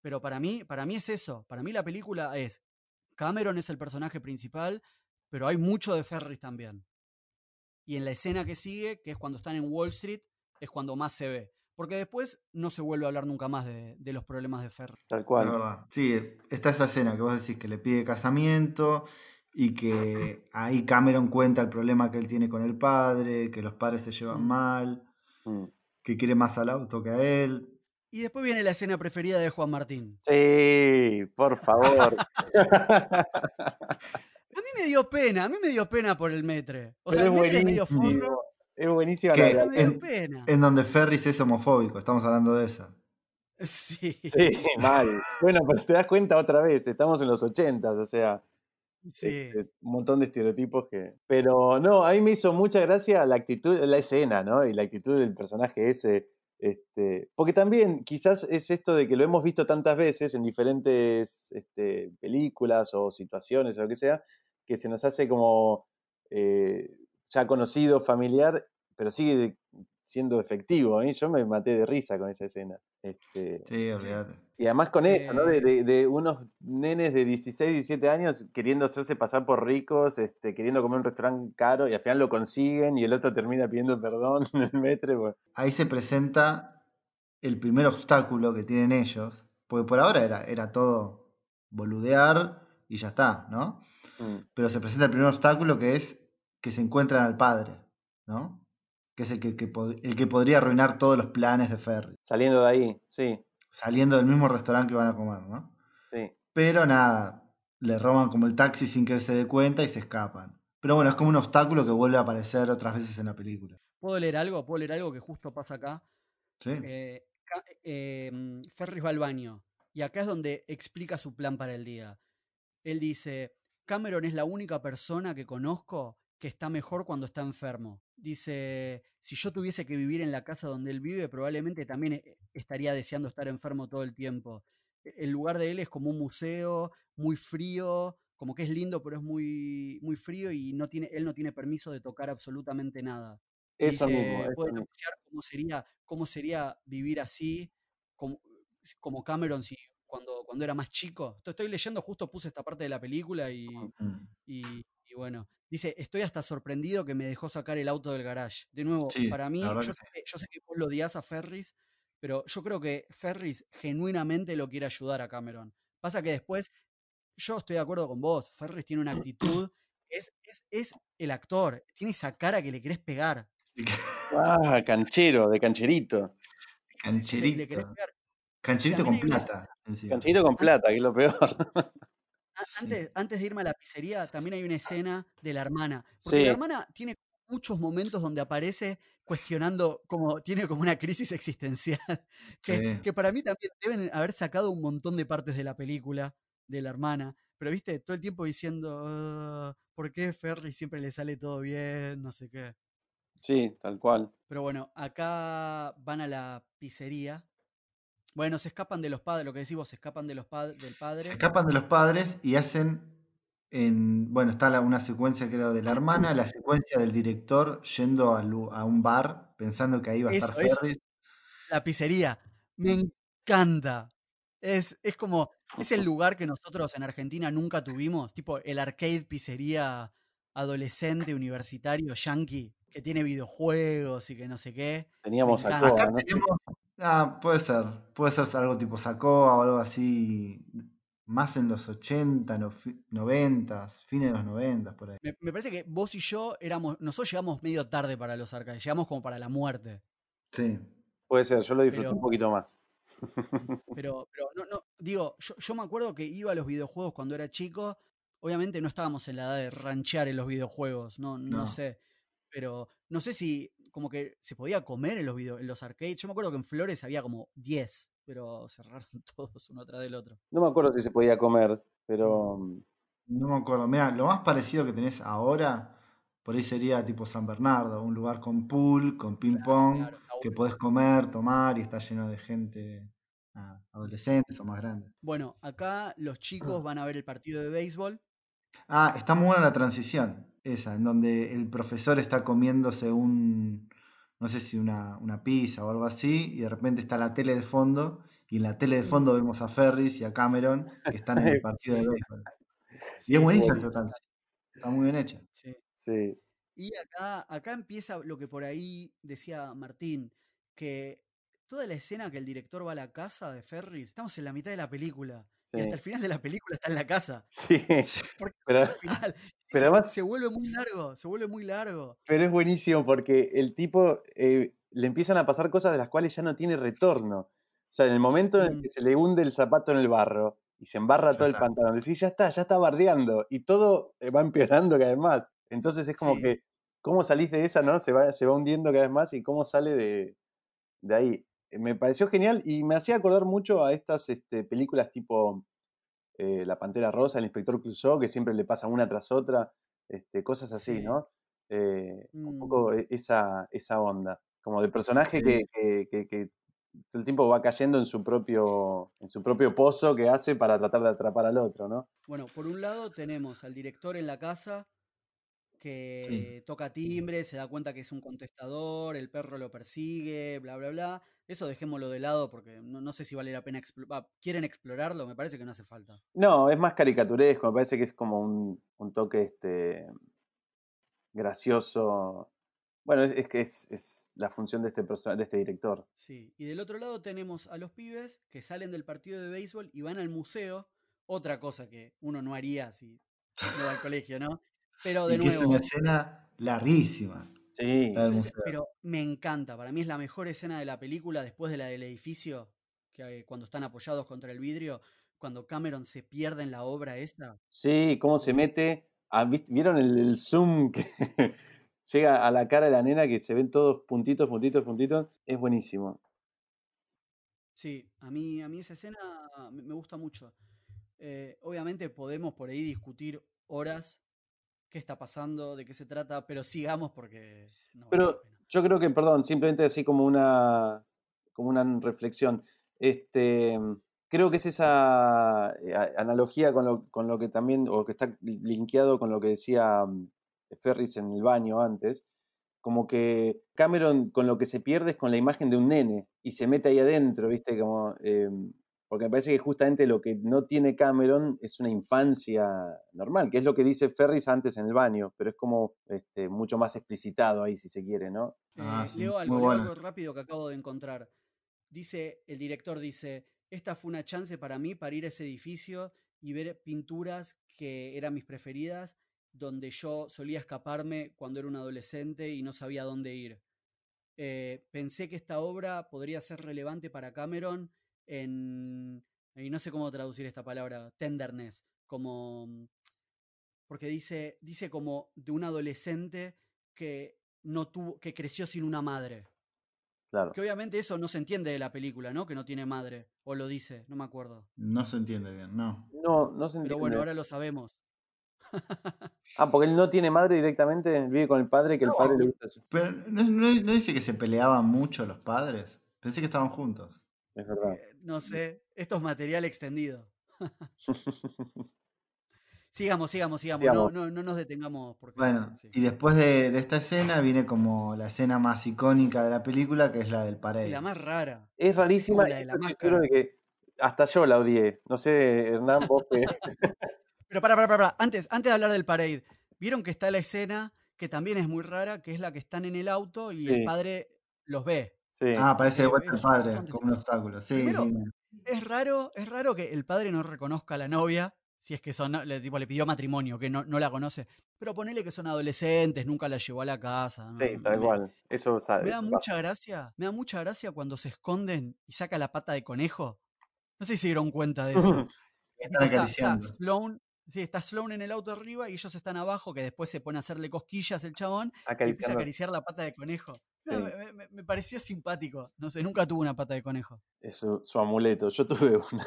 [0.00, 1.44] Pero para mí, para mí es eso.
[1.48, 2.60] Para mí la película es
[3.14, 4.82] Cameron es el personaje principal,
[5.28, 6.84] pero hay mucho de Ferris también.
[7.86, 10.22] Y en la escena que sigue, que es cuando están en Wall Street,
[10.58, 11.52] es cuando más se ve.
[11.76, 14.96] Porque después no se vuelve a hablar nunca más de, los problemas de Ferry.
[15.06, 15.86] Tal cual.
[15.90, 19.04] Sí, está esa escena que vos decís que le pide casamiento
[19.54, 23.74] y que ahí Cameron cuenta el problema que él tiene con el padre, que los
[23.74, 24.46] padres se llevan mm.
[24.48, 25.11] mal,
[25.44, 25.64] mm.
[26.02, 27.68] que quiere más al auto que a él.
[28.10, 30.18] Y después viene la escena preferida de Juan Martín.
[30.20, 32.14] Sí, por favor.
[32.54, 33.26] a
[34.50, 36.94] mí me dio pena, a mí me dio pena por el metre.
[37.04, 38.42] O sea, el metre es medio forro.
[38.76, 40.00] Es buenísima la en,
[40.46, 42.94] en donde Ferris es homofóbico, estamos hablando de esa.
[43.68, 44.18] Sí.
[44.24, 45.06] Sí, mal.
[45.40, 48.42] Bueno, pero te das cuenta otra vez, estamos en los ochentas, o sea,
[49.04, 51.14] Este, un montón de estereotipos que...
[51.26, 54.64] Pero no, a mí me hizo mucha gracia la actitud, la escena, ¿no?
[54.66, 56.28] Y la actitud del personaje ese.
[56.58, 61.50] Este, porque también quizás es esto de que lo hemos visto tantas veces en diferentes
[61.50, 64.22] este, películas o situaciones o lo que sea,
[64.64, 65.88] que se nos hace como
[66.30, 66.88] eh,
[67.30, 68.64] ya conocido, familiar,
[68.96, 69.56] pero sigue
[70.02, 71.02] siendo efectivo.
[71.02, 71.12] ¿eh?
[71.14, 72.76] Yo me maté de risa con esa escena.
[73.02, 74.34] Este, sí, olvídate.
[74.58, 75.44] Y además con eso, ¿no?
[75.44, 80.98] De, unos nenes de 16, 17 años queriendo hacerse pasar por ricos, este, queriendo comer
[80.98, 84.62] un restaurante caro y al final lo consiguen y el otro termina pidiendo perdón en
[84.62, 85.36] el metro.
[85.54, 86.84] Ahí se presenta
[87.40, 91.34] el primer obstáculo que tienen ellos, porque por ahora era, era todo
[91.70, 93.82] boludear y ya está, ¿no?
[94.20, 94.46] Mm.
[94.54, 96.20] Pero se presenta el primer obstáculo que es
[96.60, 97.72] que se encuentran al padre,
[98.26, 98.61] ¿no?
[99.14, 102.16] Que es el que, el que podría arruinar todos los planes de Ferry.
[102.20, 103.38] Saliendo de ahí, sí.
[103.70, 105.74] Saliendo del mismo restaurante que van a comer, ¿no?
[106.02, 106.30] Sí.
[106.52, 107.42] Pero nada,
[107.80, 110.58] le roban como el taxi sin que él se dé cuenta y se escapan.
[110.80, 113.80] Pero bueno, es como un obstáculo que vuelve a aparecer otras veces en la película.
[113.98, 114.64] ¿Puedo leer algo?
[114.64, 116.02] ¿Puedo leer algo que justo pasa acá?
[116.58, 116.70] Sí.
[116.70, 117.24] Eh,
[117.82, 122.18] em, Ferris va al baño y acá es donde explica su plan para el día.
[122.82, 123.54] Él dice,
[123.84, 128.02] Cameron es la única persona que conozco que está mejor cuando está enfermo.
[128.22, 132.38] Dice, si yo tuviese que vivir en la casa donde él vive, probablemente también eh,
[132.52, 134.64] estaría deseando estar enfermo todo el tiempo.
[135.04, 139.02] E- El lugar de él es como un museo, muy frío, como que es lindo,
[139.02, 143.02] pero es muy, muy frío y no tiene, él no tiene permiso de tocar absolutamente
[143.02, 143.40] nada.
[143.78, 144.78] Eso dice, pueden mismo.
[144.78, 147.72] apreciar cómo sería, cómo sería vivir así,
[148.16, 148.40] como,
[149.00, 151.34] como Cameron si, cuando, cuando era más chico.
[151.38, 154.26] Esto Estoy leyendo, justo puse esta parte de la película y, Mm.
[154.46, 158.66] y, y bueno, dice, estoy hasta sorprendido que me dejó sacar el auto del garage.
[158.72, 161.16] De nuevo, Sí, para mí, yo que sé, que, yo sé que vos lo odias
[161.16, 161.74] a Ferris,
[162.20, 165.74] pero yo creo que Ferris genuinamente lo quiere ayudar a Cameron.
[166.00, 166.70] Pasa que después,
[167.36, 169.70] yo estoy de acuerdo con vos, Ferris tiene una actitud,
[170.08, 173.48] es, es, es el actor, tiene esa cara que le querés pegar.
[174.34, 176.38] Ah, canchero, de cancherito.
[177.10, 177.84] Sí, sí, le, le querés
[178.62, 179.04] Cancherito.
[179.04, 179.68] Cancherito con plata.
[180.08, 181.34] Cancherito con plata, que es lo peor.
[182.76, 186.04] Antes, antes de irme a la pizzería, también hay una escena de la hermana.
[186.22, 187.14] Porque la Sí, hermana tiene
[187.48, 191.98] muchos momentos donde aparece cuestionando, como tiene como una crisis existencial,
[192.62, 193.02] que, Sí.
[193.02, 196.34] que para mí también deben haber sacado un montón de partes de la película
[196.66, 197.36] de la hermana.
[197.58, 202.20] Pero viste, todo el tiempo diciendo, "Ah, ¿por qué Ferry siempre le sale todo bien?
[202.22, 202.74] No sé qué.
[203.40, 204.32] sí, tal cual.
[204.48, 207.48] Pero bueno, acá van a la pizzería.
[208.34, 210.74] Bueno, se escapan de los padres, lo que decís vos, se escapan de los pad-
[210.76, 211.30] del Se padre.
[211.30, 213.10] escapan de los padres y hacen.
[213.74, 218.34] En, bueno, está la- una secuencia, creo, de la hermana, la secuencia del director yendo
[218.36, 220.76] a, un bar pensando que ahí iba a estar Eso, eso.
[220.80, 220.98] Ferris.
[221.70, 222.38] La pizzería.
[222.76, 222.92] Me
[223.46, 224.10] encanta.
[224.60, 229.24] Es, es como, es el lugar que nosotros en Argentina nunca tuvimos, tipo el arcade
[229.24, 230.12] pizzería
[230.54, 235.08] adolescente, universitario, yankee, que tiene videojuegos y que no sé qué.
[235.22, 235.64] Teníamos.
[235.64, 235.80] Acá
[236.10, 236.16] ¿no?
[236.16, 236.46] tenemos.
[237.02, 237.84] Ah, puede ser.
[238.14, 240.64] Puede ser algo tipo Sacoa o algo así.
[241.26, 245.18] Más en los 80, no, fi- 90, fines de los 90, por ahí.
[245.22, 248.84] Me, me parece que vos y yo éramos, nosotros llegamos medio tarde para los arcades,
[248.84, 250.02] llegamos como para la muerte.
[250.50, 250.78] Sí.
[251.26, 252.80] Puede ser, yo lo disfruté Pero, un poquito más.
[253.94, 257.34] pero, pero no, no, digo, yo, yo me acuerdo que iba a los videojuegos cuando
[257.34, 257.96] era chico.
[258.40, 261.66] Obviamente no estábamos en la edad de ranchear en los videojuegos, no, no No.
[261.66, 262.00] sé.
[262.50, 266.20] Pero no sé si como que se podía comer en los video, en los arcades.
[266.20, 269.02] Yo me acuerdo que en Flores había como 10, pero cerraron
[269.36, 270.36] todos uno tras del otro.
[270.50, 272.04] No me acuerdo si se podía comer, Mm.
[272.06, 272.82] pero mm,
[273.28, 273.86] No me acuerdo.
[273.86, 275.96] Mira, lo más parecido que tenés ahora,
[276.42, 280.16] por ahí sería tipo San Bernardo, un lugar con pool, con ping Claro, pong, claro,
[280.18, 283.08] está que podés comer, tomar y está lleno de gente,
[283.54, 285.12] ah, adolescentes o más grandes.
[285.20, 288.20] Bueno, acá los chicos van a ver el partido de béisbol.
[288.88, 293.88] Ah, está muy buena la transición, esa, en donde el profesor está comiéndose un,
[294.40, 297.54] no sé si una, una pizza o algo así, y de repente está la tele
[297.54, 301.16] de fondo, y en la tele de fondo vemos a Ferris y a Cameron que
[301.16, 302.44] están en el partido de Sí, béisbol.
[303.26, 304.08] Y es sí, sí, sí, total.
[304.74, 305.40] está muy bien hecha.
[305.50, 305.74] Sí.
[305.94, 306.38] sí.
[306.74, 310.32] Y acá, acá empieza lo que por ahí decía Martín,
[310.74, 311.22] que
[311.72, 314.52] toda la escena que el director va a la casa de Ferris, estamos en la
[314.52, 315.46] mitad de la película.
[315.72, 317.46] Y hasta el final de la película está en la casa.
[317.48, 317.82] sí.
[318.38, 319.34] Porque pero, al final
[319.70, 322.18] pero se, además, se vuelve muy largo, se vuelve muy largo.
[322.26, 326.36] pero es buenísimo porque el tipo eh, le empiezan a pasar cosas de las cuales
[326.36, 327.38] ya no tiene retorno.
[327.38, 327.48] O
[327.88, 330.08] sea, en el momento en el Mm, que se le hunde el zapato en el
[330.08, 333.60] barro y se embarra Ya todo el pantalón, decís, ya está, ya está bardeando y
[333.60, 335.50] todo eh, va empeorando cada vez más.
[335.70, 336.64] Entonces es como sí, que,
[337.00, 337.98] ¿cómo salís de esa, no?
[337.98, 340.36] Se va, se va hundiendo cada vez más y cómo sale de,
[341.00, 341.46] de ahí.
[341.72, 345.64] Eh, Me pareció genial y me hacía acordar mucho a estas este, películas tipo
[346.38, 349.72] eh, La Pantera Rosa, El Inspector Clouseau, que siempre le pasa una tras otra,
[350.08, 351.02] este, cosas así, sí.
[351.02, 351.28] ¿no?
[351.70, 355.44] Eh, un mm, poco e- esa, esa onda, como de personaje Sí.
[355.44, 356.50] que, que, que- que
[357.10, 360.78] todo el tiempo va cayendo en su propio, en su propio pozo que hace para
[360.78, 362.08] tratar de atrapar al otro, ¿no?
[362.28, 364.86] Bueno, por un lado tenemos al director en la casa
[365.82, 366.28] Sí.
[366.28, 370.76] que toca timbre, se da cuenta que es un contestador, el perro lo persigue, bla,
[370.76, 371.22] bla, bla.
[371.48, 374.28] Eso dejémoslo de lado porque no, no sé si vale la pena explorar.
[374.40, 375.26] ¿Quieren explorarlo?
[375.26, 376.22] Me parece que no hace falta.
[376.34, 380.06] No, es más caricaturesco, me parece que es como un, un toque este,
[381.32, 382.50] gracioso.
[383.04, 386.06] Bueno, es, que es, es la función de este, de este director.
[386.14, 386.54] Sí.
[386.56, 390.02] Y del otro lado tenemos a los pibes que salen del partido de béisbol y
[390.02, 390.88] van al museo.
[391.26, 393.20] Otra cosa que uno no haría si
[393.60, 394.62] no va al colegio, ¿no?
[395.02, 398.28] Pero de Y que es una escena larguísima, Sí, la
[398.62, 399.76] pero me encanta.
[399.76, 402.70] Para mí es la mejor escena de la película después de la del edificio,
[403.12, 405.00] que eh, cuando están apoyados contra el vidrio,
[405.38, 407.60] cuando Cameron se pierde en la obra esa.
[407.68, 409.08] sí, cómo se mete.
[409.30, 411.06] a- ¿vist- ¿Vieron el, el zoom que,
[412.12, 415.28] llega a la cara de la nena que se ven todos puntitos, puntitos, puntitos.
[415.46, 416.20] Es buenísimo.
[417.74, 419.18] Sí, a mí, a mí esa escena
[419.70, 420.54] me me gusta mucho.
[421.18, 424.22] Eh, obviamente podemos por ahí discutir horas
[424.92, 429.08] qué está pasando, de qué se trata, pero sigamos porque no Pero yo creo que,
[429.08, 431.02] perdón, simplemente así como una,
[431.54, 432.62] como una reflexión.
[432.98, 433.78] Este,
[434.28, 438.36] creo que es esa eh, analogía con lo, con lo que también, o que está
[438.42, 440.28] linkeado con lo que decía mm,
[440.80, 442.24] Ferris en el baño antes,
[442.82, 446.26] como que Cameron con lo que se pierde es con la imagen de un nene
[446.42, 447.78] y se mete ahí adentro, ¿viste?
[447.78, 448.50] Como, eh,
[449.12, 452.66] porque me parece que justamente lo que no tiene Cameron es una infancia
[453.12, 456.48] normal, que es lo que dice Ferris antes en el baño, pero es como este,
[456.48, 458.56] mucho más explicitado ahí, si se quiere, ¿no?
[458.78, 459.82] Ah, Eh, sí, leo algo, muy leo bueno.
[459.82, 461.30] algo rápido que acabo de encontrar.
[461.90, 466.14] Dice, el director dice, esta fue una chance para mí para ir a ese edificio
[466.40, 469.18] y ver pinturas que eran mis preferidas,
[469.52, 473.62] donde yo solía escaparme cuando era un adolescente y no sabía dónde ir.
[474.38, 477.92] Eh, pensé que esta obra podría ser relevante para Cameron
[478.40, 479.22] en,
[479.56, 482.84] y no sé cómo traducir esta palabra, tenderness, como, mm,
[483.86, 486.56] porque dice, dice como de un adolescente
[486.94, 489.46] que no tuvo, que creció sin una madre.
[490.30, 490.52] Claro.
[490.52, 492.46] Que obviamente eso no se entiende de la película, ¿no?
[492.46, 493.28] Que no tiene madre.
[493.44, 494.66] O lo dice, no me acuerdo.
[494.76, 496.08] No se entiende bien, no.
[496.24, 496.94] No, no se Pero entiende.
[496.94, 497.98] bueno, ahora lo sabemos.
[499.58, 502.46] Ah, porque él no tiene madre directamente, vive con el padre, que el padre le
[502.46, 502.68] gusta.
[502.88, 506.00] Pero ¿no, no- no dice que se peleaban mucho los padres?
[506.20, 507.20] Pensé que estaban juntos.
[507.54, 507.92] Es verdad.
[507.94, 510.26] Eh, no sé, esto es material extendido.
[512.90, 513.86] Sigamos, sigamos, sigamos.
[513.86, 514.12] No, Sigamos.
[514.12, 515.88] no, no nos detengamos porque Bueno, sí.
[515.94, 520.12] y después de, de esta escena viene como la escena más icónica de la película,
[520.12, 520.88] que es la del Y parade.
[520.90, 521.70] la más rara.
[521.78, 523.58] Es rarísima la de la de que
[523.98, 525.00] hasta yo la odié.
[525.08, 526.44] No sé, Hernán, vos que...
[527.48, 529.42] Pero para, para, para, antes, antes de hablar del parade,
[529.80, 532.84] vieron que está la escena que también es muy rara, que es la que están
[532.84, 533.72] en el auto y Sí.
[533.72, 534.28] el padre
[534.66, 535.16] los ve.
[535.42, 535.54] Sí.
[535.58, 537.60] Ah, aparece de Eh, vuelta el padre, como un obstáculo.
[537.60, 538.14] Sí, Primero, sí.
[538.64, 542.12] Es raro, es raro que el padre no reconozca a la novia, si es que
[542.12, 544.46] son, le, tipo, le pidió matrimonio, que no, no la conoce.
[544.78, 547.50] Pero ponele que son adolescentes, nunca la llevó a la casa.
[547.50, 547.58] ¿no?
[547.58, 548.30] Sí, tal cual.
[548.48, 549.02] Eso sabe.
[549.04, 552.72] Me da mucha gracia, me da mucha gracia cuando se esconden y saca la pata
[552.72, 553.40] de conejo.
[553.98, 555.26] No sé si se dieron cuenta de eso.
[555.76, 556.62] Están está, está.
[556.62, 560.20] Sloan, sí, está Sloan en el auto arriba y ellos están abajo, que después se
[560.20, 563.52] pone a hacerle cosquillas el chabón y empieza a acariciar la pata de conejo.
[563.86, 565.72] No, me, me- me pareció simpático.
[565.78, 567.20] No sé, nunca tuve una pata de conejo.
[567.40, 568.48] Es su, su amuleto.
[568.48, 569.26] Yo tuve una.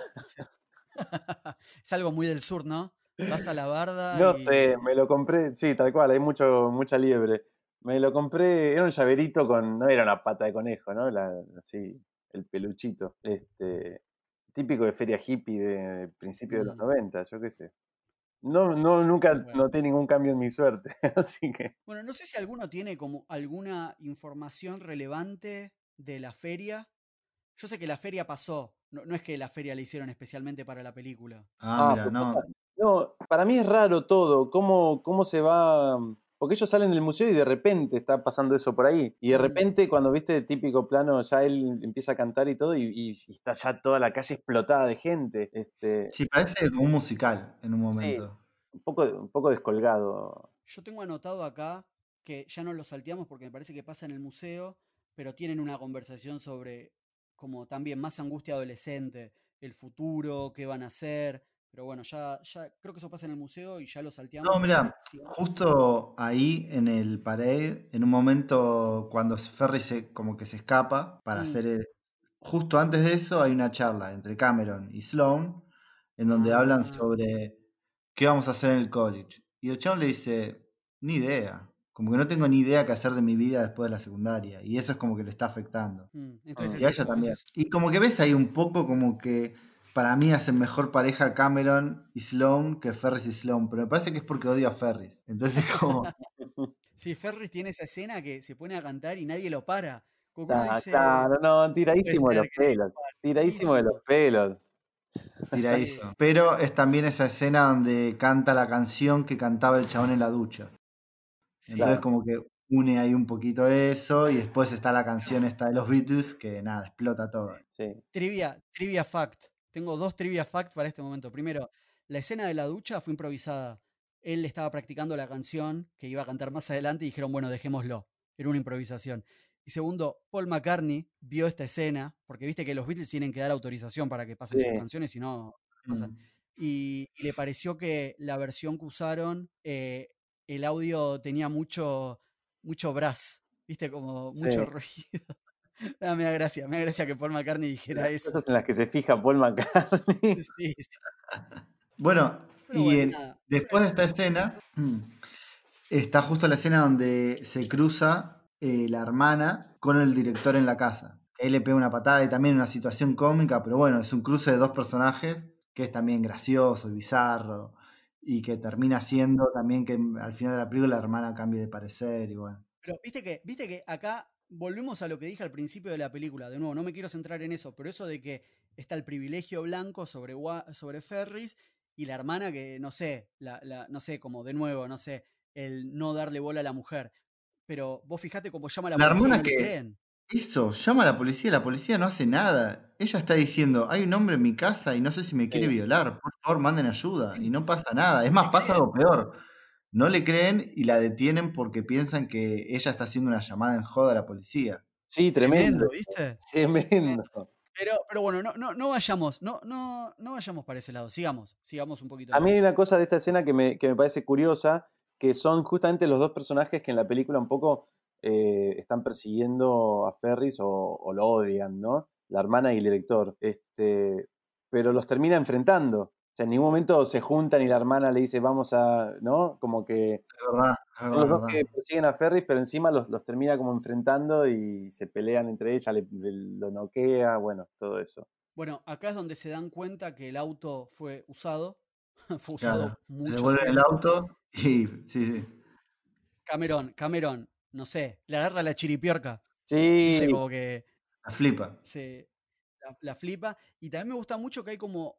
[1.84, 2.93] es algo muy del sur, ¿no?
[3.30, 4.43] Vas a la barda No y...
[4.45, 5.55] sé, me lo compré.
[5.55, 7.43] Sí, tal cual, hay mucho, mucha liebre.
[7.82, 9.80] Me lo compré, era un llaverito con.
[9.80, 11.09] No era una pata de conejo, ¿no?
[11.11, 12.01] La, así,
[12.34, 13.18] el peluchito.
[13.24, 14.01] Este.
[14.53, 16.80] Típico de feria hippie de principio de los Mm.
[16.80, 17.72] 90, yo qué sé.
[18.53, 19.61] No, no, nunca Bueno.
[19.61, 21.75] noté ningún cambio en mi suerte, así que.
[21.85, 26.89] Bueno, no sé si alguno tiene como alguna información relevante de la feria.
[27.57, 28.77] Yo sé que la feria pasó.
[28.91, 31.49] No, no es que la feria la hicieron especialmente para la película.
[31.59, 32.43] Ah, Ah, mira, pues no.
[32.77, 35.97] No, para mí es raro todo, cómo, cómo se va,
[36.38, 39.38] porque ellos salen del museo y de repente está pasando eso por ahí, y de
[39.38, 43.11] repente cuando viste el típico plano, ya él empieza a cantar y todo, y, y
[43.31, 47.88] está ya toda la calle explotada de gente, este, Sí, parece un musical en un
[47.88, 47.95] Sí.
[47.95, 48.39] momento.
[48.73, 50.51] un poco, un poco descolgado.
[50.65, 51.86] Yo tengo anotado acá
[52.23, 54.77] que ya no lo salteamos porque me parece que pasa en el museo,
[55.13, 56.91] pero tienen una conversación sobre
[57.36, 59.31] como también más angustia adolescente,
[59.61, 61.43] el futuro, qué van a hacer.
[61.76, 64.49] Pero bueno, ya, ya creo que eso pasa en el museo y ya lo salteamos.
[64.49, 64.95] No, mira,
[65.26, 71.21] justo ahí en el parade, en un momento cuando Ferry se, como que se escapa
[71.26, 71.43] para Mm.
[71.43, 71.88] hacer el-
[72.39, 75.61] Justo antes de eso hay una charla entre Cameron y Sloan
[76.15, 76.84] en donde hablan Ah.
[76.86, 77.57] sobre
[78.13, 79.43] qué vamos a hacer en el college.
[79.59, 80.69] Y el chabón le dice,
[81.01, 81.67] ni idea.
[81.91, 84.61] Como que no tengo ni idea qué hacer de mi vida después de la secundaria.
[84.61, 86.07] Y eso es como que le está afectando.
[86.13, 87.32] Mm, Entonces Y a ella también.
[87.34, 89.55] es- Y como que ves ahí un poco como que
[89.95, 93.69] para mí hacen mejor pareja Cameron y Sloan que Ferris y Sloan.
[93.69, 95.23] Pero me parece que es porque odio a Ferris.
[95.25, 96.03] Entonces como...
[96.97, 100.05] Sí, Ferris tiene esa escena que se pone a cantar y nadie lo para.
[100.49, 104.57] Ah, dice, claro, no, tiradísimo de los pelos, tiradísimo de los pelos.
[105.51, 106.13] tiradizo.
[106.17, 110.29] Pero es también esa escena donde canta la canción que cantaba el chabón en la
[110.29, 110.71] ducha.
[111.59, 112.39] sí, Entonces como que
[112.69, 116.61] une ahí un poquito eso y después está la canción esta de los Beatles que
[116.61, 117.57] nada, explota todo.
[117.71, 119.54] Sí, Trivia, trivia fact.
[119.76, 121.30] Tengo dos trivia fact para este momento.
[121.34, 121.69] Primero,
[122.07, 123.82] la escena de la ducha fue improvisada.
[124.21, 128.07] Él estaba practicando la canción que iba a cantar más adelante y dijeron, bueno, dejémoslo.
[128.38, 129.26] Era una improvisación.
[129.65, 133.51] Y segundo, Paul McCartney vio esta escena, porque viste que los Beatles tienen que dar
[133.51, 135.53] autorización para que pasen sus canciones, si no,
[135.86, 136.11] pasan.
[136.11, 136.17] Mm.
[136.55, 140.07] Y, y le pareció que la versión que usaron, eh,
[140.47, 142.21] el audio tenía mucho,
[142.61, 144.45] mucho brass, viste, como Sí.
[144.45, 145.36] mucho ruido.
[146.01, 148.32] Ah, me da gracia, me da gracia que Paul McCartney dijera Las eso.
[148.32, 150.43] cosas en las que se fija Paul McCartney.
[150.57, 150.97] Sí, sí.
[151.97, 154.97] Bueno, Pero y bueno, después de esta escena, mm,
[155.89, 160.78] está justo la escena donde se cruza eh, la hermana con el director en la
[160.78, 161.19] casa.
[161.38, 164.51] Él le pega una patada y también una situación cómica, pero bueno, es un cruce
[164.51, 167.73] de dos personajes que es también gracioso y bizarro
[168.21, 171.67] y que termina siendo también que al final de la película la hermana cambie de
[171.67, 172.63] parecer y bueno.
[172.82, 176.11] Pero viste que, viste que acá volvemos a lo que dije al principio de la
[176.11, 176.49] película.
[176.49, 178.43] De nuevo, no me quiero centrar en eso, pero eso de que
[178.77, 180.33] está el privilegio blanco sobre,
[180.73, 181.57] sobre Ferris
[181.95, 185.25] y la hermana que, no sé, la, la- no sé, como de nuevo, no sé,
[185.53, 187.11] el no darle bola a la mujer.
[187.65, 189.97] Pero vos fijate cómo llama a la, La policía hermana no que- creen.
[190.27, 192.91] Eso, llama a la policía, la policía no hace nada.
[192.97, 195.67] Ella está diciendo, hay un hombre en mi casa y no sé si me quiere
[195.67, 195.73] Sí.
[195.73, 197.35] violar, por favor manden ayuda.
[197.39, 198.25] Y no pasa nada.
[198.25, 199.33] Es más, pasa algo peor.
[199.95, 203.83] No le creen y la detienen porque piensan que ella está haciendo una llamada en
[203.83, 204.83] joda a la policía.
[205.05, 205.89] Sí, Tremendo, tremendo.
[205.89, 206.39] ¿viste?
[206.51, 207.23] Tremendo.
[207.79, 211.09] Pero, pero bueno, no, no, no vayamos, no, no, no vayamos para ese lado.
[211.09, 213.87] Sigamos, sigamos un poquito A mí hay una cosa de esta escena que me, que
[213.87, 214.85] me parece curiosa,
[215.17, 217.87] que son justamente los dos personajes que en la película un poco
[218.21, 222.09] eh, están persiguiendo a Ferris o, o lo odian, ¿no?
[222.27, 223.37] La hermana y el director.
[223.39, 224.27] Este,
[224.69, 226.11] pero los termina enfrentando.
[226.36, 229.57] O sea, en ningún momento se juntan y la hermana le dice, vamos a, ¿no?
[229.57, 232.91] Como que Es verdad, es son verdad, los dos que persiguen a Ferris, pero encima
[232.91, 237.69] los, los termina como enfrentando y se pelean entre ellas, le, le- lo noquea, bueno,
[237.79, 238.27] todo eso.
[238.53, 241.79] Bueno, acá es donde se dan cuenta que el auto fue usado.
[242.39, 242.99] fue usado Claro.
[243.07, 243.89] Le mucho devuelven el tiempo.
[243.91, 245.47] auto y sí, sí.
[246.43, 249.41] Cameron, Cameron, no sé, le agarra la chiripiorca.
[249.65, 250.29] Sí, ¿viste?
[250.29, 250.86] Como que
[251.25, 251.77] La flipa.
[251.81, 252.29] se
[252.81, 253.57] la, la flipa.
[253.79, 255.17] Y también me gusta mucho que hay como,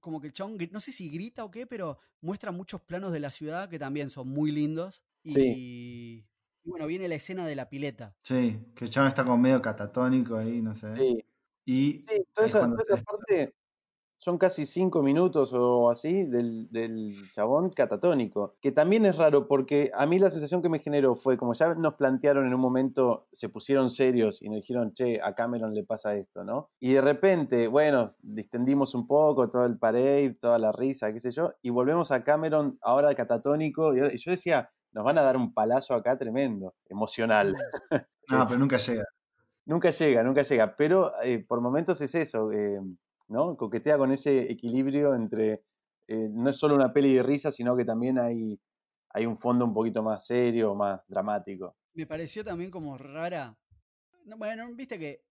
[0.00, 3.20] como que el chabón, no sé si grita o qué, pero muestra muchos planos de
[3.20, 5.02] la ciudad que también son muy lindos.
[5.22, 6.26] Y, Sí.
[6.64, 8.14] y bueno, viene la escena de la pileta.
[8.22, 10.94] Sí, que el chabón está como medio catatónico ahí, no sé.
[10.96, 11.24] sí.
[11.64, 13.54] Y Sí, toda esa parte
[14.18, 19.90] son casi cinco minutos o así del, del chabón catatónico, que también es raro porque
[19.94, 23.28] a mí la sensación que me generó fue como ya nos plantearon en un momento,
[23.32, 26.70] se pusieron serios y nos dijeron, che, a Cameron le pasa esto, ¿no?
[26.80, 31.30] Y de repente, bueno, distendimos un poco todo el parade, toda la risa, qué sé
[31.30, 35.54] yo, y volvemos a Cameron ahora catatónico, y yo decía, nos van a dar un
[35.54, 37.54] palazo acá tremendo, emocional.
[38.30, 39.04] No, pero nunca llega.
[39.64, 42.78] Nunca llega, nunca llega, pero eh, por momentos es eso, eh,
[43.28, 43.56] ¿no?
[43.56, 45.64] Coquetea con ese equilibrio entre,
[46.06, 48.60] eh, no es solo una peli de risa, sino que también hay,
[49.10, 51.76] hay un fondo un poquito más serio, más dramático.
[51.94, 53.58] Me pareció también como rara.
[54.24, 55.24] No, bueno, viste que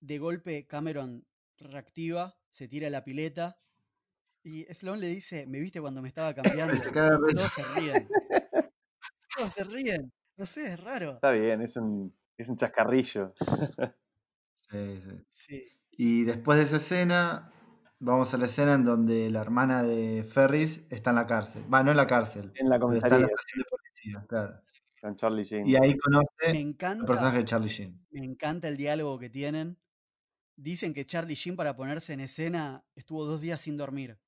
[0.00, 1.26] de golpe Cameron
[1.58, 3.58] reactiva, se tira a la pileta
[4.42, 6.76] y Sloan le dice, me viste cuando me estaba cambiando.
[6.76, 8.08] Se todos se ríen.
[9.36, 10.12] Todos se ríen.
[10.38, 11.14] No sé, es raro.
[11.14, 13.34] Está bien, es un, es un chascarrillo.
[14.68, 15.24] Sí, sí.
[15.28, 15.75] Sí.
[15.96, 17.52] Y después de esa escena,
[17.98, 21.64] vamos a la escena en donde la hermana de Ferris está en la cárcel.
[21.72, 24.26] Va, no en la cárcel, En la pero está en la comisaría, estación de policía,
[24.28, 24.60] claro.
[25.00, 25.66] con Charlie Sheen.
[25.66, 26.68] Y ahí Me conoce
[27.00, 28.06] el personaje de Charlie Sheen.
[28.10, 29.78] me encanta el diálogo que tienen.
[30.56, 34.18] Dicen que Charlie Sheen para ponerse en escena estuvo dos días sin dormir.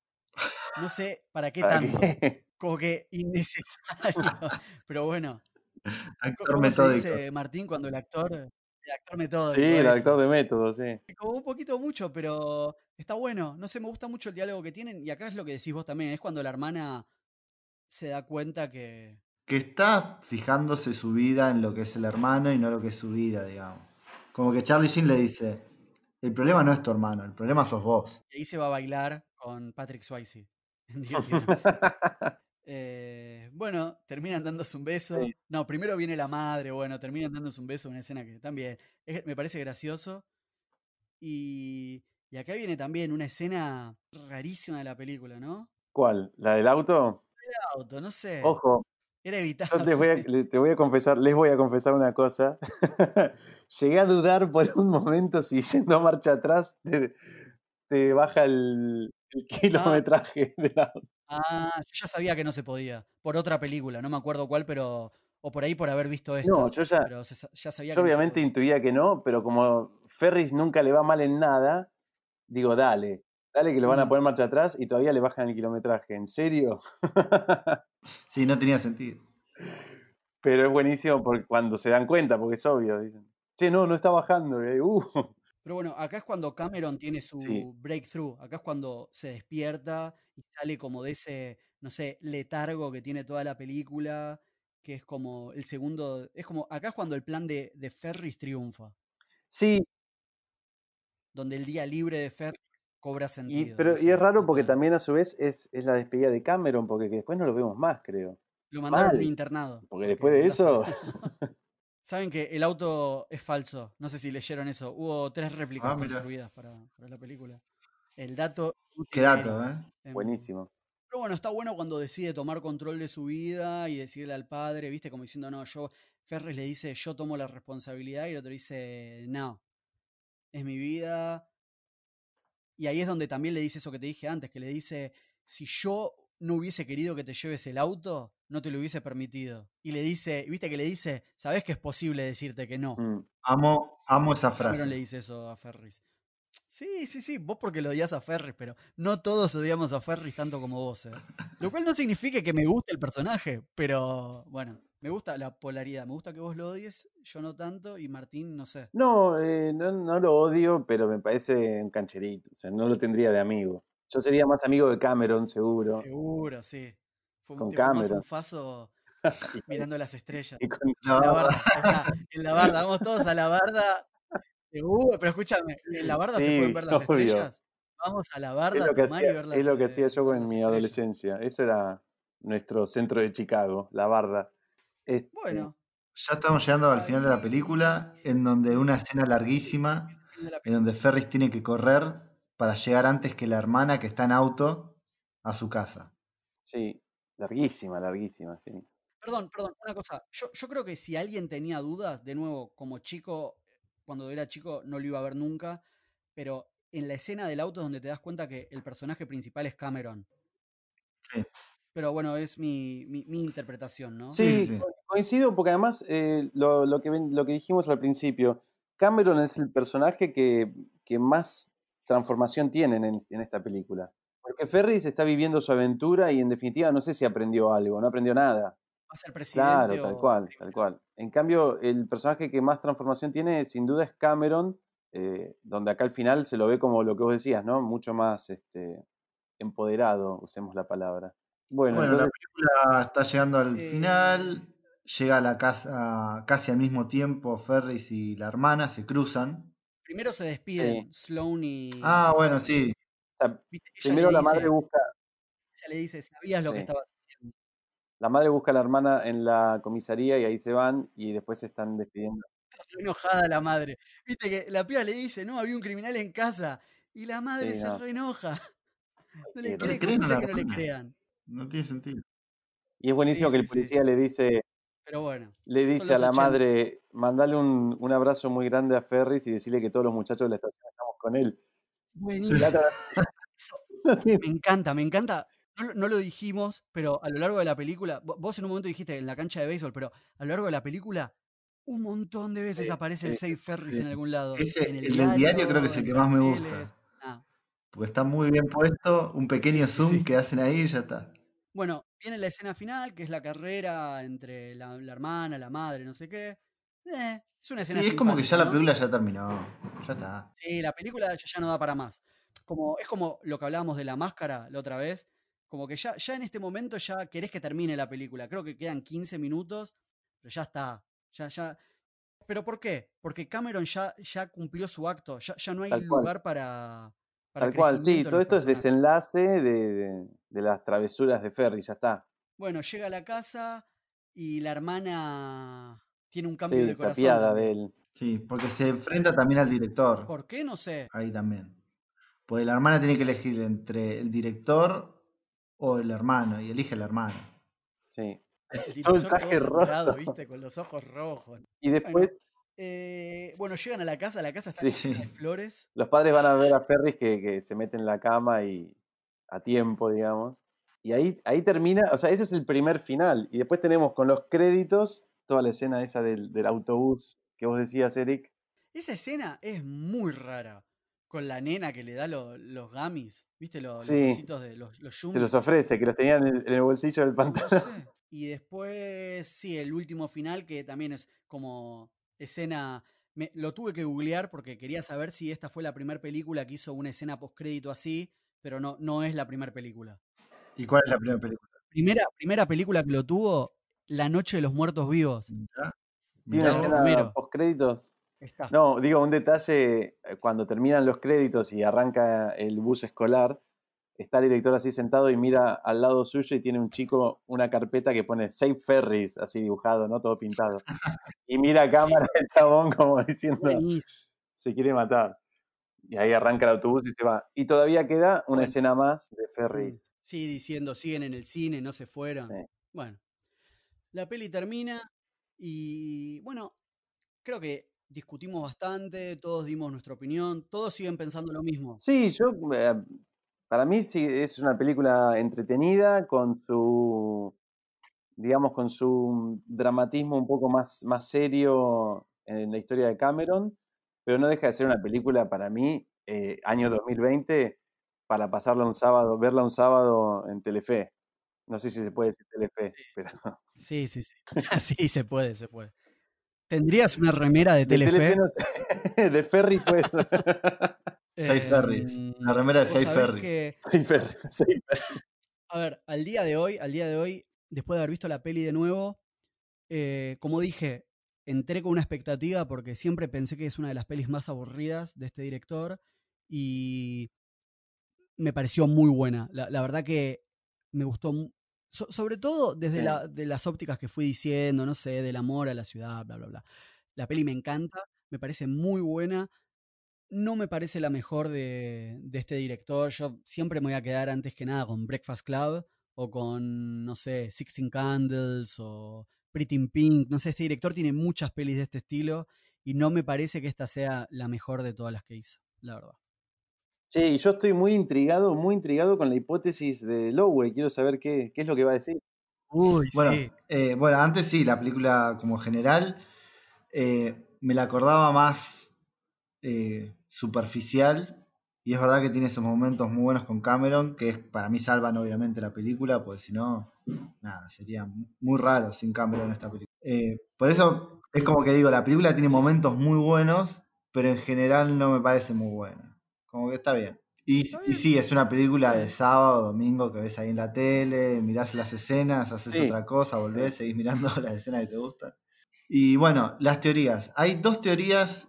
[0.81, 1.99] No sé para qué ¿Para tanto.
[1.99, 2.45] qué?
[2.57, 4.15] Como que innecesario.
[4.87, 5.43] Pero bueno,
[6.19, 6.95] Actor ¿Cómo se metódico.
[6.95, 8.49] dice, Martín, cuando el actor,
[8.89, 10.99] el actor metódico, Sí, el actor de método, sí.
[11.17, 13.55] Como un poquito mucho, pero está bueno.
[13.57, 15.05] No sé, me gusta mucho el diálogo que tienen.
[15.05, 17.05] Y acá es lo que decís vos también, es cuando la hermana
[17.87, 19.19] se da cuenta que...
[19.45, 22.89] Que está fijándose su vida en lo que es el hermano y no lo que
[22.89, 23.81] es su vida, digamos.
[24.31, 25.59] Como que Charlie Sheen le dice,
[26.21, 28.23] el problema no es tu hermano, el problema sos vos.
[28.31, 30.47] Y ahí se va a bailar con Patrick Swayze.
[32.71, 35.19] Eh, bueno, terminan dándose un beso.
[35.19, 35.33] Sí.
[35.47, 38.77] No, primero viene la madre, bueno, terminan dándose un beso, una escena que también
[39.07, 40.23] es- me parece gracioso.
[41.19, 43.97] Y, y acá viene también una escena
[44.27, 45.67] rarísima de la película, ¿no?
[45.91, 46.31] ¿Cuál?
[46.37, 47.25] ¿La del auto?
[47.37, 48.41] El auto, no sé.
[48.43, 48.83] Ojo,
[49.23, 49.83] Era Yo evitable.
[49.83, 52.59] te voy, a, le- te voy a confesar, les voy a confesar una cosa.
[53.79, 57.15] Llegué a dudar por un momento si yendo a marcha atrás te,
[57.89, 61.07] te baja el, el kilometraje del auto.
[61.29, 63.05] Ah, yo ya sabía que no se podía.
[63.21, 65.13] Por otra película, no me acuerdo cuál, pero.
[65.41, 66.51] O por ahí por haber visto esta.
[66.51, 68.91] No, yo ya, Pero se sa- ya sabía yo que no se obviamente intuía que
[68.91, 71.93] no, pero como Ferris nunca le va mal en nada,
[72.47, 73.23] digo, dale,
[73.53, 74.09] dale que lo van a Mm.
[74.09, 76.15] poner marcha atrás y todavía le bajan el kilometraje.
[76.15, 76.81] ¿En serio?
[78.29, 79.21] Sí, no tenía sentido.
[80.41, 82.99] Pero es buenísimo porque cuando se dan cuenta, porque es obvio.
[82.99, 84.63] Dicen, che, no, no está bajando.
[84.63, 85.03] y ahí, uh.
[85.69, 87.63] Pero bueno, acá es cuando Cameron tiene su Sí.
[87.75, 88.41] breakthrough.
[88.41, 93.23] Acá es cuando se despierta y sale como de ese, no sé, letargo que tiene
[93.23, 94.41] toda la película.
[94.81, 98.39] que es como el segundo, es como, acá es cuando el plan de, de Ferris
[98.39, 98.95] triunfa,
[99.47, 99.83] Sí,
[101.33, 102.61] donde el día libre de Ferris
[102.99, 103.77] cobra y, sentido.
[103.77, 106.87] pero, y es raro porque también a su vez es, es la despedida de Cameron,
[106.87, 108.39] porque que después no lo vemos más, creo.
[108.71, 109.81] Lo mandaron a un internado.
[109.87, 110.83] Porque después de eso,
[112.09, 113.93] Saben que el auto es falso.
[113.99, 114.93] No sé si leyeron eso.
[114.93, 117.61] Hubo tres réplicas Ah, construidas para, para la película.
[118.15, 118.75] El dato.
[119.11, 119.77] Qué dato, ¿eh?
[120.05, 120.71] Em, buenísimo.
[121.07, 124.89] Pero bueno, está bueno cuando decide tomar control de su vida y decirle al padre,
[124.89, 125.87] viste, como diciendo, no, yo,
[126.23, 129.61] Ferris le dice, yo tomo la responsabilidad y el otro dice, no,
[130.51, 131.47] es mi vida.
[132.75, 135.13] Y ahí es donde también le dice eso que te dije antes, que le dice,
[135.45, 139.69] si yo no hubiese querido que te lleves el auto, no te lo hubiese permitido.
[139.83, 142.95] Y le dice, viste que le dice, sabes que es posible decirte que no.
[142.97, 143.25] Mm.
[143.43, 144.85] Amo, amo esa frase.
[144.85, 146.03] le dice eso a Ferris.
[146.67, 150.35] Sí, sí, sí, vos porque lo odias a Ferris, pero no todos odiamos a Ferris
[150.35, 151.11] tanto como vos, ¿eh?
[151.59, 156.05] Lo cual no significa que me guste el personaje, pero bueno, me gusta la polaridad,
[156.05, 158.89] me gusta que vos lo odies, yo no tanto, y Martín, no sé.
[158.93, 162.49] No, eh, no, no lo odio, pero me parece un cancherito.
[162.51, 163.83] O sea, no lo tendría de amigo.
[164.09, 166.01] Yo sería más amigo de Cameron, seguro.
[166.01, 166.93] Seguro, sí.
[167.41, 168.17] Fue, Con Cameron.
[168.17, 168.91] un faso
[169.53, 170.57] Y mirando las estrellas.
[170.61, 174.07] y con- En la barda, está, en la barda, vamos todos a la barda.
[174.71, 177.01] Seguro, pero escúchame, ¿en la barda se pueden Sí, ver las obvio.
[177.25, 177.63] estrellas?
[178.05, 179.77] Vamos a la Es barda a lo que tomar y hacía, ver las es lo
[179.77, 180.69] que eh, hacía yo ver en mi estrellas.
[180.71, 181.37] adolescencia.
[181.41, 182.01] Eso era
[182.41, 184.51] nuestro centro de Chicago, la barda.
[185.05, 185.75] Este, Bueno,
[186.13, 190.07] ya estamos llegando al final de la película, en donde una escena larguísima,
[190.41, 192.13] es en donde Ferris tiene que correr
[192.59, 194.95] para llegar antes que la hermana que está en auto
[195.43, 196.13] a su casa.
[196.61, 197.01] sí,
[197.37, 198.71] larguísima, larguísima, sí.
[199.21, 200.25] Perdón, perdón, una cosa.
[200.31, 203.57] Yo, yo creo que si alguien tenía dudas, de nuevo, como chico,
[204.05, 205.83] cuando era chico no lo iba a ver nunca,
[206.33, 209.65] pero en la escena del auto es donde te das cuenta que el personaje principal
[209.67, 210.27] es Cameron.
[211.21, 211.43] Sí.
[211.93, 214.37] Pero bueno, es mi, mi, mi interpretación, ¿no?
[214.37, 214.79] Sí, sí, Sí, sí.
[214.79, 218.63] co- coincido porque además eh, lo, lo que, ven- lo que dijimos al principio,
[218.95, 220.71] Cameron es el personaje que,
[221.03, 221.71] que más
[222.09, 224.11] transformación tiene en, en esta película.
[224.41, 228.07] Porque Ferris está viviendo su aventura y en definitiva no sé si aprendió algo, no
[228.07, 228.63] aprendió nada.
[228.63, 231.01] ¿Va a ser presidente Claro, tal cual, tal cual.
[231.17, 234.79] En cambio, el personaje que más transformación tiene sin duda es Cameron,
[235.11, 237.81] eh, donde acá al final se lo ve como lo que vos decías, ¿no?
[237.81, 239.05] Mucho más este,
[239.59, 241.33] empoderado, usemos la palabra.
[241.69, 244.67] Bueno, Bueno, la película está llegando al Eh, final,
[245.03, 249.68] llega a la casa casi al mismo tiempo Ferris y la hermana, se cruzan.
[250.09, 250.49] Primero se sí.
[250.49, 252.91] despiden Sloane y Ah, bueno, sí.
[252.91, 253.61] O sea,
[254.03, 254.97] primero la madre busca,
[255.75, 257.55] ella le dice, sabías lo que estabas haciendo.
[258.17, 261.59] La madre busca a la hermana en la comisaría y ahí se van y después
[261.59, 262.41] se están despidiendo.
[262.91, 263.99] Re enojada la madre.
[264.25, 266.81] Viste que la piba le dice, no, había un criminal en casa.
[267.13, 267.99] Y la madre Sí, se no.
[267.99, 268.59] re enoja.
[269.53, 269.77] No le.
[269.77, 271.15] No creen ¿cómo a puede la ser que no le crean?
[271.45, 272.21] No tiene sentido.
[272.99, 273.69] Y es buenísimo Sí, que sí, el sí.
[273.69, 274.61] policía le dice,
[275.09, 276.31] Pero bueno, le dice a la 80.
[276.43, 280.45] madre, mandale un, un abrazo muy grande a Ferris y decirle que todos los muchachos
[280.45, 281.59] de la estación estamos con él.
[282.13, 282.59] Buenísimo.
[284.41, 285.47] me encanta, me encanta.
[285.79, 288.65] No, lo- no lo dijimos, pero a lo largo de la película, vo- vos en
[288.65, 291.33] un momento dijiste en la cancha de béisbol, pero a lo largo de la película,
[291.85, 294.01] un montón de veces Sí, aparece el Safe Ferris Sí.
[294.01, 294.57] en algún lado.
[294.57, 296.85] Ese, En el el del diario creo que es el que más me gusta.
[297.23, 297.43] Ah,
[297.89, 300.23] Porque está muy bien puesto, un pequeño sí, zoom sí.
[300.23, 301.33] que hacen ahí y ya está.
[301.73, 306.05] Bueno, viene la escena final, que es la carrera entre la, la hermana, la madre,
[306.05, 306.59] no sé qué.
[307.05, 309.77] Eh, es una Sí, escena es como que ya la película ya terminó.
[310.07, 310.51] Ya está.
[310.53, 312.23] Sí, la película ya, ya no da para más.
[312.65, 315.27] Como, es como lo que hablábamos de la máscara la otra vez.
[315.67, 318.47] Como que ya, ya en este momento ya querés que termine la película.
[318.47, 319.95] Creo que quedan 15 minutos,
[320.41, 321.03] pero ya está.
[321.33, 321.77] Ya, ya.
[322.47, 323.11] ¿Pero por qué?
[323.21, 325.39] Porque Cameron ya, ya cumplió su acto.
[325.39, 327.13] Ya, ya no hay Tal cual, lugar para,
[327.51, 331.87] para tal cual, sí, todo esto es desenlace de, de- de las travesuras de Ferris,
[331.87, 332.25] ya está.
[332.57, 333.87] Bueno, llega a la casa
[334.33, 337.93] y la hermana tiene un cambio Sí, de corazón de él.
[338.11, 340.25] Sí, porque se enfrenta también al director.
[340.25, 340.63] ¿Por qué?
[340.63, 341.07] No sé.
[341.11, 341.75] Ahí también.
[342.45, 345.23] Porque la hermana tiene que elegir entre el director
[345.77, 346.59] o el hermano.
[346.59, 347.35] Y elige el hermano.
[348.07, 348.41] Sí.
[348.71, 350.17] El Todo el traje todo sangrado, roto.
[350.17, 350.47] ¿viste?
[350.47, 351.61] Con los ojos rojos.
[351.79, 352.33] Y Bueno, después,
[352.81, 355.89] eh, bueno, llegan a la casa, la casa está sí, llena de flores.
[355.95, 358.95] los padres van a ver a Ferris que, que se mete en la cama y
[359.49, 360.55] a tiempo, digamos.
[361.03, 363.49] Y ahí, ahí termina, o sea, ese es el primer final.
[363.51, 367.77] Y después tenemos con los créditos toda la escena esa del, del autobús que vos
[367.77, 368.51] decías, Eric.
[368.93, 370.85] Esa escena es muy rara.
[371.27, 373.81] Con la nena que le da lo- los gamis, ¿viste?
[373.81, 376.63] Lo- los Sí, ositos de los, los se los ofrece, que los tenían en el,
[376.67, 377.69] en el bolsillo del No pantalón.
[377.69, 378.07] sé.
[378.31, 382.09] Y después, sí, el último final, que también es como
[382.39, 383.03] escena.
[383.35, 386.73] me- lo tuve que googlear porque quería saber si esta fue la primera película que
[386.73, 390.19] hizo una escena postcrédito así, pero no, no es la primera película.
[390.75, 391.69] ¿Y cuál es la primera película?
[391.89, 393.75] Primera, primera película que lo tuvo,
[394.07, 395.47] La Noche de los Muertos Vivos.
[396.49, 397.31] Tiene una escena Romero.
[397.33, 398.11] post créditos.
[398.39, 398.69] Está.
[398.71, 403.61] No, digo, un detalle, eh, cuando terminan los créditos y arranca el bus escolar,
[404.23, 407.69] está el director así sentado y mira al lado suyo y tiene un chico una
[407.69, 410.21] carpeta que pone Save Ferries, así dibujado, ¿no?
[410.21, 410.77] Todo pintado.
[411.47, 413.69] Y mira a cámara el chabón como diciendo,
[414.53, 415.37] se quiere matar.
[416.07, 417.43] Y ahí arranca el autobús y se va.
[417.53, 418.61] Y todavía queda una Bueno.
[418.63, 420.01] escena más de Ferries.
[420.21, 422.49] Sí, diciendo, siguen en el cine, no se fueron.
[422.49, 422.65] Sí.
[422.91, 423.19] Bueno,
[424.11, 424.99] la peli termina
[425.57, 426.73] y bueno,
[427.43, 431.99] creo que discutimos bastante, todos dimos nuestra opinión, todos siguen pensando lo mismo.
[431.99, 432.95] Sí, yo, eh,
[433.69, 437.55] para mí sí es una película entretenida con su,
[438.37, 443.77] digamos, con su dramatismo un poco más, más serio en la historia de Cameron,
[444.25, 447.79] pero no deja de ser una película para mí, eh, año 2020,
[448.27, 451.11] para pasarla un sábado, verla un sábado en Telefe.
[451.67, 453.03] No sé si se puede decir Telefe, Sí.
[453.15, 453.29] pero
[453.75, 454.33] Sí, sí, sí.
[454.79, 455.93] sí, se puede, se puede.
[456.69, 458.35] ¿Tendrías una remera de de Telefe Telefe?
[458.35, 458.65] no sé,
[459.31, 460.05] de Ferry pues.
[461.47, 462.11] Seis ferries.
[462.39, 463.41] La Em, remera de sabés ferries.
[463.41, 464.35] que, Ferry, Ferry.
[465.69, 468.41] a ver, al día de hoy, al día de hoy, después de haber visto la
[468.43, 469.19] peli de nuevo,
[469.89, 471.05] eh, como dije,
[471.45, 475.17] entré con una expectativa porque siempre pensé que es una de las pelis más aburridas
[475.17, 475.99] de este director
[476.49, 477.31] y
[478.37, 479.49] me pareció muy buena.
[479.51, 480.43] La, la verdad que
[480.93, 481.33] me gustó,
[481.91, 483.03] so- sobre todo desde Sí.
[483.03, 486.37] la- de las ópticas que fui diciendo, no sé, del amor a la ciudad, bla,
[486.37, 486.65] bla, bla.
[487.15, 487.99] La peli me encanta,
[488.31, 489.49] me parece muy buena.
[490.31, 493.09] No me parece la mejor de, de este director.
[493.11, 495.85] Yo siempre me voy a quedar antes que nada con Breakfast Club
[496.15, 500.29] o con, no sé, Sixteen Candles o Pretty in Pink.
[500.29, 502.47] No sé, este director tiene muchas pelis de este estilo
[502.83, 505.95] y no me parece que esta sea la mejor de todas las que hizo, la
[505.95, 506.13] verdad.
[507.13, 510.73] Y yo estoy muy intrigado, muy intrigado con la hipótesis de Lowey.
[510.73, 512.19] Quiero saber qué, qué es lo que va a decir.
[512.71, 513.51] Uy, Bueno, sí.
[513.67, 516.17] eh, bueno, antes sí, la película como general
[516.93, 518.93] eh, me la acordaba más
[519.63, 521.45] eh, superficial
[521.83, 525.17] y es verdad que tiene esos momentos muy buenos con Cameron que para mí salvan
[525.17, 526.93] obviamente la película, porque si no,
[527.41, 528.07] nada, sería
[528.39, 529.89] muy raro sin Cameron esta película.
[530.01, 533.81] Eh, por eso es como que digo, la película tiene momentos muy buenos,
[534.11, 536.17] pero en general no me parece muy buena.
[536.45, 537.19] Como que está bien.
[537.45, 541.73] Y, sí, es una película de sábado, domingo, que ves ahí en la tele, mirás
[541.73, 542.83] las escenas, haces Sí.
[542.83, 545.33] otra cosa, volvés, seguís mirando las escenas que te gustan.
[545.87, 547.33] Y bueno, las teorías.
[547.35, 548.47] Hay dos teorías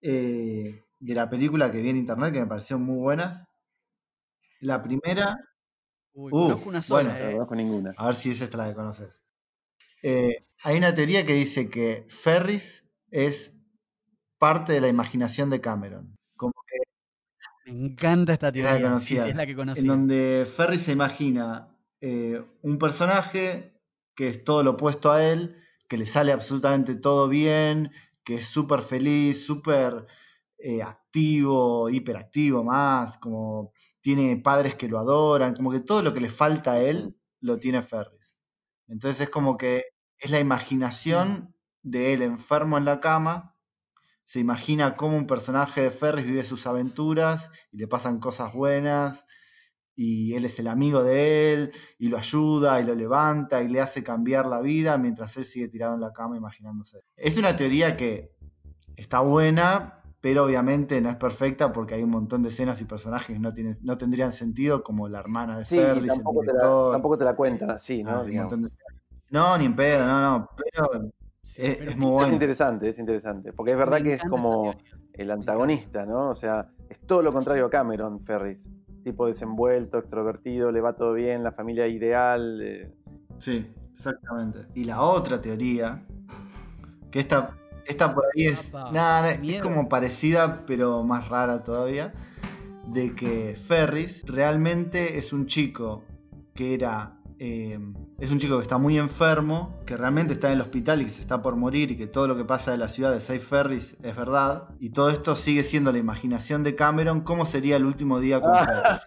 [0.00, 3.44] eh, de la película que vi en internet que me parecieron muy buenas.
[4.60, 5.36] La primera,
[6.14, 7.32] Uy, Uf, conozco una sola, bueno, No eh.
[7.32, 7.94] conozco ninguna.
[7.96, 9.22] a ver si es esta la que conoces.
[10.02, 13.54] Eh, hay una teoría que dice que Ferris es
[14.38, 16.16] parte de la imaginación de Cameron.
[16.36, 16.78] Como que
[17.64, 18.98] Me encanta esta es la que teoría.
[18.98, 19.26] Sí, sí, conocías.
[19.26, 19.92] es la que en conocía.
[19.92, 21.68] donde Ferris se imagina
[22.00, 23.74] eh, un personaje
[24.16, 25.56] que es todo lo opuesto a él,
[25.88, 27.92] que le sale absolutamente todo bien,
[28.24, 30.06] que es súper feliz, súper
[30.58, 36.20] eh, activo, hiperactivo más, como tiene padres que lo adoran, como que todo lo que
[36.20, 38.34] le falta a él lo tiene Ferris.
[38.88, 39.84] Entonces es como que
[40.18, 43.54] es la imaginación de él enfermo en la cama,
[44.28, 49.24] se imagina cómo un personaje de Ferris vive sus aventuras y le pasan cosas buenas
[49.96, 53.80] y él es el amigo de él y lo ayuda y lo levanta y le
[53.80, 57.00] hace cambiar la vida mientras él sigue tirado en la cama imaginándose.
[57.16, 58.30] Es una teoría que
[58.96, 63.34] está buena, pero obviamente no es perfecta porque hay un montón de escenas y personajes
[63.36, 66.40] que no, tienen, no tendrían sentido, como la hermana de Sí, y Ferris, el tampoco
[66.44, 68.24] te, la, tampoco te la cuentan así, ¿no?
[68.24, 68.70] montón de-
[69.30, 71.10] No, ni en pedo, no, no, pero
[71.42, 72.32] Sí, es, pero es muy Es bueno.
[72.34, 73.52] interesante, es interesante.
[73.54, 74.74] Porque es verdad que es como
[75.14, 76.28] el antagonista, ¿no?
[76.30, 78.68] O sea, es todo lo contrario a Cameron Ferris.
[79.02, 82.60] Tipo desenvuelto, extrovertido, le va todo bien, la familia ideal.
[82.60, 82.92] eh,
[83.38, 84.66] Sí, exactamente.
[84.74, 86.02] Y la otra teoría,
[87.10, 87.56] que esta,
[87.88, 92.12] esta por ahí es, Apa, nada, es como parecida, pero más rara todavía,
[92.86, 96.04] de que Ferris realmente es un chico
[96.54, 97.78] que era, eh,
[98.18, 101.10] es un chico que está muy enfermo, que realmente está en el hospital y que
[101.10, 103.40] se está por morir y que todo lo que pasa de la ciudad de Safe
[103.40, 104.68] Ferris es verdad.
[104.80, 108.54] Y todo esto sigue siendo la imaginación de Cameron, cómo sería el último día con
[108.54, 109.02] Ferris.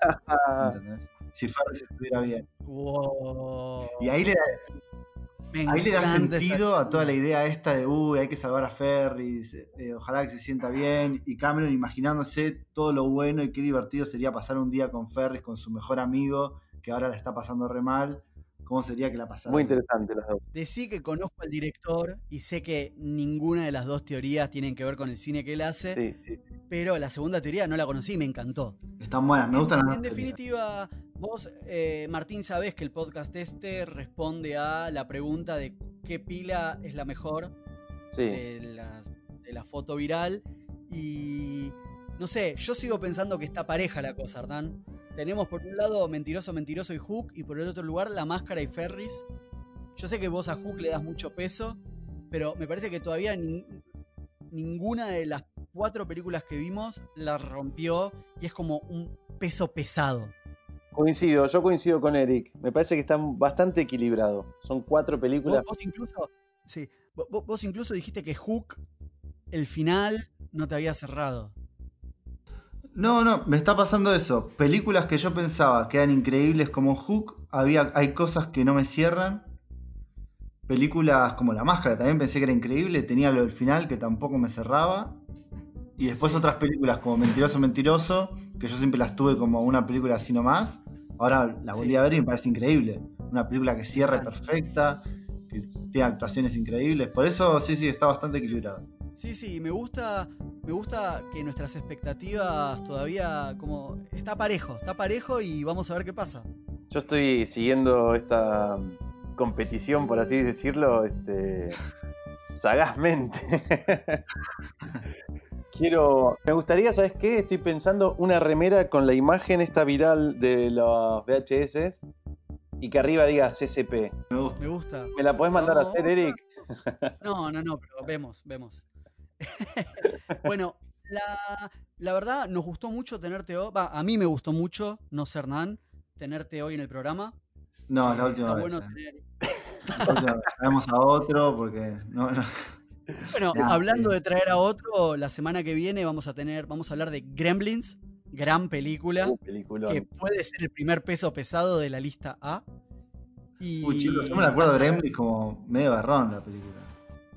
[0.75, 1.09] ¿entendés?
[1.33, 2.47] Si Ferris estuviera bien.
[2.65, 3.89] Wow.
[3.99, 4.41] Y ahí le da
[5.53, 8.63] Me Ahí le da sentido a toda la idea esta de, uy, hay que salvar
[8.63, 11.21] a Ferris, eh, ojalá que se sienta bien.
[11.25, 15.41] Y Cameron imaginándose todo lo bueno y qué divertido sería pasar un día con Ferris,
[15.41, 18.23] con su mejor amigo, que ahora la está pasando re mal.
[18.63, 19.51] ¿Cómo sería que la pasara?
[19.51, 20.39] muy interesante las dos.
[20.53, 24.85] Decí que conozco al director y sé que ninguna de las dos teorías tienen que
[24.85, 26.53] ver con el cine que él hace, Sí, sí, sí.
[26.69, 28.77] pero la segunda teoría no la conocí y me encantó.
[28.97, 30.89] Están buenas, me gustan en, las en teorías.
[31.21, 35.75] Vos, eh, Martín, sabés que el podcast este responde a la pregunta de
[36.05, 37.51] qué pila es la mejor
[38.09, 38.23] Sí.
[38.23, 39.01] de, la,
[39.43, 40.41] de la foto viral.
[40.91, 41.71] Y
[42.19, 44.83] no sé, yo sigo pensando que está pareja la cosa, Hernán.
[45.15, 48.61] Tenemos por un lado Mentiroso, Mentiroso y Hook, y por el otro lugar La Máscara
[48.61, 49.23] y Ferris.
[49.95, 51.77] Yo sé que vos a Hook le das mucho peso,
[52.29, 53.65] pero me parece que todavía nin-
[54.49, 55.43] ninguna de las
[55.73, 58.11] cuatro películas que vimos la rompió
[58.41, 60.27] y es como un peso pesado.
[60.91, 62.51] Coincido, yo coincido con Eric.
[62.61, 64.45] Me parece que están bastante equilibrados.
[64.59, 65.63] Son cuatro Vos, películas.
[65.65, 66.29] vos incluso,
[66.65, 68.75] sí, vo- vo- vos incluso dijiste que Hook,
[69.51, 71.53] el final, no te había cerrado.
[72.93, 74.49] No, no, me está pasando eso.
[74.57, 78.83] Películas que yo pensaba que eran increíbles como Hook, había, hay cosas que no me
[78.83, 79.45] cierran.
[80.67, 84.37] Películas como La Máscara también pensé que era increíble, tenía lo del final que tampoco
[84.37, 85.15] me cerraba.
[85.97, 86.37] Y después Sí.
[86.37, 88.31] otras películas como Mentiroso, Mentiroso,
[88.61, 90.79] que yo siempre las tuve como una película así nomás.
[91.19, 91.95] Ahora la volví Sí.
[91.95, 93.01] a ver y me parece increíble.
[93.31, 95.01] Una película que cierre perfecta,
[95.49, 95.61] que
[95.91, 97.09] tiene actuaciones increíbles.
[97.09, 98.85] Por eso sí, sí, está bastante equilibrado.
[99.13, 100.29] Sí, sí, me gusta,
[100.63, 106.05] me gusta que nuestras expectativas todavía como está parejo, está parejo y vamos a ver
[106.05, 106.43] qué pasa.
[106.89, 108.77] Yo estoy siguiendo esta
[109.35, 111.69] competición, por así decirlo, este,
[112.53, 113.37] sagazmente.
[115.81, 116.37] Quiero.
[116.45, 117.39] Me gustaría, ¿sabes qué?
[117.39, 122.01] Estoy pensando una remera con la imagen esta viral de los VHS
[122.79, 124.11] y que arriba diga CCP.
[124.59, 125.07] Me gusta.
[125.17, 126.35] ¿Me la podés mandar a hacer, Eric?
[127.23, 128.85] No, no, no, pero vemos, vemos.
[130.43, 130.75] bueno,
[131.09, 135.25] la, la verdad nos gustó mucho tenerte hoy, va, a mí me gustó mucho, no
[135.25, 135.79] sé Hernán,
[136.15, 137.33] tenerte hoy en el programa.
[137.87, 138.61] No, la última está vez.
[138.61, 138.89] bueno eh.
[138.93, 139.23] tener-
[139.97, 140.43] La última vez.
[140.59, 142.43] Traemos a otro porque no, no.
[143.31, 144.15] Bueno, hablando sí.
[144.15, 147.21] de traer a otro, la semana que viene vamos a tener, vamos a hablar de
[147.21, 147.97] Gremlins,
[148.31, 149.27] gran película.
[149.27, 152.63] Uh, que puede ser el primer peso pesado de la lista A.
[153.59, 156.81] Y Uy, chicos, yo me la acuerdo de Gremlins como medio barrón la película.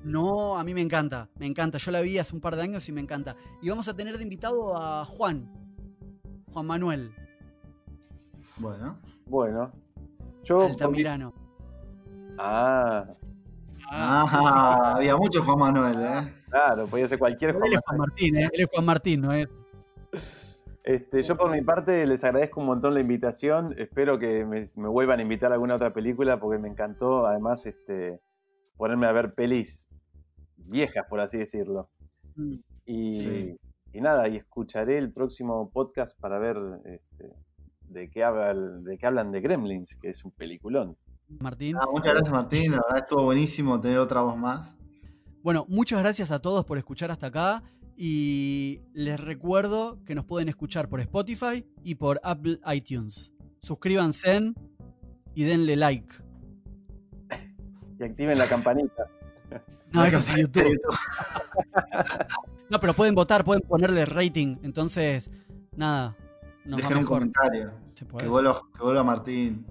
[0.03, 1.79] No, a mí me encanta, me encanta.
[1.79, 3.35] Yo la vi hace un par de años y me encanta.
[3.61, 5.51] Y vamos a tener de invitado a Juan,
[6.53, 7.11] Juan Manuel,
[8.57, 8.99] Bueno.
[9.25, 9.71] Bueno.
[10.43, 10.61] Yo.
[10.61, 11.33] Altamirano.
[12.37, 13.05] Ah,
[13.91, 16.33] Ah, había mucho Juan Manuel, ¿eh?
[16.49, 18.49] claro, podía ser cualquier Él Juan es Juan Martín, ¿eh?
[18.51, 19.47] Él es Juan Martín, ¿no es?
[20.83, 23.73] Este, yo por mi parte les agradezco un montón la invitación.
[23.77, 27.25] Espero que me, me vuelvan a invitar a alguna otra película porque me encantó.
[27.25, 28.19] Además, este,
[28.77, 29.87] ponerme a ver pelis
[30.57, 31.89] viejas, por así decirlo.
[32.35, 32.55] Mm.
[32.85, 33.59] Y, Sí.
[33.93, 37.33] y nada, y escucharé el próximo podcast para ver este,
[37.89, 40.97] de, qué hablan, de qué hablan de Gremlins, que es un peliculón.
[41.27, 41.75] Martín.
[41.77, 42.71] Ah, muchas gracias, Martín.
[42.71, 44.75] La verdad estuvo buenísimo tener otra voz más.
[45.41, 47.63] Bueno, muchas gracias a todos por escuchar hasta acá.
[47.97, 53.31] Y les recuerdo que nos pueden escuchar por Spotify y por Apple iTunes.
[53.61, 54.53] Suscríbanse
[55.33, 56.13] y denle like.
[57.99, 59.07] Y activen la campanita.
[59.91, 60.77] No, eso es en YouTube.
[62.69, 64.57] No, pero pueden votar, pueden ponerle rating.
[64.63, 65.31] Entonces,
[65.77, 66.17] nada,
[66.65, 67.71] nos va Dejen un comentario.
[67.93, 68.25] Se puede.
[68.25, 69.65] Que vuelva, que vuelva Martín.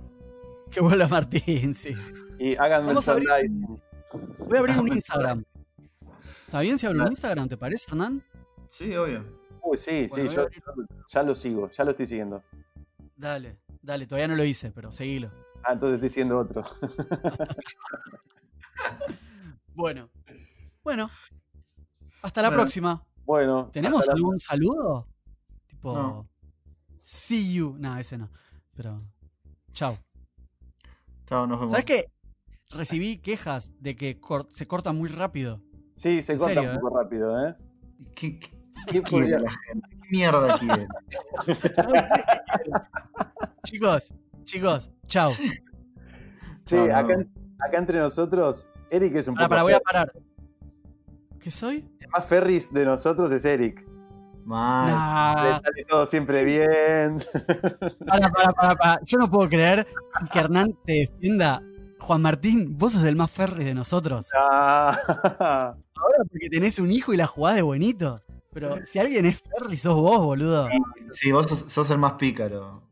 [0.75, 1.95] Que vuelva Martín, sí.
[2.39, 3.83] Y hagan Vamos a abrir merchandising.
[4.49, 5.45] Voy a abrir un Instagram.
[6.47, 7.09] ¿Está bien si abro un.
[7.09, 7.49] Instagram?
[7.49, 8.23] ¿Te parece, Hernán?
[8.69, 9.25] Sí, obvio.
[9.63, 10.49] Uy, sí, Bueno, sí, a yo,
[11.09, 12.43] ya lo sigo, ya lo estoy siguiendo.
[13.17, 15.31] Dale, dale, todavía no lo hice, pero seguilo.
[15.63, 16.63] Ah, entonces estoy siguiendo otro.
[19.77, 20.09] Bueno,
[20.85, 21.11] bueno.
[22.23, 22.63] Hasta la Bueno.
[22.63, 23.05] próxima.
[23.25, 23.71] Bueno.
[23.73, 25.09] ¿Tenemos la- algún saludo?
[25.67, 26.29] Tipo, No.
[27.01, 27.77] see you.
[27.79, 28.31] No, ese no.
[28.77, 29.03] Pero,
[29.73, 29.99] chao.
[31.27, 31.71] Chao, nos vemos.
[31.71, 32.05] ¿Sabes qué?
[32.71, 35.61] Recibí quejas de que cor- se corta muy rápido.
[35.95, 37.55] Sí, se corta serio, un poco rápido, ¿eh?
[38.17, 38.51] ¿Qué, qué-
[38.87, 39.89] ¿Qué qué quiere podría- la gente?
[39.91, 40.87] ¿Qué mierda quiere?
[43.65, 44.13] chicos,
[44.45, 45.31] chicos, chao.
[46.71, 46.97] No, no.
[46.97, 47.25] acá,
[47.61, 49.49] acá entre nosotros, Eric es un poco.
[49.49, 50.13] para, voy a parar.
[51.41, 51.89] ¿Qué soy?
[52.01, 53.85] El más Ferris de nosotros es Eric.
[54.45, 54.91] Mal.
[54.91, 57.19] Nah, Le sale todo siempre bien.
[58.07, 59.01] para, para, para, para.
[59.05, 59.87] Yo no puedo creer
[60.33, 61.63] que Hernán te defienda.
[62.01, 64.31] Juan Martín, vos sos el más ferry de nosotros.
[64.39, 64.99] Ah.
[65.97, 68.21] Ahora porque tenés un hijo y la jugás de bonito.
[68.53, 70.69] Pero si alguien es ferry, sos vos, boludo.
[71.13, 72.83] Sí, vos sos, sos el más pícaro,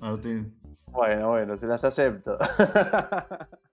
[0.00, 0.54] Martín.
[0.86, 2.36] Bueno, bueno, se las acepto.